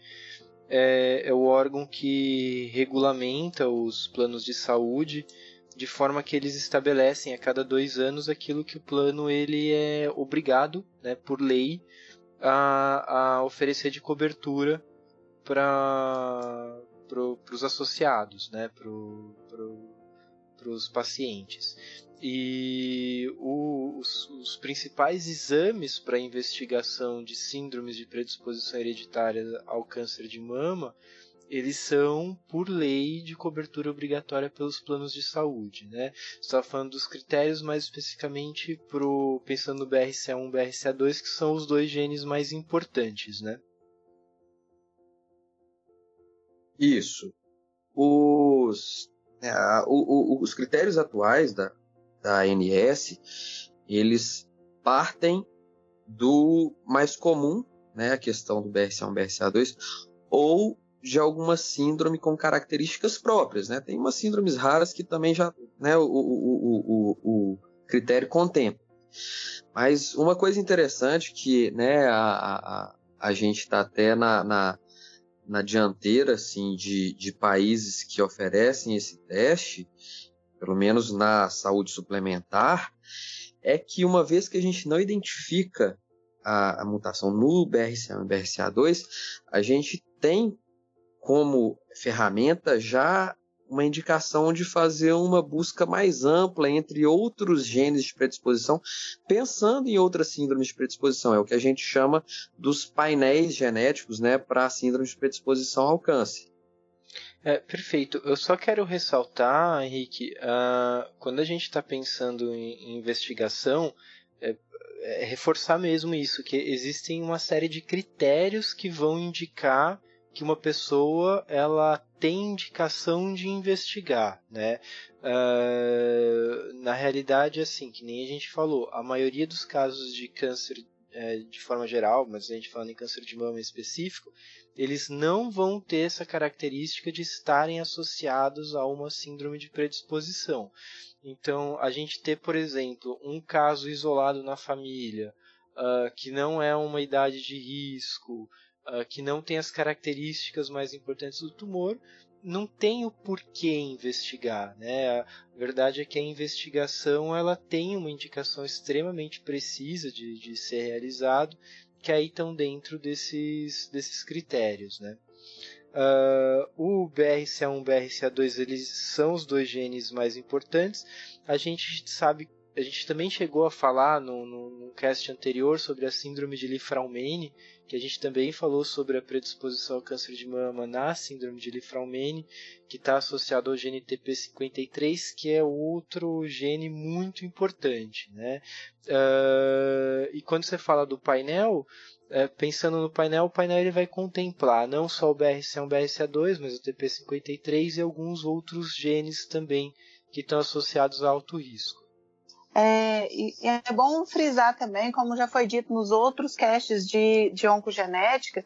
é, 0.68 1.22
é 1.24 1.34
o 1.34 1.46
órgão 1.46 1.88
que 1.88 2.66
regulamenta 2.74 3.70
os 3.70 4.08
planos 4.08 4.44
de 4.44 4.54
saúde 4.54 5.26
de 5.74 5.88
forma 5.88 6.22
que 6.22 6.36
eles 6.36 6.54
estabelecem 6.56 7.34
a 7.34 7.38
cada 7.38 7.64
dois 7.64 7.98
anos 7.98 8.28
aquilo 8.28 8.66
que 8.66 8.76
o 8.76 8.82
plano 8.82 9.30
ele 9.30 9.72
é 9.72 10.12
obrigado, 10.14 10.86
né, 11.02 11.16
por 11.16 11.40
lei, 11.40 11.82
a, 12.42 13.38
a 13.38 13.44
oferecer 13.46 13.90
de 13.90 14.02
cobertura 14.02 14.84
para 15.46 16.78
pro, 17.08 17.40
os 17.50 17.64
associados, 17.64 18.52
né, 18.52 18.68
para 18.68 18.84
pro, 19.48 19.96
os 20.66 20.90
pacientes. 20.90 22.05
E 22.28 23.32
o, 23.38 24.00
os, 24.00 24.28
os, 24.32 24.56
principais 24.56 25.28
exames 25.28 26.00
para 26.00 26.18
investigação 26.18 27.24
de 27.24 27.36
síndromes 27.36 27.96
de 27.96 28.08
predisposição 28.08 28.80
hereditária 28.80 29.46
ao 29.68 29.86
câncer 29.86 30.28
de 30.28 30.40
mama 30.40 30.96
eles 31.48 31.78
são, 31.78 32.34
por 32.50 32.68
lei, 32.68 33.22
de 33.22 33.36
cobertura 33.36 33.92
obrigatória 33.92 34.50
pelos 34.50 34.80
planos 34.80 35.14
de 35.14 35.22
saúde. 35.22 35.88
Né? 35.88 36.12
Estou 36.42 36.64
falando 36.64 36.94
dos 36.94 37.06
critérios 37.06 37.62
mais 37.62 37.84
especificamente 37.84 38.76
pro, 38.90 39.40
pensando 39.46 39.86
no 39.86 39.88
BRCA1 39.88 40.50
e 40.50 40.52
BRCA2, 40.52 41.22
que 41.22 41.30
são 41.30 41.54
os 41.54 41.68
dois 41.68 41.92
genes 41.92 42.24
mais 42.24 42.52
importantes. 42.52 43.40
Né? 43.40 43.62
Isso. 46.80 47.32
Os, 47.94 49.08
é, 49.44 49.54
o, 49.86 50.40
o, 50.40 50.42
os 50.42 50.56
critérios 50.56 50.98
atuais 50.98 51.54
da, 51.54 51.72
da 52.26 52.42
ANS, 52.42 53.20
eles 53.88 54.50
partem 54.84 55.46
do 56.08 56.76
mais 56.84 57.16
comum, 57.16 57.64
né, 57.96 58.14
a 58.14 58.18
questão 58.18 58.64
do 58.64 58.70
BRCA1 58.70 59.12
e 59.12 59.16
BRCA2, 59.16 59.76
ou 60.30 60.78
de 61.04 61.20
alguma 61.20 61.56
síndrome 61.56 62.18
com 62.18 62.36
características 62.36 63.20
próprias, 63.20 63.70
né? 63.70 63.80
Tem 63.80 63.96
umas 63.96 64.16
síndromes 64.16 64.56
raras 64.56 64.92
que 64.92 65.04
também 65.04 65.36
já, 65.36 65.54
né, 65.80 65.96
o, 65.96 66.04
o, 66.04 66.82
o, 66.84 67.18
o 67.24 67.60
critério 67.88 68.28
contempla. 68.28 68.84
Mas 69.74 70.16
uma 70.16 70.36
coisa 70.36 70.60
interessante 70.60 71.32
que, 71.32 71.70
né, 71.72 72.08
a, 72.08 72.16
a, 72.16 72.96
a 73.20 73.34
gente 73.34 73.60
está 73.60 73.82
até 73.82 74.16
na, 74.16 74.44
na, 74.44 74.80
na, 75.48 75.62
dianteira, 75.62 76.34
assim, 76.34 76.76
de, 76.76 77.14
de 77.14 77.32
países 77.32 78.04
que 78.04 78.20
oferecem 78.20 78.96
esse 78.96 79.20
teste, 79.28 79.88
pelo 80.66 80.76
menos 80.76 81.12
na 81.12 81.48
saúde 81.48 81.92
suplementar, 81.92 82.92
é 83.62 83.78
que 83.78 84.04
uma 84.04 84.24
vez 84.24 84.50
que 84.50 84.58
a 84.58 84.62
gente 84.62 84.90
não 84.90 85.00
identifica 85.00 85.96
a, 86.44 86.82
a 86.82 86.86
mutação 86.86 87.32
no 87.32 87.70
BRCA1 87.70 88.24
e 88.24 88.28
BRCA2, 88.28 89.04
a 89.52 89.62
gente 89.62 90.04
tem 90.20 90.58
como 91.20 91.78
ferramenta 91.96 92.80
já 92.80 93.36
uma 93.70 93.84
indicação 93.84 94.52
de 94.52 94.64
fazer 94.64 95.14
uma 95.14 95.42
busca 95.42 95.86
mais 95.86 96.24
ampla 96.24 96.70
entre 96.70 97.06
outros 97.06 97.66
genes 97.66 98.04
de 98.04 98.14
predisposição, 98.14 98.82
pensando 99.28 99.88
em 99.88 99.98
outras 99.98 100.30
síndromes 100.30 100.68
de 100.68 100.76
predisposição. 100.76 101.34
É 101.34 101.40
o 101.40 101.46
que 101.46 101.54
a 101.54 101.60
gente 101.60 101.84
chama 101.84 102.24
dos 102.58 102.86
painéis 102.86 103.56
genéticos 103.56 104.20
né, 104.20 104.38
para 104.38 104.70
síndrome 104.70 105.08
de 105.08 105.18
predisposição 105.18 105.84
ao 105.84 106.00
câncer. 106.00 106.55
É, 107.46 107.60
perfeito. 107.60 108.20
Eu 108.26 108.36
só 108.36 108.58
quero 108.58 108.84
ressaltar, 108.84 109.84
Henrique, 109.84 110.34
uh, 110.40 111.08
quando 111.20 111.40
a 111.40 111.44
gente 111.44 111.62
está 111.62 111.80
pensando 111.80 112.56
em, 112.56 112.98
investigação, 112.98 113.94
é, 114.42 114.56
é 115.04 115.26
reforçar 115.26 115.78
mesmo 115.78 116.16
isso, 116.16 116.44
que 116.44 116.58
existem 116.58 117.22
uma 117.22 117.38
série 117.38 117.70
de 117.70 117.82
critérios 117.82 118.74
que 118.74 118.90
vão 118.90 119.20
indicar 119.20 120.02
que 120.34 120.44
uma 120.44 120.56
pessoa 120.56 121.46
ela 121.48 122.00
tem 122.20 122.54
indicação 122.54 123.32
de 123.32 123.48
investigar, 123.48 124.44
né? 124.50 124.80
Uh, 125.22 126.74
na 126.82 126.94
realidade, 126.94 127.62
assim, 127.62 127.92
que 127.92 128.04
nem 128.04 128.26
a 128.26 128.28
gente 128.28 128.50
falou, 128.50 128.90
a 128.92 129.04
maioria 129.04 129.46
dos 129.46 129.64
casos 129.64 130.16
de 130.16 130.28
câncer 130.28 130.84
é, 131.12 131.38
de 131.38 131.62
forma 131.62 131.88
geral, 131.88 132.28
mas 132.28 132.50
a 132.50 132.56
gente 132.56 132.70
falando 132.70 132.90
em 132.90 132.96
câncer 132.96 133.22
de 133.22 133.38
mama 133.38 133.58
em 133.60 133.62
específico, 133.62 134.34
eles 134.76 135.10
não 135.10 135.50
vão 135.50 135.80
ter 135.80 136.00
essa 136.00 136.26
característica 136.26 137.12
de 137.12 137.22
estarem 137.22 137.80
associados 137.80 138.76
a 138.76 138.86
uma 138.86 139.10
síndrome 139.10 139.58
de 139.58 139.70
predisposição. 139.70 140.72
Então, 141.24 141.80
a 141.80 141.90
gente 141.90 142.22
ter, 142.22 142.38
por 142.38 142.56
exemplo, 142.56 143.20
um 143.24 143.42
caso 143.42 143.90
isolado 143.90 144.44
na 144.44 144.58
família, 144.58 145.34
uh, 145.76 146.14
que 146.16 146.30
não 146.30 146.62
é 146.62 146.76
uma 146.76 147.02
idade 147.02 147.42
de 147.42 147.58
risco, 147.58 148.50
uh, 148.88 149.06
que 149.10 149.22
não 149.22 149.42
tem 149.42 149.58
as 149.58 149.72
características 149.72 150.70
mais 150.70 150.94
importantes 150.94 151.40
do 151.40 151.52
tumor, 151.52 152.00
não 152.44 152.68
tem 152.68 153.06
o 153.06 153.12
porquê 153.12 153.76
investigar, 153.76 154.78
né? 154.78 155.22
A 155.22 155.26
verdade 155.58 156.02
é 156.02 156.06
que 156.06 156.20
a 156.20 156.22
investigação 156.22 157.36
ela 157.36 157.56
tem 157.56 157.98
uma 157.98 158.12
indicação 158.12 158.64
extremamente 158.64 159.42
precisa 159.42 160.12
de, 160.12 160.38
de 160.38 160.56
ser 160.56 160.84
realizado, 160.84 161.58
que 162.06 162.12
aí 162.12 162.28
estão 162.28 162.54
dentro 162.54 163.00
desses, 163.00 163.88
desses 163.88 164.24
critérios, 164.24 165.00
né? 165.00 165.18
Uh, 165.92 167.04
o 167.04 167.10
BRCA1 167.10 167.82
e 167.82 167.84
BRCA2 167.84 168.60
eles 168.60 168.88
são 168.88 169.34
os 169.34 169.44
dois 169.44 169.68
genes 169.68 170.12
mais 170.12 170.38
importantes. 170.38 171.04
A 171.48 171.58
gente 171.58 172.08
sabe, 172.08 172.48
a 172.78 172.82
gente 172.82 173.08
também 173.08 173.30
chegou 173.30 173.66
a 173.66 173.72
falar 173.72 174.20
no, 174.20 174.46
no, 174.46 174.70
no 174.70 174.92
cast 174.92 175.32
anterior 175.32 175.80
sobre 175.80 176.06
a 176.06 176.12
síndrome 176.12 176.58
de 176.58 176.68
Li-Fraumeni, 176.68 177.54
que 177.88 177.96
a 177.96 178.00
gente 178.00 178.20
também 178.20 178.52
falou 178.52 178.84
sobre 178.84 179.18
a 179.18 179.22
predisposição 179.22 179.96
ao 179.96 180.02
câncer 180.02 180.36
de 180.36 180.46
mama 180.46 180.86
na 180.86 181.16
síndrome 181.16 181.58
de 181.60 181.72
Li-Fraumeni, 181.72 182.46
que 182.90 182.98
está 182.98 183.16
associado 183.16 183.72
ao 183.72 183.78
gene 183.78 184.02
TP53, 184.02 185.34
que 185.38 185.52
é 185.52 185.64
outro 185.64 186.46
gene 186.48 186.90
muito 186.90 187.46
importante. 187.46 188.30
Né? 188.34 188.62
Uh, 189.08 190.36
e 190.36 190.42
quando 190.42 190.66
você 190.66 190.78
fala 190.78 191.06
do 191.06 191.18
painel, 191.18 191.88
uh, 192.26 192.56
pensando 192.58 193.00
no 193.00 193.10
painel, 193.10 193.46
o 193.46 193.50
painel 193.50 193.80
ele 193.80 193.92
vai 193.92 194.06
contemplar 194.06 194.86
não 194.86 195.08
só 195.08 195.32
o 195.32 195.36
BRCA1 195.36 195.86
e 195.86 195.90
BRCA2, 195.90 196.60
mas 196.60 196.76
o 196.76 196.82
TP53 196.82 197.98
e 197.98 198.02
alguns 198.02 198.44
outros 198.44 198.94
genes 198.94 199.46
também 199.46 199.94
que 200.30 200.42
estão 200.42 200.60
associados 200.60 201.24
a 201.24 201.30
alto 201.30 201.56
risco. 201.56 202.05
É, 202.78 203.34
e 203.34 203.56
é 203.64 203.94
bom 203.94 204.26
frisar 204.26 204.78
também, 204.78 205.10
como 205.10 205.38
já 205.38 205.48
foi 205.48 205.66
dito 205.66 205.94
nos 205.94 206.12
outros 206.12 206.56
casts 206.56 207.08
de, 207.08 207.50
de 207.52 207.66
oncogenética, 207.70 208.66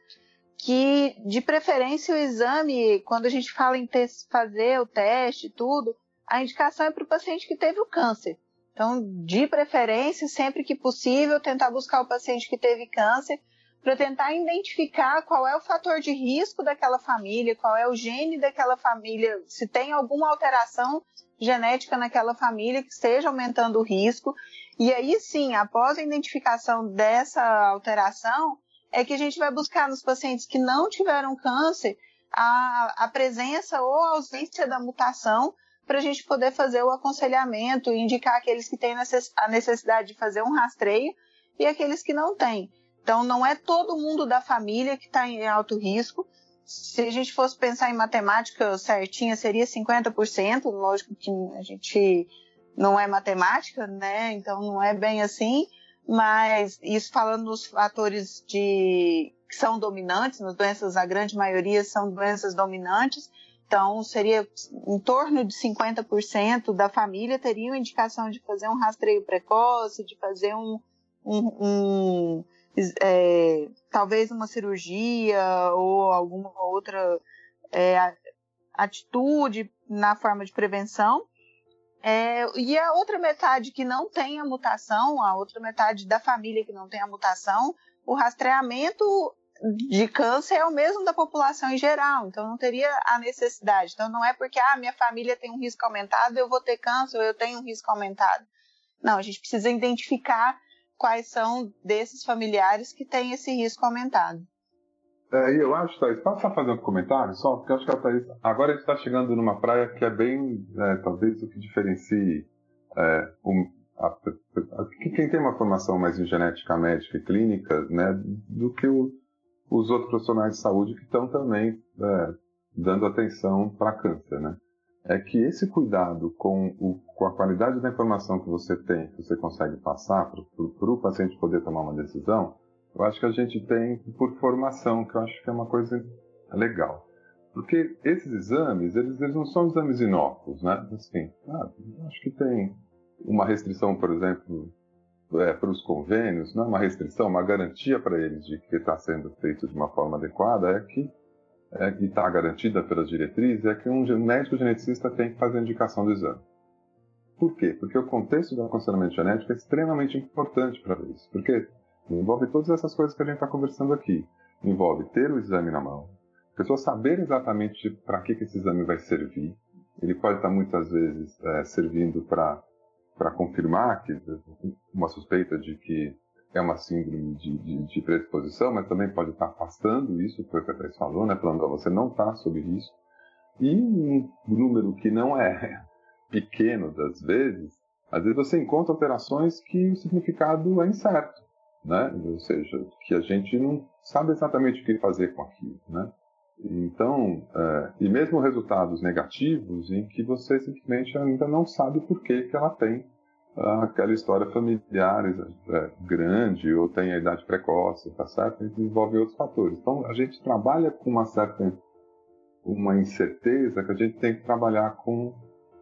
que 0.58 1.16
de 1.26 1.40
preferência 1.40 2.16
o 2.16 2.18
exame, 2.18 3.02
quando 3.02 3.28
a 3.28 3.30
gente 3.30 3.52
fala 3.52 3.78
em 3.78 3.86
ter, 3.86 4.10
fazer 4.32 4.82
o 4.82 4.88
teste 4.88 5.46
e 5.46 5.52
tudo, 5.52 5.96
a 6.26 6.42
indicação 6.42 6.88
é 6.88 6.92
para 6.92 7.04
o 7.04 7.08
paciente 7.08 7.48
que 7.48 7.56
teve 7.56 7.80
o 7.80 7.86
câncer. 7.86 8.36
Então, 8.74 9.00
de 9.24 9.46
preferência, 9.46 10.28
sempre 10.28 10.64
que 10.64 10.76
possível, 10.76 11.40
tentar 11.40 11.70
buscar 11.70 12.02
o 12.02 12.08
paciente 12.08 12.50
que 12.50 12.58
teve 12.58 12.88
câncer 12.88 13.40
para 13.84 13.96
tentar 13.96 14.34
identificar 14.34 15.22
qual 15.24 15.48
é 15.48 15.56
o 15.56 15.62
fator 15.62 16.00
de 16.00 16.12
risco 16.12 16.64
daquela 16.64 17.00
família, 17.00 17.56
qual 17.56 17.76
é 17.76 17.88
o 17.88 17.96
gene 17.96 18.40
daquela 18.40 18.76
família, 18.76 19.42
se 19.48 19.68
tem 19.68 19.92
alguma 19.92 20.30
alteração 20.30 21.04
genética 21.40 21.98
naquela 21.98 22.36
família 22.36 22.84
que 22.84 22.92
esteja 22.92 23.30
aumentando 23.30 23.80
o 23.80 23.84
risco. 23.84 24.36
E 24.78 24.94
aí 24.94 25.20
sim, 25.20 25.56
após 25.56 25.98
a 25.98 26.04
identificação 26.04 26.92
dessa 26.94 27.42
alteração, 27.70 28.58
é 28.92 29.06
que 29.06 29.14
a 29.14 29.18
gente 29.18 29.38
vai 29.38 29.52
buscar 29.52 29.88
nos 29.88 30.02
pacientes 30.02 30.46
que 30.46 30.58
não 30.58 30.90
tiveram 30.90 31.36
câncer 31.36 31.98
a, 32.32 33.06
a 33.06 33.08
presença 33.08 33.82
ou 33.82 34.04
a 34.04 34.10
ausência 34.16 34.68
da 34.68 34.80
mutação 34.80 35.54
para 35.86 35.98
a 35.98 36.02
gente 36.02 36.24
poder 36.24 36.52
fazer 36.52 36.84
o 36.84 36.92
aconselhamento 36.92 37.92
e 37.92 37.98
indicar 37.98 38.36
aqueles 38.36 38.68
que 38.68 38.78
têm 38.78 38.94
a 38.94 39.48
necessidade 39.48 40.10
de 40.10 40.20
fazer 40.20 40.44
um 40.44 40.54
rastreio 40.54 41.14
e 41.58 41.66
aqueles 41.66 42.04
que 42.04 42.14
não 42.14 42.36
têm. 42.36 42.72
Então, 43.10 43.24
não 43.24 43.44
é 43.44 43.56
todo 43.56 43.98
mundo 43.98 44.28
da 44.28 44.40
família 44.40 44.96
que 44.96 45.08
está 45.08 45.28
em 45.28 45.48
alto 45.48 45.80
risco, 45.80 46.28
se 46.64 47.02
a 47.02 47.10
gente 47.10 47.34
fosse 47.34 47.58
pensar 47.58 47.90
em 47.90 47.96
matemática 47.96 48.78
certinha, 48.78 49.36
seria 49.36 49.66
50%. 49.66 50.66
Lógico 50.66 51.16
que 51.16 51.32
a 51.58 51.64
gente 51.64 52.28
não 52.78 53.00
é 53.00 53.08
matemática, 53.08 53.88
né? 53.88 54.34
Então 54.34 54.62
não 54.62 54.80
é 54.80 54.94
bem 54.94 55.24
assim. 55.24 55.66
Mas 56.08 56.80
isso 56.84 57.12
falando 57.12 57.46
nos 57.46 57.66
fatores 57.66 58.44
de 58.48 59.34
que 59.50 59.56
são 59.56 59.80
dominantes, 59.80 60.40
nas 60.40 60.54
doenças, 60.54 60.96
a 60.96 61.04
grande 61.04 61.36
maioria 61.36 61.84
são 61.84 62.12
doenças 62.12 62.54
dominantes. 62.54 63.28
Então, 63.66 64.04
seria 64.04 64.48
em 64.88 65.00
torno 65.00 65.44
de 65.44 65.56
50% 65.56 66.76
da 66.76 66.88
família 66.88 67.40
teriam 67.40 67.74
indicação 67.74 68.30
de 68.30 68.40
fazer 68.42 68.70
um 68.70 68.78
rastreio 68.78 69.26
precoce, 69.26 70.06
de 70.06 70.16
fazer 70.20 70.54
um, 70.54 70.80
um, 71.26 71.48
um 71.60 72.46
é, 73.02 73.68
talvez 73.92 74.32
uma 74.32 74.48
cirurgia 74.48 75.44
ou 75.74 76.12
alguma 76.12 76.52
outra 76.62 77.20
é, 77.72 78.16
atitude 78.74 79.72
na 79.90 80.16
forma 80.16 80.46
de 80.46 80.52
prevenção. 80.52 81.26
É, 82.02 82.46
e 82.58 82.78
a 82.78 82.94
outra 82.94 83.20
metade 83.20 83.72
que 83.72 83.84
não 83.84 84.10
tem 84.10 84.40
a 84.40 84.46
mutação, 84.46 85.22
a 85.22 85.36
outra 85.36 85.60
metade 85.60 86.08
da 86.08 86.20
família 86.20 86.66
que 86.66 86.72
não 86.72 86.88
tem 86.88 87.02
a 87.02 87.08
mutação, 87.08 87.76
o 88.06 88.16
rastreamento 88.16 89.04
de 89.90 90.08
câncer 90.08 90.56
é 90.56 90.66
o 90.66 90.72
mesmo 90.72 91.04
da 91.04 91.14
população 91.14 91.70
em 91.70 91.78
geral, 91.78 92.28
então 92.28 92.48
não 92.48 92.58
teria 92.58 92.90
a 93.06 93.20
necessidade. 93.20 93.92
Então 93.94 94.10
não 94.10 94.24
é 94.24 94.34
porque 94.34 94.60
ah, 94.60 94.78
minha 94.78 94.94
família 94.94 95.36
tem 95.36 95.52
um 95.52 95.60
risco 95.60 95.86
aumentado, 95.86 96.38
eu 96.38 96.48
vou 96.48 96.62
ter 96.62 96.78
câncer, 96.78 97.18
eu 97.18 97.34
tenho 97.34 97.60
um 97.60 97.64
risco 97.64 97.92
aumentado. 97.92 98.46
Não, 99.04 99.18
a 99.18 99.22
gente 99.22 99.40
precisa 99.40 99.70
identificar 99.70 100.58
quais 101.00 101.28
são 101.28 101.72
desses 101.84 102.26
familiares 102.26 102.92
que 102.94 103.06
têm 103.06 103.32
esse 103.32 103.52
risco 103.52 103.86
aumentado. 103.86 104.42
É, 105.32 105.56
eu 105.64 105.74
acho, 105.74 105.98
Thaís, 106.00 106.20
posso 106.22 106.42
só 106.42 106.54
fazer 106.54 106.72
um 106.72 106.78
comentário 106.78 107.34
só? 107.36 107.56
Porque 107.58 107.72
eu 107.72 107.78
acho 107.78 107.86
que 107.86 107.92
a 107.92 107.98
Thaís, 107.98 108.26
agora 108.44 108.72
a 108.72 108.76
gente 108.76 108.82
está 108.82 108.98
chegando 108.98 109.36
numa 109.36 109.62
praia 109.62 109.88
que 109.88 110.04
é 110.04 110.10
bem, 110.10 110.68
é, 110.78 110.96
talvez, 110.98 111.42
o 111.42 111.48
que 111.48 111.60
diferencie 111.60 112.46
é, 112.98 113.32
a, 114.00 114.08
a, 114.08 114.86
quem 115.02 115.30
tem 115.30 115.40
uma 115.40 115.58
formação 115.58 115.98
mais 115.98 116.20
em 116.20 116.26
genética 116.26 116.76
médica 116.78 117.18
e 117.18 117.24
clínica, 117.24 117.82
né, 117.90 118.20
do 118.50 118.74
que 118.74 118.88
o, 118.88 119.12
os 119.70 119.90
outros 119.90 120.10
profissionais 120.10 120.56
de 120.56 120.62
saúde 120.62 120.96
que 120.96 121.04
estão 121.04 121.28
também 121.28 121.80
é, 122.02 122.34
dando 122.76 123.06
atenção 123.06 123.70
para 123.78 123.94
câncer, 123.94 124.40
né? 124.40 124.58
É 125.06 125.18
que 125.18 125.38
esse 125.38 125.68
cuidado 125.68 126.32
com, 126.38 126.76
o, 126.80 127.00
com, 127.16 127.26
a 127.26 127.34
qualidade 127.34 127.80
da 127.80 127.90
informação 127.90 128.40
que 128.40 128.50
você 128.50 128.76
tem, 128.76 129.08
que 129.08 129.24
você 129.24 129.36
consegue 129.38 129.78
passar 129.78 130.30
para 130.30 130.92
o 130.92 130.98
paciente 130.98 131.38
poder 131.38 131.62
tomar 131.64 131.82
uma 131.82 131.94
decisão, 131.94 132.56
eu 132.96 133.04
acho 133.04 133.20
que 133.20 133.26
a 133.26 133.32
gente 133.32 133.66
tem 133.66 133.98
por 134.18 134.36
formação, 134.40 135.06
que 135.06 135.16
eu 135.16 135.22
acho 135.22 135.44
que 135.44 135.50
é 135.50 135.54
uma 135.54 135.66
coisa 135.66 136.04
legal. 136.52 137.08
Porque 137.54 137.98
esses 138.04 138.32
exames, 138.32 138.96
eles, 138.96 139.20
eles 139.20 139.36
não 139.36 139.46
são 139.46 139.68
exames 139.68 140.00
inócuos, 140.00 140.62
né? 140.62 140.88
Assim, 140.94 141.32
ah, 141.48 141.70
acho 142.08 142.22
que 142.22 142.32
tem 142.32 142.76
uma 143.22 143.46
restrição, 143.46 143.96
por 143.96 144.12
exemplo, 144.12 144.72
é, 145.36 145.54
para 145.54 145.70
os 145.70 145.82
convênios, 145.82 146.56
não 146.56 146.66
é 146.66 146.68
uma 146.68 146.80
restrição, 146.80 147.28
uma 147.28 147.44
garantia 147.44 148.00
para 148.00 148.20
eles 148.20 148.46
de 148.46 148.60
que 148.60 148.76
está 148.76 148.98
sendo 148.98 149.32
feito 149.42 149.68
de 149.68 149.76
uma 149.76 149.90
forma 149.90 150.18
adequada, 150.18 150.70
é 150.70 150.80
que 150.82 151.10
é, 151.74 151.96
e 152.00 152.06
está 152.06 152.30
garantida 152.30 152.84
pelas 152.84 153.10
diretrizes, 153.10 153.66
é 153.66 153.76
que 153.76 153.90
um 153.90 154.04
médico 154.20 154.58
geneticista 154.58 155.10
tem 155.12 155.34
que 155.34 155.40
fazer 155.40 155.60
a 155.60 155.62
indicação 155.62 156.06
do 156.06 156.12
exame. 156.12 156.40
Por 157.38 157.56
quê? 157.56 157.78
Porque 157.80 157.98
o 157.98 158.06
contexto 158.06 158.56
do 158.56 158.64
aconselhamento 158.64 159.16
genético 159.16 159.54
é 159.54 159.56
extremamente 159.56 160.18
importante 160.18 160.82
para 160.82 161.00
isso. 161.04 161.30
Porque 161.32 161.68
envolve 162.10 162.48
todas 162.48 162.70
essas 162.70 162.94
coisas 162.94 163.16
que 163.16 163.24
a 163.24 163.26
gente 163.26 163.36
está 163.36 163.48
conversando 163.48 163.94
aqui. 163.94 164.28
Envolve 164.64 165.06
ter 165.12 165.32
o 165.32 165.40
exame 165.40 165.72
na 165.72 165.80
mão, 165.80 166.10
a 166.54 166.58
pessoa 166.58 166.76
saber 166.76 167.20
exatamente 167.20 167.90
para 168.06 168.20
que, 168.22 168.36
que 168.36 168.44
esse 168.44 168.58
exame 168.58 168.84
vai 168.84 169.00
servir. 169.00 169.56
Ele 170.02 170.16
pode 170.16 170.38
estar 170.38 170.50
muitas 170.50 170.90
vezes 170.92 171.40
é, 171.42 171.64
servindo 171.64 172.22
para 172.24 172.62
confirmar 173.38 174.04
que 174.04 174.20
uma 174.94 175.08
suspeita 175.08 175.58
de 175.58 175.76
que 175.78 176.14
é 176.54 176.62
uma 176.62 176.78
síndrome 176.78 177.36
de, 177.36 177.58
de, 177.58 177.84
de, 177.86 178.02
predisposição, 178.02 178.74
mas 178.74 178.88
também 178.88 179.10
pode 179.10 179.32
estar 179.32 179.48
afastando 179.48 180.22
isso, 180.22 180.44
foi 180.50 180.62
o 180.62 180.66
que 180.66 180.72
a 180.72 180.76
Thais 180.76 180.98
falou, 180.98 181.26
né? 181.26 181.36
Falando, 181.36 181.68
você 181.70 181.90
não 181.90 182.08
está 182.08 182.34
sob 182.36 182.60
risco. 182.60 182.96
E 183.60 183.76
um 183.76 184.30
número 184.48 184.94
que 184.94 185.12
não 185.12 185.40
é 185.40 185.86
pequeno 186.32 186.92
das 186.92 187.22
vezes, 187.22 187.78
às 188.12 188.24
vezes 188.24 188.36
você 188.36 188.62
encontra 188.62 188.94
alterações 188.94 189.60
que 189.60 189.92
o 189.92 189.96
significado 189.96 190.82
é 190.82 190.88
incerto, 190.88 191.42
né? 191.86 192.12
Ou 192.26 192.40
seja, 192.40 192.84
que 193.06 193.14
a 193.14 193.22
gente 193.22 193.58
não 193.60 193.88
sabe 194.02 194.32
exatamente 194.32 194.82
o 194.82 194.86
que 194.86 194.98
fazer 194.98 195.36
com 195.36 195.44
aquilo, 195.44 195.80
né? 195.88 196.12
Então, 196.62 197.48
é, 197.56 197.94
e 198.02 198.10
mesmo 198.10 198.40
resultados 198.40 199.02
negativos 199.02 199.92
em 199.92 200.06
que 200.08 200.24
você 200.24 200.60
simplesmente 200.60 201.18
ainda 201.18 201.48
não 201.48 201.66
sabe 201.66 202.02
por 202.02 202.22
que, 202.22 202.44
que 202.44 202.56
ela 202.56 202.72
tem 202.72 203.06
aquela 203.58 204.14
história 204.14 204.50
familiar 204.52 205.26
é, 205.70 205.90
grande 206.02 206.74
ou 206.74 206.88
tem 206.88 207.14
a 207.14 207.18
idade 207.18 207.46
precoce, 207.46 208.10
tá 208.12 208.26
certo? 208.28 208.66
Isso 208.66 208.82
envolve 208.82 209.18
outros 209.18 209.36
fatores. 209.36 209.78
Então, 209.78 210.06
a 210.06 210.14
gente 210.14 210.42
trabalha 210.44 210.92
com 210.92 211.10
uma 211.10 211.26
certa 211.26 211.74
uma 212.64 212.98
incerteza 212.98 213.84
que 213.84 213.92
a 213.92 213.96
gente 213.96 214.18
tem 214.20 214.36
que 214.36 214.44
trabalhar 214.44 214.98
com, 214.98 215.34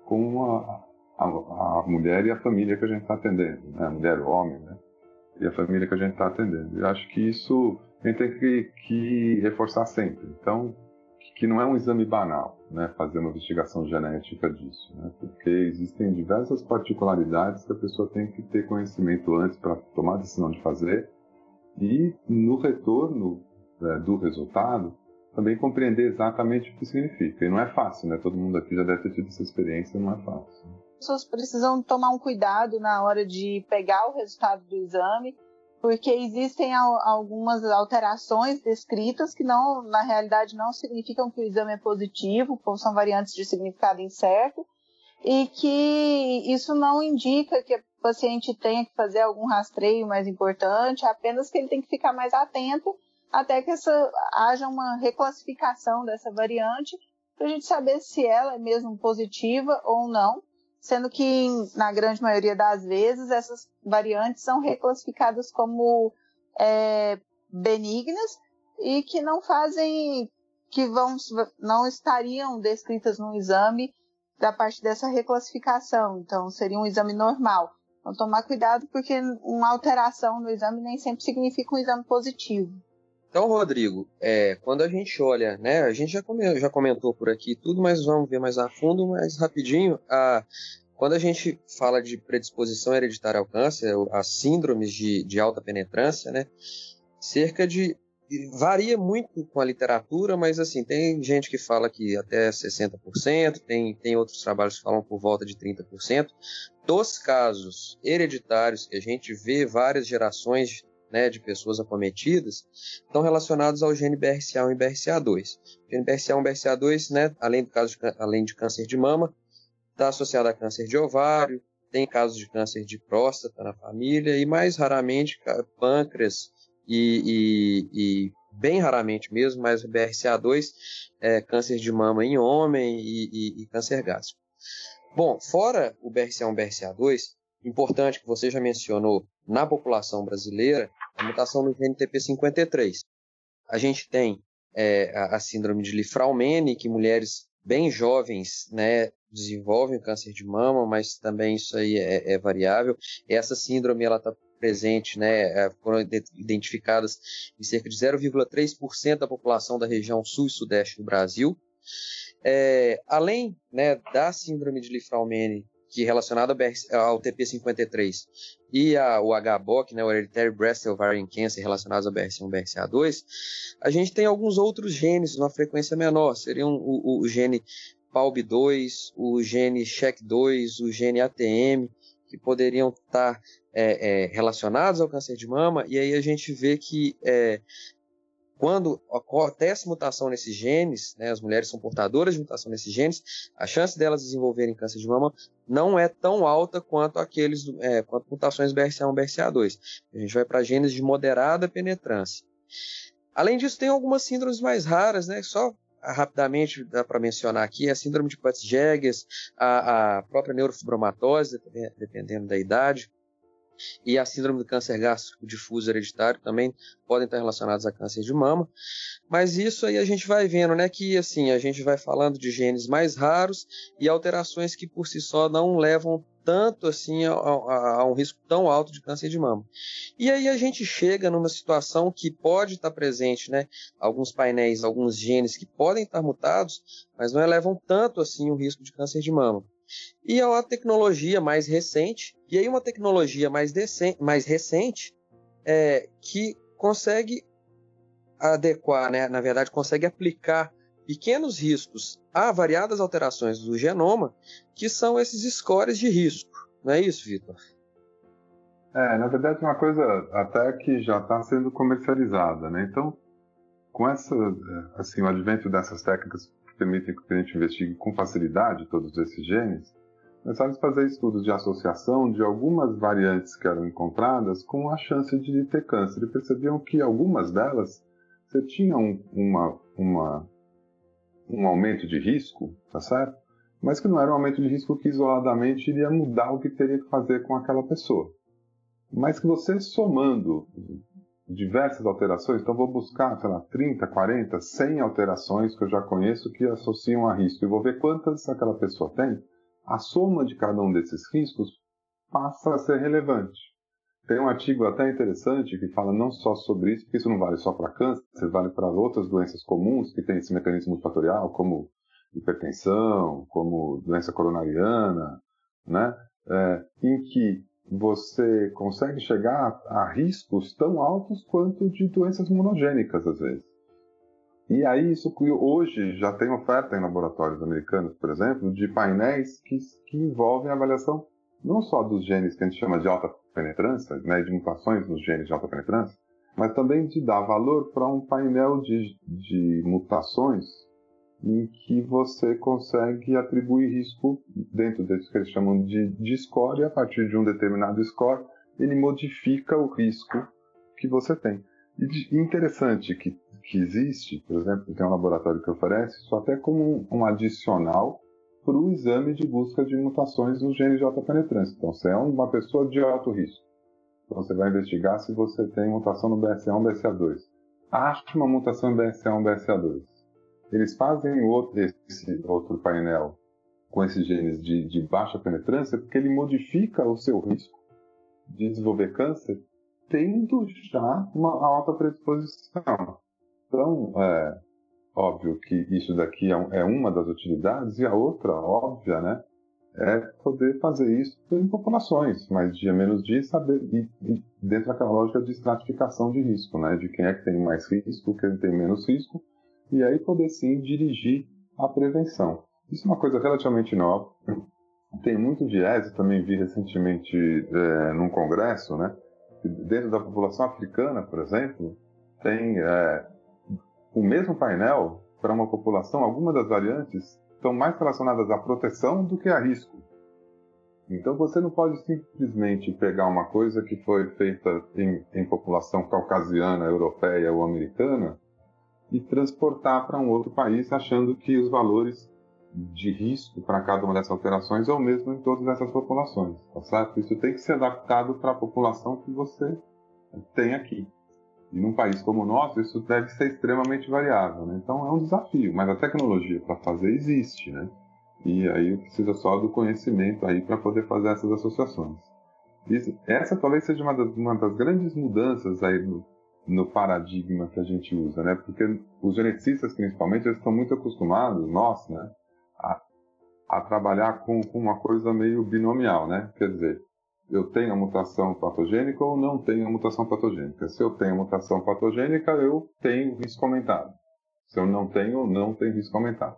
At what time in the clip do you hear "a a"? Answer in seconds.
0.46-1.26, 1.18-1.84, 145.16-145.40, 209.58-210.24, 227.26-228.02, 227.34-228.06, 462.80-463.82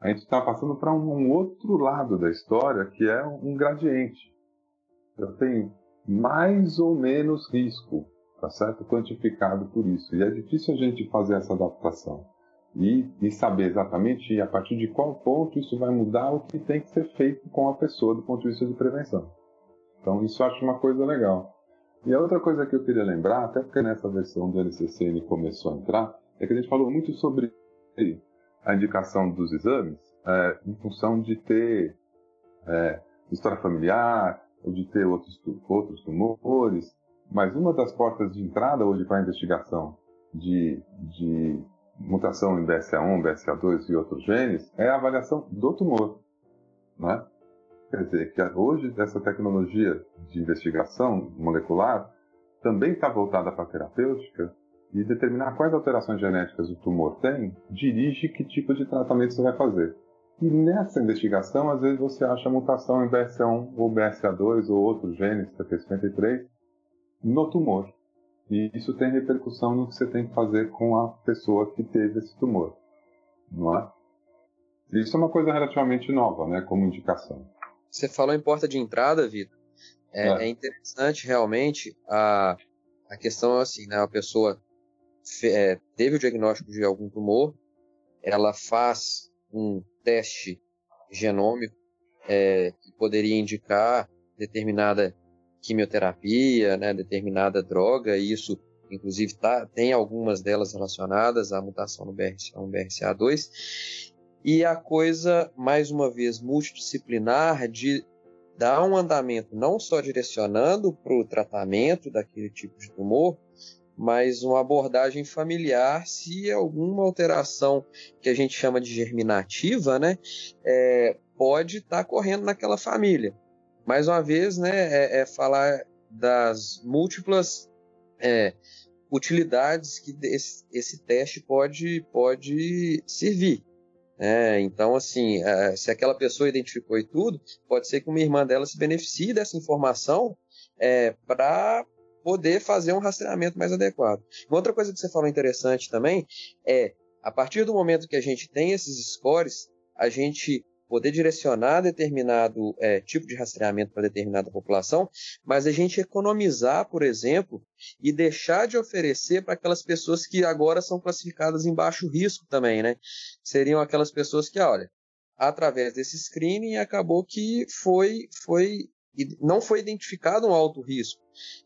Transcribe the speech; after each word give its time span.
A 0.00 0.08
gente 0.08 0.18
está 0.18 0.40
passando 0.40 0.76
para 0.76 0.92
um, 0.92 1.12
um 1.12 1.30
outro 1.30 1.76
lado 1.76 2.18
da 2.18 2.30
história, 2.30 2.86
que 2.86 3.08
é 3.08 3.22
um 3.24 3.54
gradiente. 3.54 4.18
Eu 5.18 5.36
tenho 5.36 5.72
mais 6.08 6.78
ou 6.78 6.94
menos 6.94 7.52
risco, 7.52 8.06
tá 8.40 8.50
certo? 8.50 8.84
Quantificado 8.84 9.66
por 9.66 9.86
isso. 9.86 10.14
E 10.14 10.22
é 10.22 10.30
difícil 10.30 10.74
a 10.74 10.76
gente 10.76 11.08
fazer 11.10 11.34
essa 11.34 11.52
adaptação 11.54 12.24
e, 12.74 13.08
e, 13.20 13.30
saber 13.30 13.70
exatamente 13.70 14.40
a 14.40 14.46
partir 14.46 14.76
de 14.76 14.88
qual 14.88 15.16
ponto 15.16 15.58
isso 15.58 15.78
vai 15.78 15.90
mudar 15.90 16.30
o 16.30 16.40
que 16.40 16.58
tem 16.58 16.80
que 16.80 16.90
ser 16.90 17.04
feito 17.16 17.48
com 17.50 17.68
a 17.68 17.74
pessoa 17.74 18.14
do 18.14 18.22
ponto 18.22 18.42
de 18.42 18.48
vista 18.48 18.64
de 18.64 18.74
prevenção. 18.74 19.30
Então, 20.00 20.24
isso 20.24 20.42
eu 20.42 20.46
acho 20.46 20.64
uma 20.64 20.78
coisa 20.78 21.04
legal. 21.04 21.54
E 22.06 22.14
a 22.14 22.20
outra 22.20 22.40
coisa 22.40 22.64
que 22.64 22.74
eu 22.74 22.84
queria 22.84 23.04
lembrar, 23.04 23.44
até 23.44 23.60
porque 23.60 23.82
nessa 23.82 24.08
versão 24.08 24.50
do 24.50 24.62
NCCN 24.64 25.20
começou 25.22 25.74
a 25.74 25.76
entrar, 25.76 26.14
é 26.38 26.46
que 26.46 26.52
a 26.52 26.56
gente 26.56 26.68
falou 26.68 26.90
muito 26.90 27.12
sobre 27.14 27.52
a 28.64 28.74
indicação 28.74 29.30
dos 29.30 29.52
exames 29.52 29.98
é, 30.26 30.58
em 30.66 30.74
função 30.76 31.20
de 31.20 31.36
ter 31.36 31.94
é, 32.66 33.00
história 33.30 33.58
familiar 33.58 34.42
ou 34.64 34.72
de 34.72 34.86
ter 34.86 35.04
outros, 35.04 35.40
outros 35.68 36.02
tumores. 36.02 36.94
Mas 37.30 37.54
uma 37.54 37.72
das 37.72 37.92
portas 37.92 38.32
de 38.32 38.42
entrada 38.42 38.84
hoje 38.84 39.04
para 39.04 39.18
a 39.18 39.22
investigação 39.22 39.96
de, 40.34 40.82
de 41.16 41.62
mutação 41.98 42.58
em 42.58 42.66
BSA1, 42.66 43.22
BSA2 43.22 43.88
e 43.88 43.96
outros 43.96 44.24
genes 44.24 44.72
é 44.76 44.88
a 44.88 44.96
avaliação 44.96 45.46
do 45.50 45.72
tumor. 45.74 46.18
Né? 46.98 47.22
Quer 47.90 48.04
dizer, 48.04 48.32
que 48.32 48.42
hoje 48.42 48.92
essa 48.98 49.20
tecnologia 49.20 50.00
de 50.28 50.40
investigação 50.40 51.32
molecular 51.36 52.10
também 52.62 52.92
está 52.92 53.08
voltada 53.08 53.50
para 53.52 53.64
a 53.64 53.66
terapêutica 53.66 54.52
e 54.92 55.04
determinar 55.04 55.56
quais 55.56 55.72
alterações 55.72 56.20
genéticas 56.20 56.68
o 56.68 56.76
tumor 56.76 57.20
tem 57.20 57.56
dirige 57.70 58.28
que 58.28 58.44
tipo 58.44 58.74
de 58.74 58.86
tratamento 58.86 59.34
você 59.34 59.42
vai 59.42 59.56
fazer. 59.56 59.96
E 60.40 60.48
nessa 60.48 61.00
investigação, 61.02 61.70
às 61.70 61.80
vezes 61.80 61.98
você 61.98 62.24
acha 62.24 62.48
mutação 62.48 63.04
em 63.04 63.08
BSA1 63.08 63.72
ou 63.76 63.92
BSA2 63.92 64.68
ou 64.70 64.78
outros 64.82 65.16
genes, 65.16 65.48
TP53, 65.52 66.46
no 67.22 67.50
tumor. 67.50 67.92
E 68.50 68.70
isso 68.74 68.94
tem 68.94 69.10
repercussão 69.10 69.74
no 69.74 69.88
que 69.88 69.94
você 69.94 70.06
tem 70.06 70.26
que 70.26 70.34
fazer 70.34 70.70
com 70.70 70.96
a 70.96 71.08
pessoa 71.08 71.72
que 71.72 71.84
teve 71.84 72.18
esse 72.18 72.36
tumor, 72.38 72.76
não 73.50 73.78
é? 73.78 73.92
Isso 74.92 75.16
é 75.16 75.20
uma 75.20 75.28
coisa 75.28 75.52
relativamente 75.52 76.10
nova, 76.10 76.48
né, 76.48 76.60
como 76.62 76.84
indicação. 76.84 77.46
Você 77.88 78.08
falou 78.08 78.34
em 78.34 78.40
porta 78.40 78.66
de 78.66 78.78
entrada, 78.78 79.28
Vitor. 79.28 79.56
É, 80.12 80.28
é. 80.28 80.44
é, 80.44 80.48
interessante 80.48 81.26
realmente 81.26 81.96
a, 82.08 82.56
a 83.08 83.16
questão 83.16 83.58
assim, 83.58 83.86
né? 83.86 83.96
A 83.96 84.08
pessoa 84.08 84.60
fe, 85.24 85.48
é, 85.48 85.78
teve 85.96 86.16
o 86.16 86.18
diagnóstico 86.18 86.70
de 86.70 86.84
algum 86.84 87.08
tumor, 87.08 87.54
ela 88.22 88.52
faz 88.52 89.30
um 89.52 89.82
teste 90.02 90.60
genômico 91.10 91.74
é, 92.28 92.72
que 92.80 92.92
poderia 92.92 93.38
indicar 93.38 94.08
determinada 94.36 95.14
quimioterapia, 95.60 96.76
né, 96.76 96.94
determinada 96.94 97.62
droga, 97.62 98.16
e 98.16 98.32
isso, 98.32 98.58
inclusive, 98.90 99.34
tá, 99.34 99.66
tem 99.66 99.92
algumas 99.92 100.40
delas 100.40 100.72
relacionadas 100.72 101.52
à 101.52 101.60
mutação 101.60 102.06
no 102.06 102.12
BRCA1 102.12 102.70
BRCA2, 102.70 104.10
e 104.44 104.64
a 104.64 104.74
coisa, 104.74 105.50
mais 105.56 105.90
uma 105.90 106.10
vez, 106.10 106.40
multidisciplinar 106.40 107.68
de 107.68 108.04
dar 108.56 108.82
um 108.84 108.96
andamento 108.96 109.54
não 109.54 109.78
só 109.78 110.00
direcionando 110.00 110.92
para 110.92 111.14
o 111.14 111.24
tratamento 111.24 112.10
daquele 112.10 112.50
tipo 112.50 112.78
de 112.78 112.90
tumor, 112.92 113.36
mas 113.96 114.42
uma 114.42 114.60
abordagem 114.60 115.24
familiar 115.24 116.06
se 116.06 116.50
alguma 116.50 117.02
alteração 117.02 117.84
que 118.20 118.30
a 118.30 118.34
gente 118.34 118.54
chama 118.54 118.80
de 118.80 118.92
germinativa, 118.92 119.98
né, 119.98 120.18
é, 120.64 121.18
pode 121.36 121.78
estar 121.78 121.98
tá 121.98 122.04
correndo 122.04 122.44
naquela 122.44 122.78
família 122.78 123.34
mais 123.86 124.08
uma 124.08 124.22
vez, 124.22 124.58
né, 124.58 124.70
é, 124.70 125.20
é 125.20 125.26
falar 125.26 125.84
das 126.10 126.82
múltiplas 126.84 127.68
é, 128.18 128.54
utilidades 129.10 129.98
que 129.98 130.16
esse, 130.22 130.64
esse, 130.72 130.98
teste 131.04 131.40
pode, 131.40 132.04
pode 132.12 133.02
servir. 133.06 133.64
É, 134.18 134.60
então, 134.60 134.94
assim, 134.94 135.42
é, 135.42 135.74
se 135.76 135.90
aquela 135.90 136.14
pessoa 136.14 136.48
identificou 136.48 136.98
e 136.98 137.04
tudo, 137.04 137.40
pode 137.66 137.88
ser 137.88 138.02
que 138.02 138.10
uma 138.10 138.20
irmã 138.20 138.46
dela 138.46 138.66
se 138.66 138.76
beneficie 138.76 139.32
dessa 139.32 139.56
informação 139.56 140.36
é, 140.78 141.14
para 141.26 141.84
poder 142.22 142.60
fazer 142.60 142.92
um 142.92 142.98
rastreamento 142.98 143.58
mais 143.58 143.72
adequado. 143.72 144.22
Uma 144.48 144.58
outra 144.58 144.74
coisa 144.74 144.92
que 144.92 144.98
você 144.98 145.08
falou 145.08 145.26
interessante 145.26 145.88
também 145.88 146.26
é, 146.66 146.94
a 147.22 147.32
partir 147.32 147.64
do 147.64 147.72
momento 147.72 148.08
que 148.08 148.16
a 148.16 148.20
gente 148.20 148.48
tem 148.50 148.72
esses 148.72 149.14
scores, 149.14 149.68
a 149.96 150.08
gente 150.08 150.64
poder 150.90 151.12
direcionar 151.12 151.82
determinado 151.82 152.74
é, 152.80 153.00
tipo 153.00 153.24
de 153.24 153.36
rastreamento 153.36 153.92
para 153.92 154.02
determinada 154.02 154.50
população, 154.50 155.08
mas 155.44 155.64
a 155.64 155.70
gente 155.70 156.00
economizar, 156.00 156.90
por 156.90 157.04
exemplo, 157.04 157.64
e 158.02 158.12
deixar 158.12 158.66
de 158.66 158.76
oferecer 158.76 159.44
para 159.44 159.54
aquelas 159.54 159.82
pessoas 159.84 160.26
que 160.26 160.44
agora 160.44 160.82
são 160.82 160.98
classificadas 160.98 161.64
em 161.64 161.72
baixo 161.72 162.08
risco 162.08 162.44
também, 162.50 162.82
né? 162.82 162.96
Seriam 163.44 163.80
aquelas 163.80 164.10
pessoas 164.10 164.48
que, 164.48 164.58
olha, 164.58 164.90
através 165.38 165.94
desse 165.94 166.18
screening 166.18 166.74
acabou 166.74 167.24
que 167.24 167.64
foi, 167.70 168.28
foi 168.44 168.90
não 169.40 169.60
foi 169.60 169.80
identificado 169.80 170.46
um 170.46 170.52
alto 170.52 170.80
risco. 170.80 171.20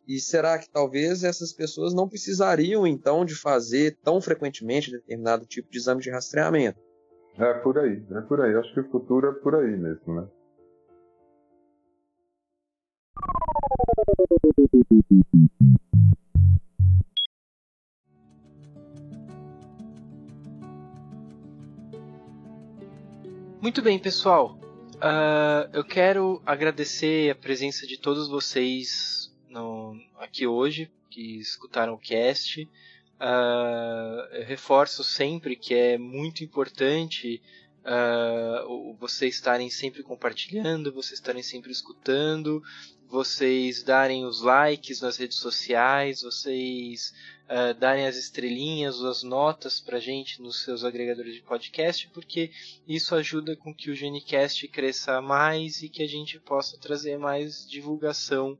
E 0.06 0.18
será 0.20 0.58
que 0.58 0.68
talvez 0.68 1.24
essas 1.24 1.52
pessoas 1.52 1.94
não 1.94 2.08
precisariam 2.08 2.86
então 2.86 3.24
de 3.24 3.34
fazer 3.34 3.98
tão 4.02 4.20
frequentemente 4.20 4.90
determinado 4.90 5.46
tipo 5.46 5.70
de 5.70 5.78
exame 5.78 6.02
de 6.02 6.10
rastreamento? 6.10 6.78
É 7.36 7.52
por 7.54 7.76
aí, 7.78 8.00
é 8.12 8.20
por 8.20 8.40
aí. 8.40 8.54
Acho 8.54 8.72
que 8.72 8.80
o 8.80 8.90
futuro 8.90 9.28
é 9.28 9.32
por 9.32 9.56
aí 9.56 9.76
mesmo, 9.76 10.14
né? 10.14 10.28
Muito 23.60 23.82
bem, 23.82 23.98
pessoal. 23.98 24.56
Uh, 24.96 25.68
eu 25.72 25.82
quero 25.82 26.40
agradecer 26.46 27.30
a 27.30 27.34
presença 27.34 27.84
de 27.84 27.98
todos 27.98 28.28
vocês 28.28 29.34
no, 29.48 29.96
aqui 30.20 30.46
hoje 30.46 30.88
que 31.10 31.40
escutaram 31.40 31.94
o 31.94 31.98
cast. 31.98 32.70
Uh, 33.20 34.44
reforço 34.44 35.04
sempre 35.04 35.54
que 35.54 35.72
é 35.72 35.96
muito 35.96 36.42
importante 36.42 37.40
uh, 37.84 38.94
vocês 38.94 39.36
estarem 39.36 39.70
sempre 39.70 40.02
compartilhando, 40.02 40.92
vocês 40.92 41.20
estarem 41.20 41.42
sempre 41.42 41.70
escutando, 41.70 42.62
vocês 43.08 43.82
darem 43.82 44.24
os 44.24 44.40
likes 44.40 45.00
nas 45.00 45.16
redes 45.16 45.38
sociais, 45.38 46.22
vocês 46.22 47.12
uh, 47.44 47.78
darem 47.78 48.06
as 48.06 48.16
estrelinhas, 48.16 49.00
as 49.02 49.22
notas 49.22 49.80
para 49.80 50.00
gente 50.00 50.42
nos 50.42 50.62
seus 50.62 50.82
agregadores 50.82 51.34
de 51.34 51.42
podcast, 51.42 52.08
porque 52.08 52.50
isso 52.88 53.14
ajuda 53.14 53.56
com 53.56 53.74
que 53.74 53.90
o 53.90 53.94
Genicast 53.94 54.66
cresça 54.68 55.20
mais 55.20 55.82
e 55.82 55.88
que 55.88 56.02
a 56.02 56.08
gente 56.08 56.40
possa 56.40 56.78
trazer 56.78 57.18
mais 57.18 57.68
divulgação 57.68 58.58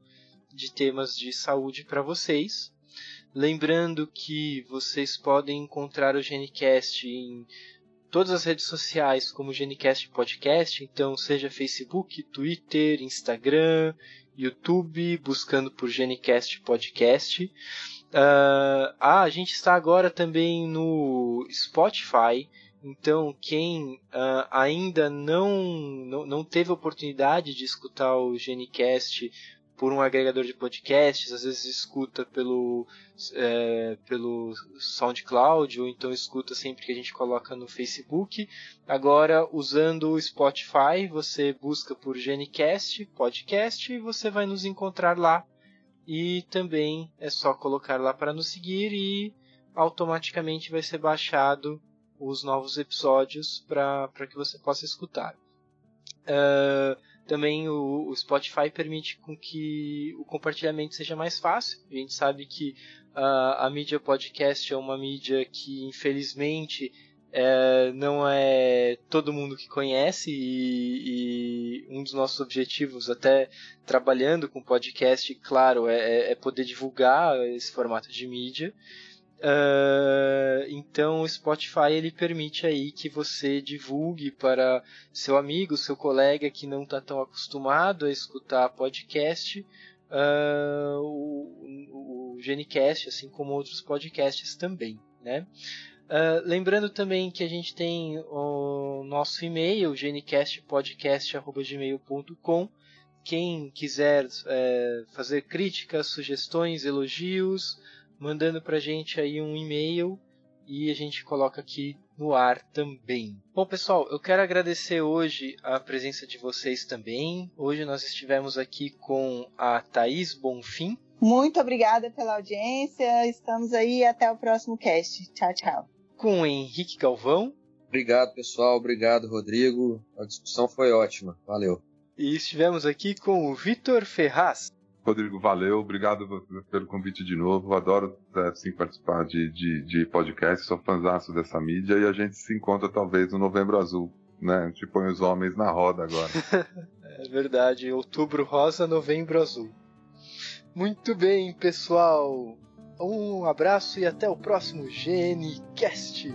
de 0.53 0.71
temas 0.73 1.17
de 1.17 1.33
saúde 1.33 1.85
para 1.85 2.01
vocês. 2.03 2.74
Lembrando 3.35 4.07
que 4.07 4.63
vocês 4.69 5.17
podem 5.17 5.65
encontrar 5.65 6.15
o 6.15 6.23
Genicast 6.23 7.09
em 7.09 7.45
todas 8.09 8.31
as 8.31 8.45
redes 8.45 8.65
sociais 8.65 9.33
como 9.33 9.53
Genicast 9.53 10.09
Podcast, 10.11 10.85
então 10.85 11.17
seja 11.17 11.51
Facebook, 11.51 12.23
Twitter, 12.23 13.03
Instagram, 13.03 13.93
YouTube, 14.39 15.19
buscando 15.19 15.69
por 15.69 15.89
Genicast 15.89 16.61
Podcast. 16.61 17.47
Uh, 18.13 18.95
ah, 19.01 19.23
a 19.23 19.31
gente 19.31 19.53
está 19.53 19.75
agora 19.75 20.11
também 20.11 20.69
no 20.69 21.45
Spotify. 21.51 22.49
Então, 22.85 23.35
quem 23.41 23.95
uh, 24.13 24.47
ainda 24.49 25.11
não, 25.11 25.59
não, 26.07 26.25
não 26.25 26.45
teve 26.45 26.71
oportunidade 26.71 27.53
de 27.53 27.65
escutar 27.65 28.17
o 28.17 28.39
Genicast 28.39 29.29
por 29.77 29.93
um 29.93 30.01
agregador 30.01 30.45
de 30.45 30.55
podcasts, 30.55 31.33
às 31.33 31.43
vezes 31.43 31.65
escuta 31.65 32.25
pelo, 32.25 32.87
é, 33.33 33.99
pelo 34.07 34.55
SoundCloud 34.79 35.81
ou 35.81 35.89
então 35.89 36.13
escuta 36.13 36.55
sempre 36.55 36.87
que 36.87 36.93
a 36.93 36.95
gente 36.95 37.13
coloca 37.13 37.57
no 37.57 37.67
Facebook. 37.67 38.49
Agora, 38.87 39.49
usando 39.53 40.11
o 40.11 40.21
Spotify, 40.21 41.09
você 41.11 41.53
busca 41.53 41.95
por 41.95 42.17
Genicast 42.17 43.05
Podcast 43.07 43.93
e 43.93 43.99
você 43.99 44.31
vai 44.31 44.47
nos 44.47 44.65
encontrar 44.65 45.19
lá. 45.19 45.45
E 46.07 46.43
também 46.51 47.11
é 47.19 47.31
só 47.31 47.55
colocar 47.55 47.99
lá 47.99 48.13
para 48.13 48.33
nos 48.33 48.49
seguir 48.49 48.93
e 48.93 49.35
automaticamente 49.75 50.71
vai 50.71 50.83
ser 50.83 50.99
baixado 50.99 51.81
os 52.19 52.45
novos 52.45 52.79
episódios 52.79 53.65
para 53.67 54.27
que 54.29 54.37
você 54.37 54.59
possa 54.59 54.85
escutar. 54.85 55.35
Uh, 56.25 56.97
também 57.27 57.69
o, 57.69 58.09
o, 58.09 58.17
Spotify 58.17 58.71
permite 58.71 59.19
com 59.19 59.37
que 59.37 60.15
o 60.19 60.25
compartilhamento 60.25 60.95
seja 60.95 61.17
mais 61.17 61.39
fácil. 61.39 61.79
A 61.91 61.95
gente 61.95 62.13
sabe 62.13 62.47
que 62.47 62.75
uh, 63.15 63.59
a 63.59 63.71
mídia 63.71 63.99
podcast 63.99 64.73
é 64.73 64.77
uma 64.77 64.99
mídia 64.99 65.45
que, 65.45 65.85
infelizmente, 65.85 66.93
é, 67.37 67.91
não 67.93 68.29
é 68.29 68.97
todo 69.11 69.33
mundo 69.33 69.57
que 69.57 69.67
conhece 69.67 70.31
e, 70.31 71.83
e, 71.83 71.87
um 71.91 72.05
dos 72.05 72.13
nossos 72.13 72.39
objetivos, 72.39 73.11
até 73.11 73.51
trabalhando 73.85 74.49
com 74.49 74.63
podcast, 74.63 75.35
claro, 75.37 75.89
é, 75.89 75.97
é, 75.97 76.33
é 76.33 76.35
poder 76.37 76.65
divulgar 76.65 77.37
esse 77.49 77.73
formato 77.73 78.09
de 78.09 78.29
mídia. 78.29 78.73
Uh, 79.45 80.65
então 80.71 81.21
o 81.21 81.29
Spotify 81.29 81.93
ele 81.93 82.11
permite 82.11 82.67
aí 82.67 82.91
que 82.91 83.11
você 83.11 83.61
divulgue 83.61 84.31
para 84.31 84.83
seu 85.13 85.37
amigo, 85.37 85.77
seu 85.77 85.95
colega 85.95 86.51
que 86.51 86.67
não 86.67 86.85
está 86.85 86.99
tão 86.99 87.21
acostumado 87.21 88.07
a 88.07 88.11
escutar 88.11 88.71
podcast 88.71 89.61
uh, 90.11 90.99
o, 91.03 92.37
o 92.37 92.41
Genicast, 92.41 93.11
assim 93.11 93.29
como 93.29 93.53
outros 93.53 93.83
podcasts 93.83 94.57
também, 94.57 94.99
né? 95.23 95.47
Uh, 96.05 96.41
lembrando 96.47 96.89
também 96.89 97.31
que 97.31 97.45
a 97.45 97.49
gente 97.49 97.75
tem 97.75 98.19
o 98.31 99.05
nosso 99.05 99.45
e-mail, 99.45 99.95
genicastpodcast.gmail.com. 99.95 102.69
Quem 103.23 103.71
quiser 103.71 104.27
é, 104.47 105.05
fazer 105.15 105.43
críticas, 105.43 106.07
sugestões, 106.09 106.85
elogios, 106.85 107.79
mandando 108.19 108.61
pra 108.61 108.79
gente 108.79 109.21
aí 109.21 109.41
um 109.41 109.57
e-mail 109.57 110.19
e 110.67 110.91
a 110.91 110.95
gente 110.95 111.25
coloca 111.25 111.61
aqui 111.61 111.97
no 112.17 112.33
ar 112.33 112.63
também. 112.71 113.41
Bom, 113.55 113.67
pessoal, 113.67 114.09
eu 114.11 114.19
quero 114.19 114.43
agradecer 114.43 115.01
hoje 115.01 115.57
a 115.63 115.79
presença 115.79 116.27
de 116.27 116.39
vocês 116.39 116.85
também. 116.85 117.51
Hoje 117.57 117.85
nós 117.85 118.05
estivemos 118.05 118.57
aqui 118.57 118.91
com 118.91 119.49
a 119.59 119.81
Thaís 119.81 120.35
Bonfim. 120.35 120.97
Muito 121.21 121.61
obrigada 121.61 122.11
pela 122.11 122.37
audiência. 122.37 123.27
Estamos 123.27 123.73
aí 123.73 124.05
até 124.05 124.31
o 124.31 124.37
próximo 124.37 124.77
cast. 124.77 125.33
Tchau, 125.33 125.55
tchau. 125.55 125.89
Com 126.17 126.41
o 126.43 126.47
Henrique 126.47 126.97
Galvão. 126.97 127.53
Obrigado, 127.89 128.35
pessoal. 128.35 128.77
Obrigado, 128.77 129.29
Rodrigo. 129.29 130.05
A 130.19 130.25
discussão 130.25 130.69
foi 130.69 130.93
ótima. 130.93 131.39
Valeu. 131.47 131.81
E 132.17 132.35
estivemos 132.35 132.85
aqui 132.87 133.15
com 133.15 133.51
o 133.51 133.55
Vitor 133.55 134.05
Ferraz. 134.05 134.71
Rodrigo, 135.05 135.39
valeu. 135.39 135.81
Obrigado 135.81 136.27
pelo 136.71 136.87
convite 136.87 137.23
de 137.23 137.37
novo. 137.37 137.75
Adoro 137.75 138.17
assim, 138.51 138.73
participar 138.73 139.25
de, 139.27 139.51
de, 139.53 139.83
de 139.83 140.07
podcast. 140.07 140.65
Sou 140.65 140.79
fãzaço 140.79 141.33
dessa 141.33 141.61
mídia 141.61 141.99
e 141.99 142.07
a 142.07 142.13
gente 142.13 142.37
se 142.37 142.57
encontra 142.57 142.89
talvez 142.89 143.31
no 143.33 143.39
Novembro 143.39 143.77
Azul. 143.79 144.11
Né? 144.41 144.57
A 144.57 144.67
gente 144.69 144.87
põe 144.87 145.07
os 145.07 145.21
homens 145.21 145.55
na 145.57 145.71
roda 145.71 146.05
agora. 146.05 146.31
é 147.21 147.29
verdade. 147.29 147.93
Outubro 147.93 148.45
rosa, 148.45 148.87
novembro 148.87 149.41
azul. 149.41 149.71
Muito 150.75 151.15
bem, 151.15 151.53
pessoal. 151.53 152.57
Um 152.99 153.45
abraço 153.45 154.01
e 154.01 154.07
até 154.07 154.29
o 154.29 154.37
próximo 154.37 154.85
GNCast. 154.85 156.35